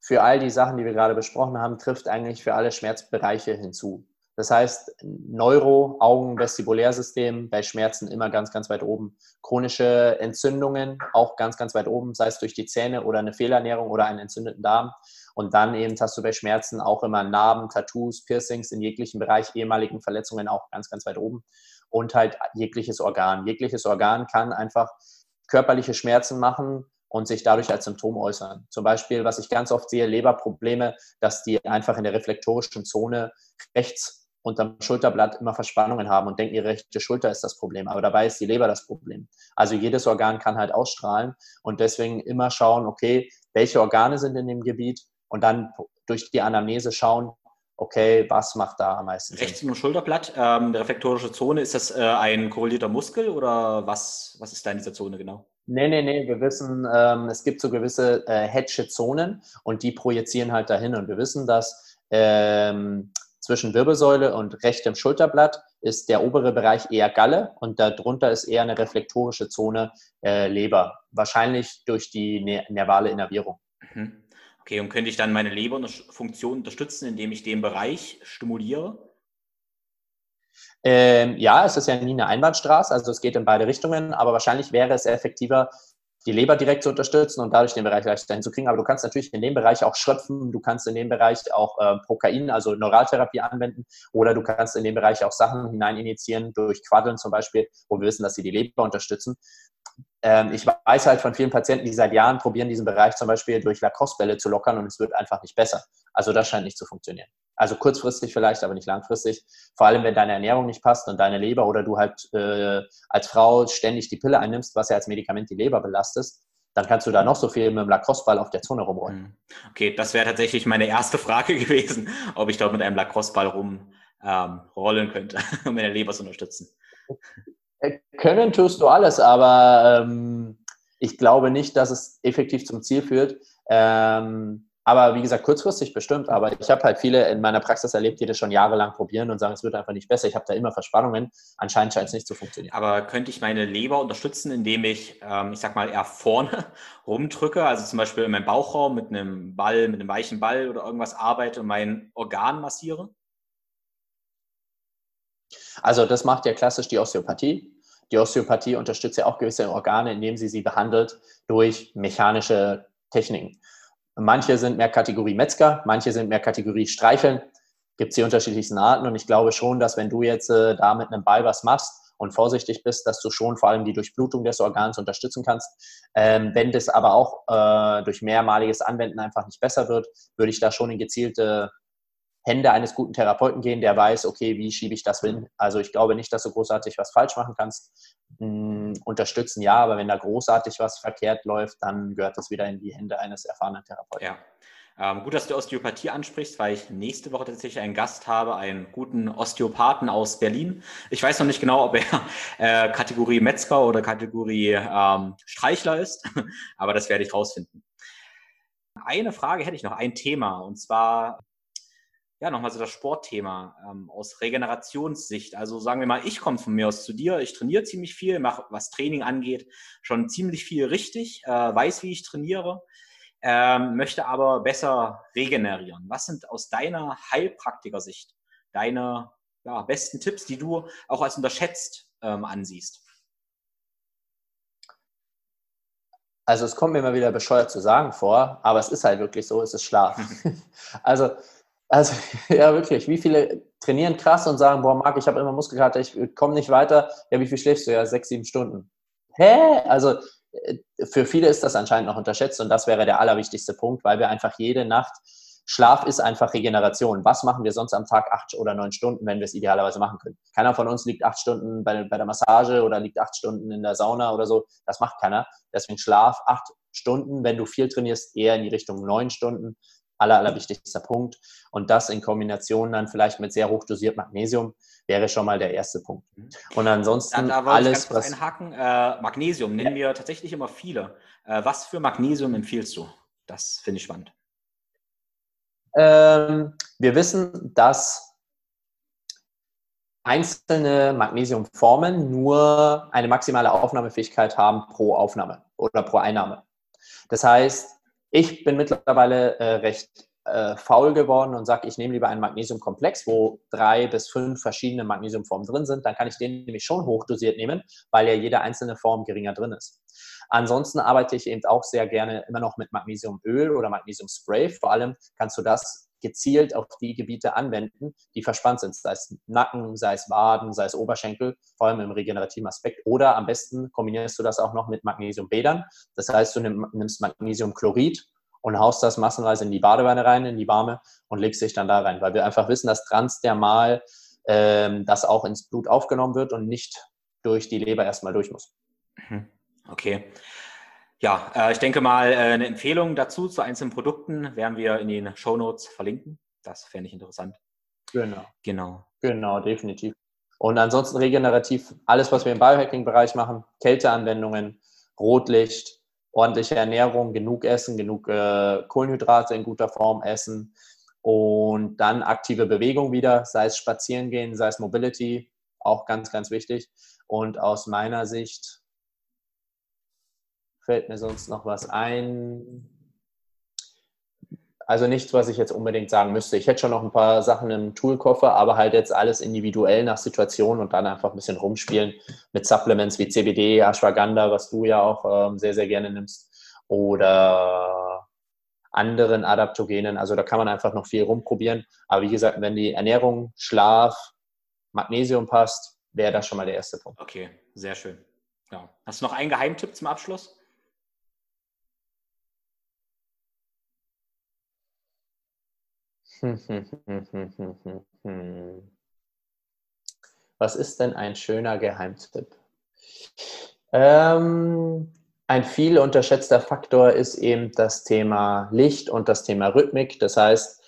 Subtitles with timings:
[0.00, 4.06] für all die Sachen, die wir gerade besprochen haben, trifft eigentlich für alle Schmerzbereiche hinzu.
[4.40, 9.18] Das heißt, Neuro, Augen, Vestibulärsystem bei Schmerzen immer ganz, ganz weit oben.
[9.42, 13.90] Chronische Entzündungen auch ganz, ganz weit oben, sei es durch die Zähne oder eine Fehlernährung
[13.90, 14.92] oder einen entzündeten Darm.
[15.34, 19.54] Und dann eben hast du bei Schmerzen auch immer Narben, Tattoos, Piercings in jeglichen Bereich,
[19.54, 21.44] ehemaligen Verletzungen auch ganz, ganz weit oben.
[21.90, 23.46] Und halt jegliches Organ.
[23.46, 24.88] Jegliches Organ kann einfach
[25.48, 28.66] körperliche Schmerzen machen und sich dadurch als Symptom äußern.
[28.70, 33.32] Zum Beispiel, was ich ganz oft sehe, Leberprobleme, dass die einfach in der reflektorischen Zone
[33.76, 37.88] rechts unterm Schulterblatt immer Verspannungen haben und denken, ihre rechte Schulter ist das Problem.
[37.88, 39.28] Aber dabei ist die Leber das Problem.
[39.56, 44.46] Also jedes Organ kann halt ausstrahlen und deswegen immer schauen, okay, welche Organe sind in
[44.46, 45.72] dem Gebiet und dann
[46.06, 47.32] durch die Anamnese schauen,
[47.76, 49.46] okay, was macht da am meisten Sinn?
[49.46, 54.36] Rechts im Schulterblatt, ähm, der reflektorische Zone, ist das äh, ein korrelierter Muskel oder was,
[54.38, 55.46] was ist da in dieser Zone genau?
[55.66, 60.52] Nee, nee, nee, wir wissen, ähm, es gibt so gewisse äh, Hedge-Zonen und die projizieren
[60.52, 63.12] halt dahin und wir wissen, dass ähm,
[63.50, 68.62] zwischen Wirbelsäule und rechtem Schulterblatt ist der obere Bereich eher Galle und darunter ist eher
[68.62, 69.90] eine reflektorische Zone
[70.24, 73.58] äh, Leber, wahrscheinlich durch die ne nervale Innervierung.
[73.92, 74.22] Mhm.
[74.60, 79.10] Okay, und könnte ich dann meine Leberfunktion unterstützen, indem ich den Bereich stimuliere?
[80.84, 84.32] Ähm, ja, es ist ja nie eine Einbahnstraße, also es geht in beide Richtungen, aber
[84.32, 85.70] wahrscheinlich wäre es effektiver,
[86.26, 88.68] die Leber direkt zu unterstützen und dadurch den Bereich leichter hinzukriegen.
[88.68, 91.78] Aber du kannst natürlich in dem Bereich auch schröpfen, du kannst in dem Bereich auch
[91.78, 96.52] äh, Prokain, also Neuraltherapie anwenden oder du kannst in dem Bereich auch Sachen hinein initiieren
[96.52, 99.36] durch Quaddeln zum Beispiel, wo wir wissen, dass sie die Leber unterstützen
[100.22, 103.60] ähm, ich weiß halt von vielen Patienten, die seit Jahren probieren, diesen Bereich zum Beispiel
[103.60, 105.82] durch Lacoste-Bälle zu lockern und es wird einfach nicht besser.
[106.12, 107.28] Also das scheint nicht zu funktionieren.
[107.60, 109.44] Also kurzfristig vielleicht, aber nicht langfristig.
[109.76, 112.80] Vor allem, wenn deine Ernährung nicht passt und deine Leber oder du halt äh,
[113.10, 116.42] als Frau ständig die Pille einnimmst, was ja als Medikament die Leber belastest,
[116.72, 119.24] dann kannst du da noch so viel mit dem Lacrosse-Ball auf der Zone rumrollen.
[119.24, 119.34] Hm.
[119.72, 125.06] Okay, das wäre tatsächlich meine erste Frage gewesen, ob ich dort mit einem Lacrosse-Ball rumrollen
[125.06, 125.36] ähm, könnte,
[125.66, 126.66] um meine Leber zu unterstützen.
[128.16, 130.64] Können tust du alles, aber ähm,
[130.98, 133.36] ich glaube nicht, dass es effektiv zum Ziel führt.
[133.68, 136.28] Ähm, aber wie gesagt, kurzfristig bestimmt.
[136.28, 139.38] Aber ich habe halt viele in meiner Praxis erlebt, die das schon jahrelang probieren und
[139.38, 140.26] sagen, es wird einfach nicht besser.
[140.28, 141.30] Ich habe da immer Verspannungen.
[141.58, 142.74] Anscheinend scheint es nicht zu funktionieren.
[142.74, 146.66] Aber könnte ich meine Leber unterstützen, indem ich, ähm, ich sag mal, eher vorne
[147.06, 150.84] rumdrücke, also zum Beispiel in meinem Bauchraum mit einem Ball, mit einem weichen Ball oder
[150.84, 153.10] irgendwas arbeite und mein Organ massiere?
[155.82, 157.72] Also das macht ja klassisch die Osteopathie.
[158.12, 163.59] Die Osteopathie unterstützt ja auch gewisse Organe, indem sie sie behandelt durch mechanische Techniken.
[164.20, 167.40] Manche sind mehr Kategorie Metzger, manche sind mehr Kategorie Streicheln.
[167.96, 170.94] Gibt es die unterschiedlichsten Arten und ich glaube schon, dass wenn du jetzt äh, da
[170.94, 174.44] mit einem Ball was machst und vorsichtig bist, dass du schon vor allem die Durchblutung
[174.44, 175.68] des Organs unterstützen kannst.
[176.14, 180.06] Ähm, wenn das aber auch äh, durch mehrmaliges Anwenden einfach nicht besser wird,
[180.36, 181.70] würde ich da schon in gezielte
[182.42, 185.48] Hände eines guten Therapeuten gehen, der weiß, okay, wie schiebe ich das hin?
[185.56, 188.16] Also ich glaube nicht, dass du großartig was falsch machen kannst.
[188.38, 192.80] Hm, unterstützen ja, aber wenn da großartig was verkehrt läuft, dann gehört das wieder in
[192.80, 194.26] die Hände eines erfahrenen Therapeuten.
[194.26, 194.38] Ja.
[194.98, 198.92] Ähm, gut, dass du Osteopathie ansprichst, weil ich nächste Woche tatsächlich einen Gast habe, einen
[198.92, 200.82] guten Osteopathen aus Berlin.
[201.08, 202.20] Ich weiß noch nicht genau, ob er
[202.58, 206.28] äh, Kategorie Metzger oder Kategorie ähm, Streichler ist,
[206.76, 207.82] aber das werde ich rausfinden.
[209.06, 211.44] Eine Frage hätte ich noch, ein Thema, und zwar
[212.40, 215.54] ja, nochmal so das Sportthema ähm, aus Regenerationssicht.
[215.56, 218.38] Also sagen wir mal, ich komme von mir aus zu dir, ich trainiere ziemlich viel,
[218.38, 219.70] mache, was Training angeht,
[220.00, 222.82] schon ziemlich viel richtig, äh, weiß, wie ich trainiere,
[223.42, 226.06] ähm, möchte aber besser regenerieren.
[226.08, 228.34] Was sind aus deiner Heilpraktikersicht
[228.72, 229.30] deine
[229.64, 233.06] ja, besten Tipps, die du auch als unterschätzt ähm, ansiehst?
[236.46, 239.46] Also es kommt mir immer wieder bescheuert zu sagen vor, aber es ist halt wirklich
[239.46, 240.18] so, es ist Schlaf.
[241.02, 241.30] also
[241.90, 242.14] also
[242.48, 243.08] ja, wirklich.
[243.08, 246.70] Wie viele trainieren krass und sagen, boah, Marc, ich habe immer Muskelkater, ich komme nicht
[246.70, 247.10] weiter.
[247.30, 247.92] Ja, wie viel schläfst du?
[247.92, 248.90] Ja, sechs, sieben Stunden.
[249.34, 249.80] Hä?
[249.86, 250.14] Also
[250.52, 254.18] äh, für viele ist das anscheinend noch unterschätzt und das wäre der allerwichtigste Punkt, weil
[254.18, 255.12] wir einfach jede Nacht,
[255.66, 257.24] Schlaf ist einfach Regeneration.
[257.24, 260.18] Was machen wir sonst am Tag acht oder neun Stunden, wenn wir es idealerweise machen
[260.18, 260.36] können?
[260.54, 263.82] Keiner von uns liegt acht Stunden bei, bei der Massage oder liegt acht Stunden in
[263.82, 264.66] der Sauna oder so.
[264.86, 265.46] Das macht keiner.
[265.72, 269.76] Deswegen Schlaf acht Stunden, wenn du viel trainierst, eher in die Richtung neun Stunden
[270.20, 271.38] aller, allerwichtigster Punkt.
[271.70, 274.74] Und das in Kombination dann vielleicht mit sehr hoch dosiert Magnesium
[275.06, 276.24] wäre schon mal der erste Punkt.
[276.36, 276.50] Mhm.
[276.76, 278.72] Und ansonsten da, da alles, ich was einhaken.
[278.72, 280.08] Äh, Magnesium nennen ja.
[280.08, 281.16] wir tatsächlich immer viele.
[281.44, 283.08] Äh, was für Magnesium empfiehlst du?
[283.46, 284.32] Das finde ich spannend.
[285.96, 288.30] Ähm, wir wissen, dass
[290.22, 296.62] einzelne Magnesiumformen nur eine maximale Aufnahmefähigkeit haben pro Aufnahme oder pro Einnahme.
[297.28, 297.99] Das heißt,
[298.30, 300.08] ich bin mittlerweile äh, recht
[300.44, 305.04] äh, faul geworden und sage, ich nehme lieber einen Magnesiumkomplex, wo drei bis fünf verschiedene
[305.04, 306.04] Magnesiumformen drin sind.
[306.06, 309.72] Dann kann ich den nämlich schon hochdosiert nehmen, weil ja jede einzelne Form geringer drin
[309.72, 310.02] ist.
[310.48, 314.70] Ansonsten arbeite ich eben auch sehr gerne immer noch mit Magnesiumöl oder Magnesiumspray.
[314.70, 319.36] Vor allem kannst du das gezielt auf die Gebiete anwenden, die verspannt sind, sei es
[319.46, 323.00] Nacken, sei es Waden, sei es Oberschenkel, vor allem im regenerativen Aspekt.
[323.04, 325.84] Oder am besten kombinierst du das auch noch mit Magnesiumbädern.
[326.16, 328.24] Das heißt, du nimmst Magnesiumchlorid
[328.62, 331.88] und haust das massenweise in die Badewanne rein, in die warme und legst dich dann
[331.88, 334.02] da rein, weil wir einfach wissen, dass transdermal
[334.46, 337.02] ähm, das auch ins Blut aufgenommen wird und nicht
[337.42, 338.74] durch die Leber erstmal durch muss.
[339.28, 339.48] Mhm.
[339.88, 340.32] Okay.
[341.22, 345.08] Ja, äh, ich denke mal, äh, eine Empfehlung dazu zu einzelnen Produkten werden wir in
[345.08, 346.38] den Show Notes verlinken.
[346.62, 347.56] Das fände ich interessant.
[348.12, 348.44] Genau.
[348.62, 349.04] Genau.
[349.20, 350.14] Genau, definitiv.
[350.58, 354.80] Und ansonsten regenerativ alles, was wir im Biohacking-Bereich machen, Kälteanwendungen,
[355.18, 356.00] Rotlicht,
[356.32, 360.74] ordentliche Ernährung, genug Essen, genug äh, Kohlenhydrate in guter Form essen
[361.22, 365.50] und dann aktive Bewegung wieder, sei es spazieren gehen, sei es Mobility,
[365.80, 366.88] auch ganz, ganz wichtig.
[367.26, 368.79] Und aus meiner Sicht
[370.84, 372.88] Fällt mir sonst noch was ein?
[374.86, 376.56] Also nichts, was ich jetzt unbedingt sagen müsste.
[376.56, 380.18] Ich hätte schon noch ein paar Sachen im Toolkoffer, aber halt jetzt alles individuell nach
[380.18, 382.14] Situation und dann einfach ein bisschen rumspielen
[382.52, 386.50] mit Supplements wie CBD, Ashwagandha, was du ja auch ähm, sehr, sehr gerne nimmst,
[386.88, 388.26] oder
[388.90, 390.16] anderen Adaptogenen.
[390.16, 391.86] Also da kann man einfach noch viel rumprobieren.
[392.08, 394.32] Aber wie gesagt, wenn die Ernährung, Schlaf,
[394.92, 397.20] Magnesium passt, wäre das schon mal der erste Punkt.
[397.20, 398.18] Okay, sehr schön.
[398.72, 398.88] Ja.
[399.06, 400.59] Hast du noch einen Geheimtipp zum Abschluss?
[410.58, 412.54] Was ist denn ein schöner Geheimtipp?
[413.92, 415.12] Ähm,
[415.46, 420.18] ein viel unterschätzter Faktor ist eben das Thema Licht und das Thema Rhythmik.
[420.20, 420.80] Das heißt,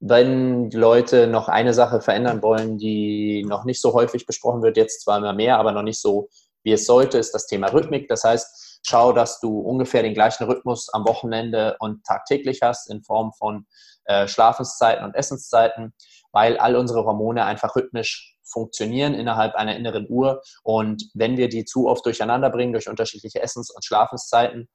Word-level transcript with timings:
wenn 0.00 0.70
Leute 0.70 1.26
noch 1.26 1.48
eine 1.48 1.74
Sache 1.74 2.00
verändern 2.00 2.42
wollen, 2.42 2.78
die 2.78 3.44
noch 3.46 3.64
nicht 3.64 3.80
so 3.80 3.94
häufig 3.94 4.26
besprochen 4.26 4.62
wird, 4.62 4.76
jetzt 4.76 5.02
zwar 5.02 5.18
immer 5.18 5.32
mehr, 5.32 5.58
aber 5.58 5.72
noch 5.72 5.82
nicht 5.82 6.00
so, 6.00 6.28
wie 6.62 6.72
es 6.72 6.86
sollte, 6.86 7.18
ist 7.18 7.32
das 7.32 7.46
Thema 7.46 7.68
Rhythmik. 7.68 8.08
Das 8.08 8.24
heißt, 8.24 8.69
schau, 8.86 9.12
dass 9.12 9.40
du 9.40 9.60
ungefähr 9.60 10.02
den 10.02 10.14
gleichen 10.14 10.44
Rhythmus 10.44 10.88
am 10.92 11.06
Wochenende 11.06 11.76
und 11.80 12.04
tagtäglich 12.04 12.60
hast 12.62 12.90
in 12.90 13.02
Form 13.02 13.32
von 13.32 13.66
äh, 14.04 14.26
Schlafenszeiten 14.26 15.04
und 15.04 15.14
Essenszeiten, 15.14 15.94
weil 16.32 16.58
all 16.58 16.76
unsere 16.76 17.04
Hormone 17.04 17.44
einfach 17.44 17.76
rhythmisch 17.76 18.36
funktionieren 18.44 19.14
innerhalb 19.14 19.54
einer 19.54 19.76
inneren 19.76 20.06
Uhr. 20.08 20.42
Und 20.62 21.08
wenn 21.14 21.36
wir 21.36 21.48
die 21.48 21.64
zu 21.64 21.88
oft 21.88 22.04
durcheinander 22.04 22.50
bringen 22.50 22.72
durch 22.72 22.88
unterschiedliche 22.88 23.40
Essens- 23.40 23.70
und 23.70 23.84
Schlafenszeiten, 23.84 24.68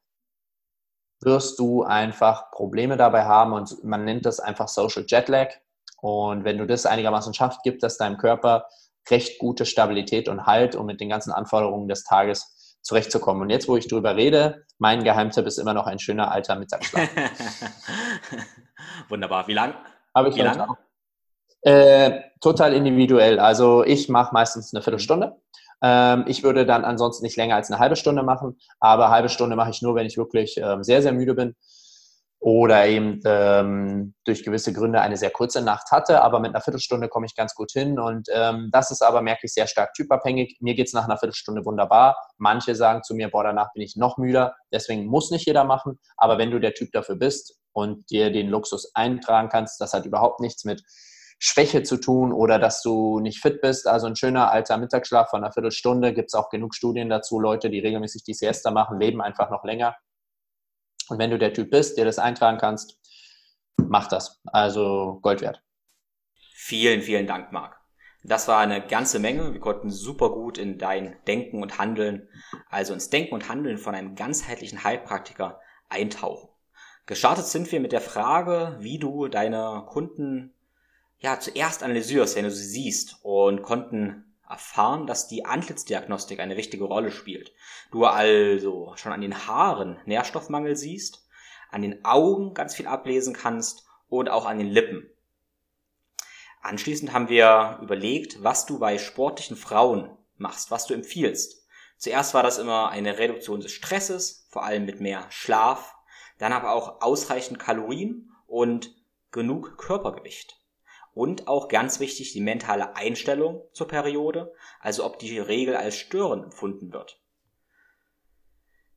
wirst 1.22 1.60
du 1.60 1.84
einfach 1.84 2.52
Probleme 2.52 2.98
dabei 2.98 3.26
haben 3.26 3.54
und 3.54 3.84
man 3.84 4.06
nennt 4.06 4.26
das 4.26 4.40
einfach 4.40 4.68
Social 4.68 5.06
Jetlag. 5.08 5.54
Und 6.02 6.44
wenn 6.44 6.58
du 6.58 6.68
das 6.68 6.86
einigermaßen 6.86 7.34
schaffst, 7.34 7.64
gibt 7.64 7.84
das 7.84 7.98
deinem 7.98 8.18
Körper 8.18 8.68
recht 9.10 9.40
gute 9.40 9.66
Stabilität 9.66 10.28
und 10.30 10.46
Halt, 10.46 10.76
um 10.76 10.86
mit 10.86 11.00
den 11.00 11.10
ganzen 11.10 11.32
Anforderungen 11.32 11.88
des 11.88 12.04
Tages 12.04 12.55
zurechtzukommen. 12.86 13.42
Und 13.42 13.50
jetzt, 13.50 13.68
wo 13.68 13.76
ich 13.76 13.88
drüber 13.88 14.16
rede, 14.16 14.64
mein 14.78 15.04
Geheimtipp 15.04 15.46
ist 15.48 15.58
immer 15.58 15.74
noch 15.74 15.88
ein 15.88 16.00
schöner 16.00 16.32
alter 16.32 16.56
Mittagsschlaf. 16.56 17.10
Wunderbar. 19.10 19.48
Wie 19.48 19.54
lang? 19.54 19.74
Habe 20.14 20.30
ich 20.30 20.36
Wie 20.36 20.42
lange? 20.42 20.68
Äh, 21.62 22.22
total 22.42 22.74
individuell. 22.74 23.40
Also 23.40 23.84
ich 23.84 24.08
mache 24.08 24.34
meistens 24.34 24.74
eine 24.74 24.84
Viertelstunde. 24.84 25.36
Ähm, 25.82 26.26
ich 26.28 26.44
würde 26.44 26.66
dann 26.66 26.86
ansonsten 26.86 27.26
nicht 27.26 27.38
länger 27.38 27.56
als 27.56 27.72
eine 27.72 27.80
halbe 27.80 27.96
Stunde 27.96 28.22
machen, 28.22 28.60
aber 28.80 29.10
halbe 29.10 29.30
Stunde 29.30 29.56
mache 29.56 29.72
ich 29.72 29.82
nur, 29.82 29.96
wenn 29.96 30.06
ich 30.06 30.16
wirklich 30.16 30.58
ähm, 30.58 30.84
sehr, 30.84 31.02
sehr 31.02 31.12
müde 31.12 31.34
bin 31.34 31.56
oder 32.46 32.86
eben 32.86 33.22
ähm, 33.26 34.14
durch 34.24 34.44
gewisse 34.44 34.72
Gründe 34.72 35.02
eine 35.02 35.18
sehr 35.18 35.32
kurze 35.32 35.64
Nacht 35.64 35.90
hatte, 35.90 36.22
aber 36.22 36.40
mit 36.40 36.52
einer 36.52 36.62
Viertelstunde 36.62 37.08
komme 37.08 37.26
ich 37.26 37.36
ganz 37.36 37.56
gut 37.56 37.72
hin 37.72 37.98
und 37.98 38.28
ähm, 38.32 38.70
das 38.72 38.92
ist 38.92 39.02
aber, 39.02 39.24
merke 39.24 39.48
ich, 39.48 39.54
sehr 39.54 39.66
stark 39.66 39.96
typabhängig. 39.96 40.58
Mir 40.62 40.76
geht 40.76 40.86
es 40.86 40.94
nach 40.94 41.06
einer 41.06 41.18
Viertelstunde 41.18 41.66
wunderbar. 41.66 42.16
Manche 42.38 42.76
sagen 42.76 43.02
zu 43.02 43.16
mir, 43.16 43.32
boah, 43.32 43.46
danach 43.46 43.74
bin 43.74 43.82
ich 43.82 43.96
noch 43.96 44.20
müder, 44.20 44.54
deswegen 44.72 45.08
muss 45.08 45.32
nicht 45.32 45.48
jeder 45.48 45.64
machen, 45.64 45.98
aber 46.18 46.38
wenn 46.38 46.52
du 46.52 46.60
der 46.60 46.76
Typ 46.76 46.92
dafür 46.92 47.16
bist 47.16 47.58
und 47.74 48.08
dir 48.12 48.32
den 48.32 48.50
Luxus 48.50 48.92
eintragen 48.94 49.50
kannst, 49.50 49.82
das 49.82 49.94
hat 49.94 50.06
überhaupt 50.06 50.40
nichts 50.40 50.66
mit 50.66 50.84
Schwäche 51.40 51.82
zu 51.82 51.98
tun 51.98 52.32
oder 52.32 52.60
dass 52.60 52.84
du 52.84 53.20
nicht 53.22 53.42
fit 53.42 53.60
bist. 53.60 53.88
Also 53.88 54.06
ein 54.06 54.16
schöner 54.16 54.52
alter 54.52 54.78
Mittagsschlaf 54.78 55.32
von 55.32 55.44
einer 55.44 55.52
Viertelstunde, 55.52 56.14
gibt 56.14 56.30
es 56.30 56.36
auch 56.36 56.52
genug 56.52 56.76
Studien 56.76 57.10
dazu. 57.10 57.40
Leute, 57.40 57.72
die 57.72 57.80
regelmäßig 57.80 58.24
die 58.24 58.36
Siesta 58.36 58.70
machen, 58.70 59.00
leben 59.00 59.20
einfach 59.20 59.50
noch 59.50 59.64
länger. 59.64 59.96
Und 61.10 61.20
wenn 61.20 61.32
du 61.32 61.38
der 61.38 61.54
Typ 61.54 61.72
bist, 61.72 61.98
der 61.98 62.06
das 62.06 62.20
eintragen 62.20 62.58
kannst, 62.58 63.00
mach 63.78 64.08
das. 64.08 64.42
Also 64.46 65.20
Gold 65.22 65.42
wert. 65.42 65.62
Vielen, 66.54 67.02
vielen 67.02 67.28
Dank, 67.28 67.52
Marc. 67.52 67.80
Das 68.24 68.48
war 68.48 68.60
eine 68.60 68.86
ganze 68.86 69.20
Menge. 69.20 69.54
Wir 69.54 69.60
konnten 69.60 69.92
super 69.92 70.32
gut 70.32 70.58
in 70.58 70.80
dein 70.80 71.16
Denken 71.28 71.62
und 71.62 71.78
Handeln, 71.78 72.28
also 72.70 72.94
ins 72.94 73.12
Denken 73.12 73.36
und 73.36 73.50
Handeln 73.50 73.78
von 73.78 73.94
einem 73.94 74.16
ganzheitlichen 74.16 74.84
Heilpraktiker 74.84 75.60
eintauchen. 75.90 76.50
Gestartet 77.06 77.46
sind 77.46 77.72
wir 77.72 77.80
mit 77.80 77.92
der 77.92 78.02
Frage, 78.02 78.78
wie 78.80 78.98
du 78.98 79.28
deine 79.28 79.84
Kunden 79.88 80.56
ja 81.20 81.40
zuerst 81.40 81.84
analysierst, 81.84 82.36
wenn 82.36 82.46
du 82.46 82.52
sie 82.52 82.66
siehst 82.66 83.18
und 83.22 83.62
konnten 83.62 84.35
erfahren, 84.50 85.08
dass 85.08 85.28
die 85.28 85.46
Antlitzdiagnostik 85.46 86.40
eine 86.40 86.58
wichtige 86.58 86.84
Rolle 86.84 87.12
spielt. 87.12 87.54
Du 87.92 88.06
also 88.06 88.94
schon 88.96 89.12
an 89.12 89.22
den 89.22 89.48
Haaren 89.48 90.00
Nährstoffmangel 90.06 90.76
siehst, 90.76 91.28
an 91.72 91.82
den 91.82 92.06
Augen 92.06 92.54
ganz 92.54 92.76
viel 92.76 92.88
ablesen 92.88 93.34
kannst 93.34 93.86
und 94.08 94.30
auch 94.30 94.46
an 94.46 94.58
den 94.58 94.68
Lippen. 94.68 95.10
Anschließend 96.62 97.14
haben 97.14 97.30
wir 97.30 97.80
überlegt, 97.82 98.44
was 98.44 98.66
du 98.66 98.80
bei 98.80 98.98
sportlichen 98.98 99.58
Frauen 99.58 100.10
machst, 100.38 100.72
was 100.72 100.88
du 100.88 100.94
empfiehlst. 100.94 101.68
Zuerst 101.98 102.34
war 102.34 102.44
das 102.44 102.58
immer 102.58 102.90
eine 102.90 103.18
Reduktion 103.18 103.62
des 103.62 103.72
Stresses, 103.72 104.48
vor 104.50 104.64
allem 104.64 104.86
mit 104.86 105.00
mehr 105.00 105.26
Schlaf, 105.30 105.96
dann 106.38 106.54
aber 106.54 106.72
auch 106.72 107.02
ausreichend 107.02 107.60
Kalorien 107.60 108.32
und 108.48 108.96
genug 109.32 109.78
Körpergewicht. 109.78 110.60
Und 111.16 111.48
auch 111.48 111.70
ganz 111.70 112.00
wichtig 112.00 112.34
die 112.34 112.42
mentale 112.42 112.96
Einstellung 112.96 113.64
zur 113.72 113.88
Periode, 113.88 114.54
also 114.80 115.04
ob 115.04 115.18
die 115.18 115.40
Regel 115.40 115.76
als 115.76 115.96
störend 115.96 116.44
empfunden 116.44 116.94
wird. 116.94 117.20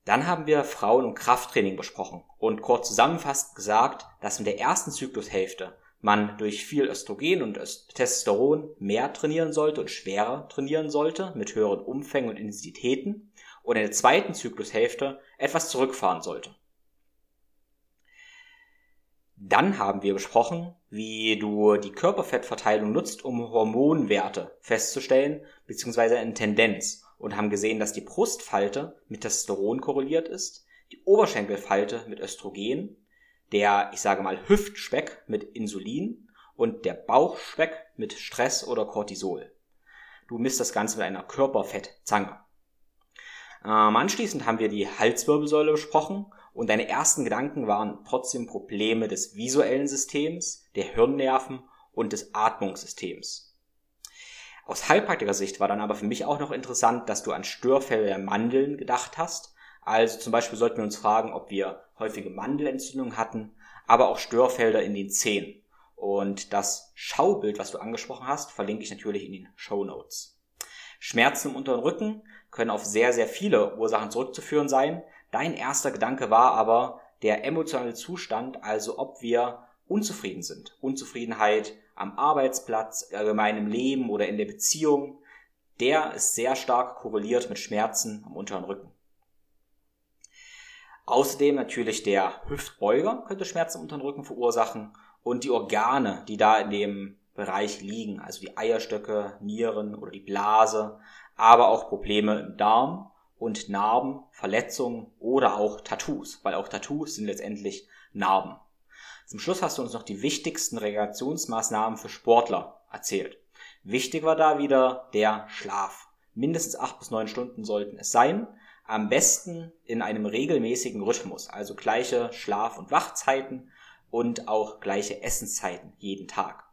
Dann 0.04 0.26
haben 0.26 0.46
wir 0.46 0.64
Frauen- 0.64 1.04
und 1.04 1.14
Krafttraining 1.14 1.76
besprochen 1.76 2.24
und 2.38 2.60
kurz 2.60 2.88
zusammenfassend 2.88 3.54
gesagt, 3.54 4.04
dass 4.20 4.38
in 4.38 4.44
der 4.44 4.58
ersten 4.58 4.90
Zyklushälfte 4.90 5.76
man 6.00 6.36
durch 6.38 6.64
viel 6.64 6.84
Östrogen 6.84 7.42
und 7.42 7.54
Testosteron 7.94 8.74
mehr 8.78 9.12
trainieren 9.12 9.52
sollte 9.52 9.80
und 9.80 9.90
schwerer 9.90 10.48
trainieren 10.48 10.90
sollte, 10.90 11.32
mit 11.34 11.54
höheren 11.54 11.80
Umfängen 11.80 12.30
und 12.30 12.36
Intensitäten, 12.36 13.32
und 13.62 13.76
in 13.76 13.82
der 13.82 13.92
zweiten 13.92 14.34
Zyklushälfte 14.34 15.20
etwas 15.36 15.68
zurückfahren 15.68 16.22
sollte. 16.22 16.54
Dann 19.40 19.78
haben 19.78 20.02
wir 20.02 20.14
besprochen, 20.14 20.74
wie 20.90 21.38
du 21.38 21.76
die 21.76 21.92
Körperfettverteilung 21.92 22.90
nutzt, 22.90 23.24
um 23.24 23.40
Hormonwerte 23.40 24.56
festzustellen, 24.60 25.44
beziehungsweise 25.66 26.18
eine 26.18 26.34
Tendenz, 26.34 27.04
und 27.18 27.36
haben 27.36 27.50
gesehen, 27.50 27.78
dass 27.78 27.92
die 27.92 28.00
Brustfalte 28.00 29.00
mit 29.08 29.20
Testosteron 29.20 29.80
korreliert 29.80 30.28
ist, 30.28 30.66
die 30.90 31.02
Oberschenkelfalte 31.04 32.04
mit 32.08 32.20
Östrogen, 32.20 32.96
der, 33.52 33.90
ich 33.92 34.00
sage 34.00 34.22
mal, 34.22 34.48
Hüftspeck 34.48 35.22
mit 35.26 35.44
Insulin 35.44 36.28
und 36.56 36.84
der 36.84 36.94
Bauchspeck 36.94 37.72
mit 37.96 38.12
Stress 38.14 38.66
oder 38.66 38.86
Cortisol. 38.86 39.52
Du 40.28 40.38
misst 40.38 40.60
das 40.60 40.72
Ganze 40.72 40.98
mit 40.98 41.06
einer 41.06 41.22
Körperfettzange. 41.22 42.38
Ähm, 43.64 43.96
anschließend 43.96 44.46
haben 44.46 44.58
wir 44.58 44.68
die 44.68 44.88
Halswirbelsäule 44.88 45.72
besprochen 45.72 46.26
und 46.58 46.68
deine 46.68 46.88
ersten 46.88 47.22
Gedanken 47.22 47.68
waren 47.68 48.00
trotzdem 48.04 48.48
Probleme 48.48 49.06
des 49.06 49.36
visuellen 49.36 49.86
Systems, 49.86 50.64
der 50.74 50.92
Hirnnerven 50.92 51.62
und 51.92 52.12
des 52.12 52.34
Atmungssystems. 52.34 53.56
Aus 54.66 54.88
Heilpraktiker-Sicht 54.88 55.60
war 55.60 55.68
dann 55.68 55.80
aber 55.80 55.94
für 55.94 56.06
mich 56.06 56.24
auch 56.24 56.40
noch 56.40 56.50
interessant, 56.50 57.08
dass 57.08 57.22
du 57.22 57.30
an 57.30 57.44
Störfälle 57.44 58.06
der 58.06 58.18
Mandeln 58.18 58.76
gedacht 58.76 59.18
hast. 59.18 59.54
Also 59.82 60.18
zum 60.18 60.32
Beispiel 60.32 60.58
sollten 60.58 60.78
wir 60.78 60.84
uns 60.84 60.96
fragen, 60.96 61.32
ob 61.32 61.48
wir 61.48 61.84
häufige 61.96 62.28
Mandelentzündungen 62.28 63.16
hatten, 63.16 63.54
aber 63.86 64.08
auch 64.08 64.18
Störfelder 64.18 64.82
in 64.82 64.94
den 64.94 65.10
Zähnen. 65.10 65.62
Und 65.94 66.52
das 66.52 66.90
Schaubild, 66.96 67.60
was 67.60 67.70
du 67.70 67.78
angesprochen 67.78 68.26
hast, 68.26 68.50
verlinke 68.50 68.82
ich 68.82 68.90
natürlich 68.90 69.24
in 69.24 69.32
den 69.32 69.48
Show 69.54 69.84
Notes. 69.84 70.40
Schmerzen 70.98 71.50
im 71.50 71.56
unteren 71.56 71.78
Rücken 71.78 72.22
können 72.50 72.70
auf 72.72 72.84
sehr, 72.84 73.12
sehr 73.12 73.28
viele 73.28 73.76
Ursachen 73.76 74.10
zurückzuführen 74.10 74.68
sein. 74.68 75.04
Dein 75.30 75.54
erster 75.54 75.90
Gedanke 75.90 76.30
war 76.30 76.52
aber 76.52 77.00
der 77.22 77.44
emotionale 77.44 77.94
Zustand, 77.94 78.62
also 78.62 78.98
ob 78.98 79.20
wir 79.20 79.66
unzufrieden 79.86 80.42
sind. 80.42 80.76
Unzufriedenheit 80.80 81.74
am 81.94 82.18
Arbeitsplatz, 82.18 83.12
allgemein 83.12 83.56
im 83.56 83.66
Leben 83.66 84.10
oder 84.10 84.28
in 84.28 84.38
der 84.38 84.44
Beziehung. 84.44 85.20
Der 85.80 86.14
ist 86.14 86.34
sehr 86.34 86.56
stark 86.56 86.96
korreliert 86.96 87.48
mit 87.48 87.58
Schmerzen 87.58 88.24
am 88.26 88.36
unteren 88.36 88.64
Rücken. 88.64 88.90
Außerdem 91.06 91.54
natürlich 91.54 92.02
der 92.02 92.42
Hüftbeuger 92.48 93.24
könnte 93.26 93.44
Schmerzen 93.44 93.78
am 93.78 93.82
unteren 93.84 94.02
Rücken 94.02 94.24
verursachen 94.24 94.92
und 95.22 95.44
die 95.44 95.50
Organe, 95.50 96.24
die 96.28 96.36
da 96.36 96.58
in 96.58 96.70
dem 96.70 97.18
Bereich 97.34 97.80
liegen, 97.80 98.20
also 98.20 98.40
die 98.40 98.56
Eierstöcke, 98.58 99.38
Nieren 99.40 99.94
oder 99.94 100.10
die 100.10 100.20
Blase, 100.20 100.98
aber 101.36 101.68
auch 101.68 101.88
Probleme 101.88 102.40
im 102.40 102.56
Darm 102.56 103.10
und 103.38 103.68
Narben, 103.68 104.24
Verletzungen 104.30 105.12
oder 105.18 105.56
auch 105.56 105.80
Tattoos, 105.80 106.40
weil 106.42 106.54
auch 106.54 106.68
Tattoos 106.68 107.14
sind 107.14 107.26
letztendlich 107.26 107.88
Narben. 108.12 108.56
Zum 109.26 109.38
Schluss 109.38 109.62
hast 109.62 109.78
du 109.78 109.82
uns 109.82 109.92
noch 109.92 110.02
die 110.02 110.22
wichtigsten 110.22 110.78
Reaktionsmaßnahmen 110.78 111.98
für 111.98 112.08
Sportler 112.08 112.80
erzählt. 112.90 113.38
Wichtig 113.84 114.22
war 114.22 114.36
da 114.36 114.58
wieder 114.58 115.08
der 115.12 115.46
Schlaf. 115.48 116.08
Mindestens 116.34 116.76
acht 116.76 116.98
bis 116.98 117.10
neun 117.10 117.28
Stunden 117.28 117.64
sollten 117.64 117.98
es 117.98 118.10
sein. 118.10 118.46
Am 118.84 119.08
besten 119.08 119.72
in 119.84 120.02
einem 120.02 120.24
regelmäßigen 120.24 121.02
Rhythmus, 121.02 121.48
also 121.48 121.74
gleiche 121.74 122.32
Schlaf- 122.32 122.78
und 122.78 122.90
Wachzeiten 122.90 123.70
und 124.10 124.48
auch 124.48 124.80
gleiche 124.80 125.22
Essenszeiten 125.22 125.92
jeden 125.98 126.26
Tag. 126.26 126.67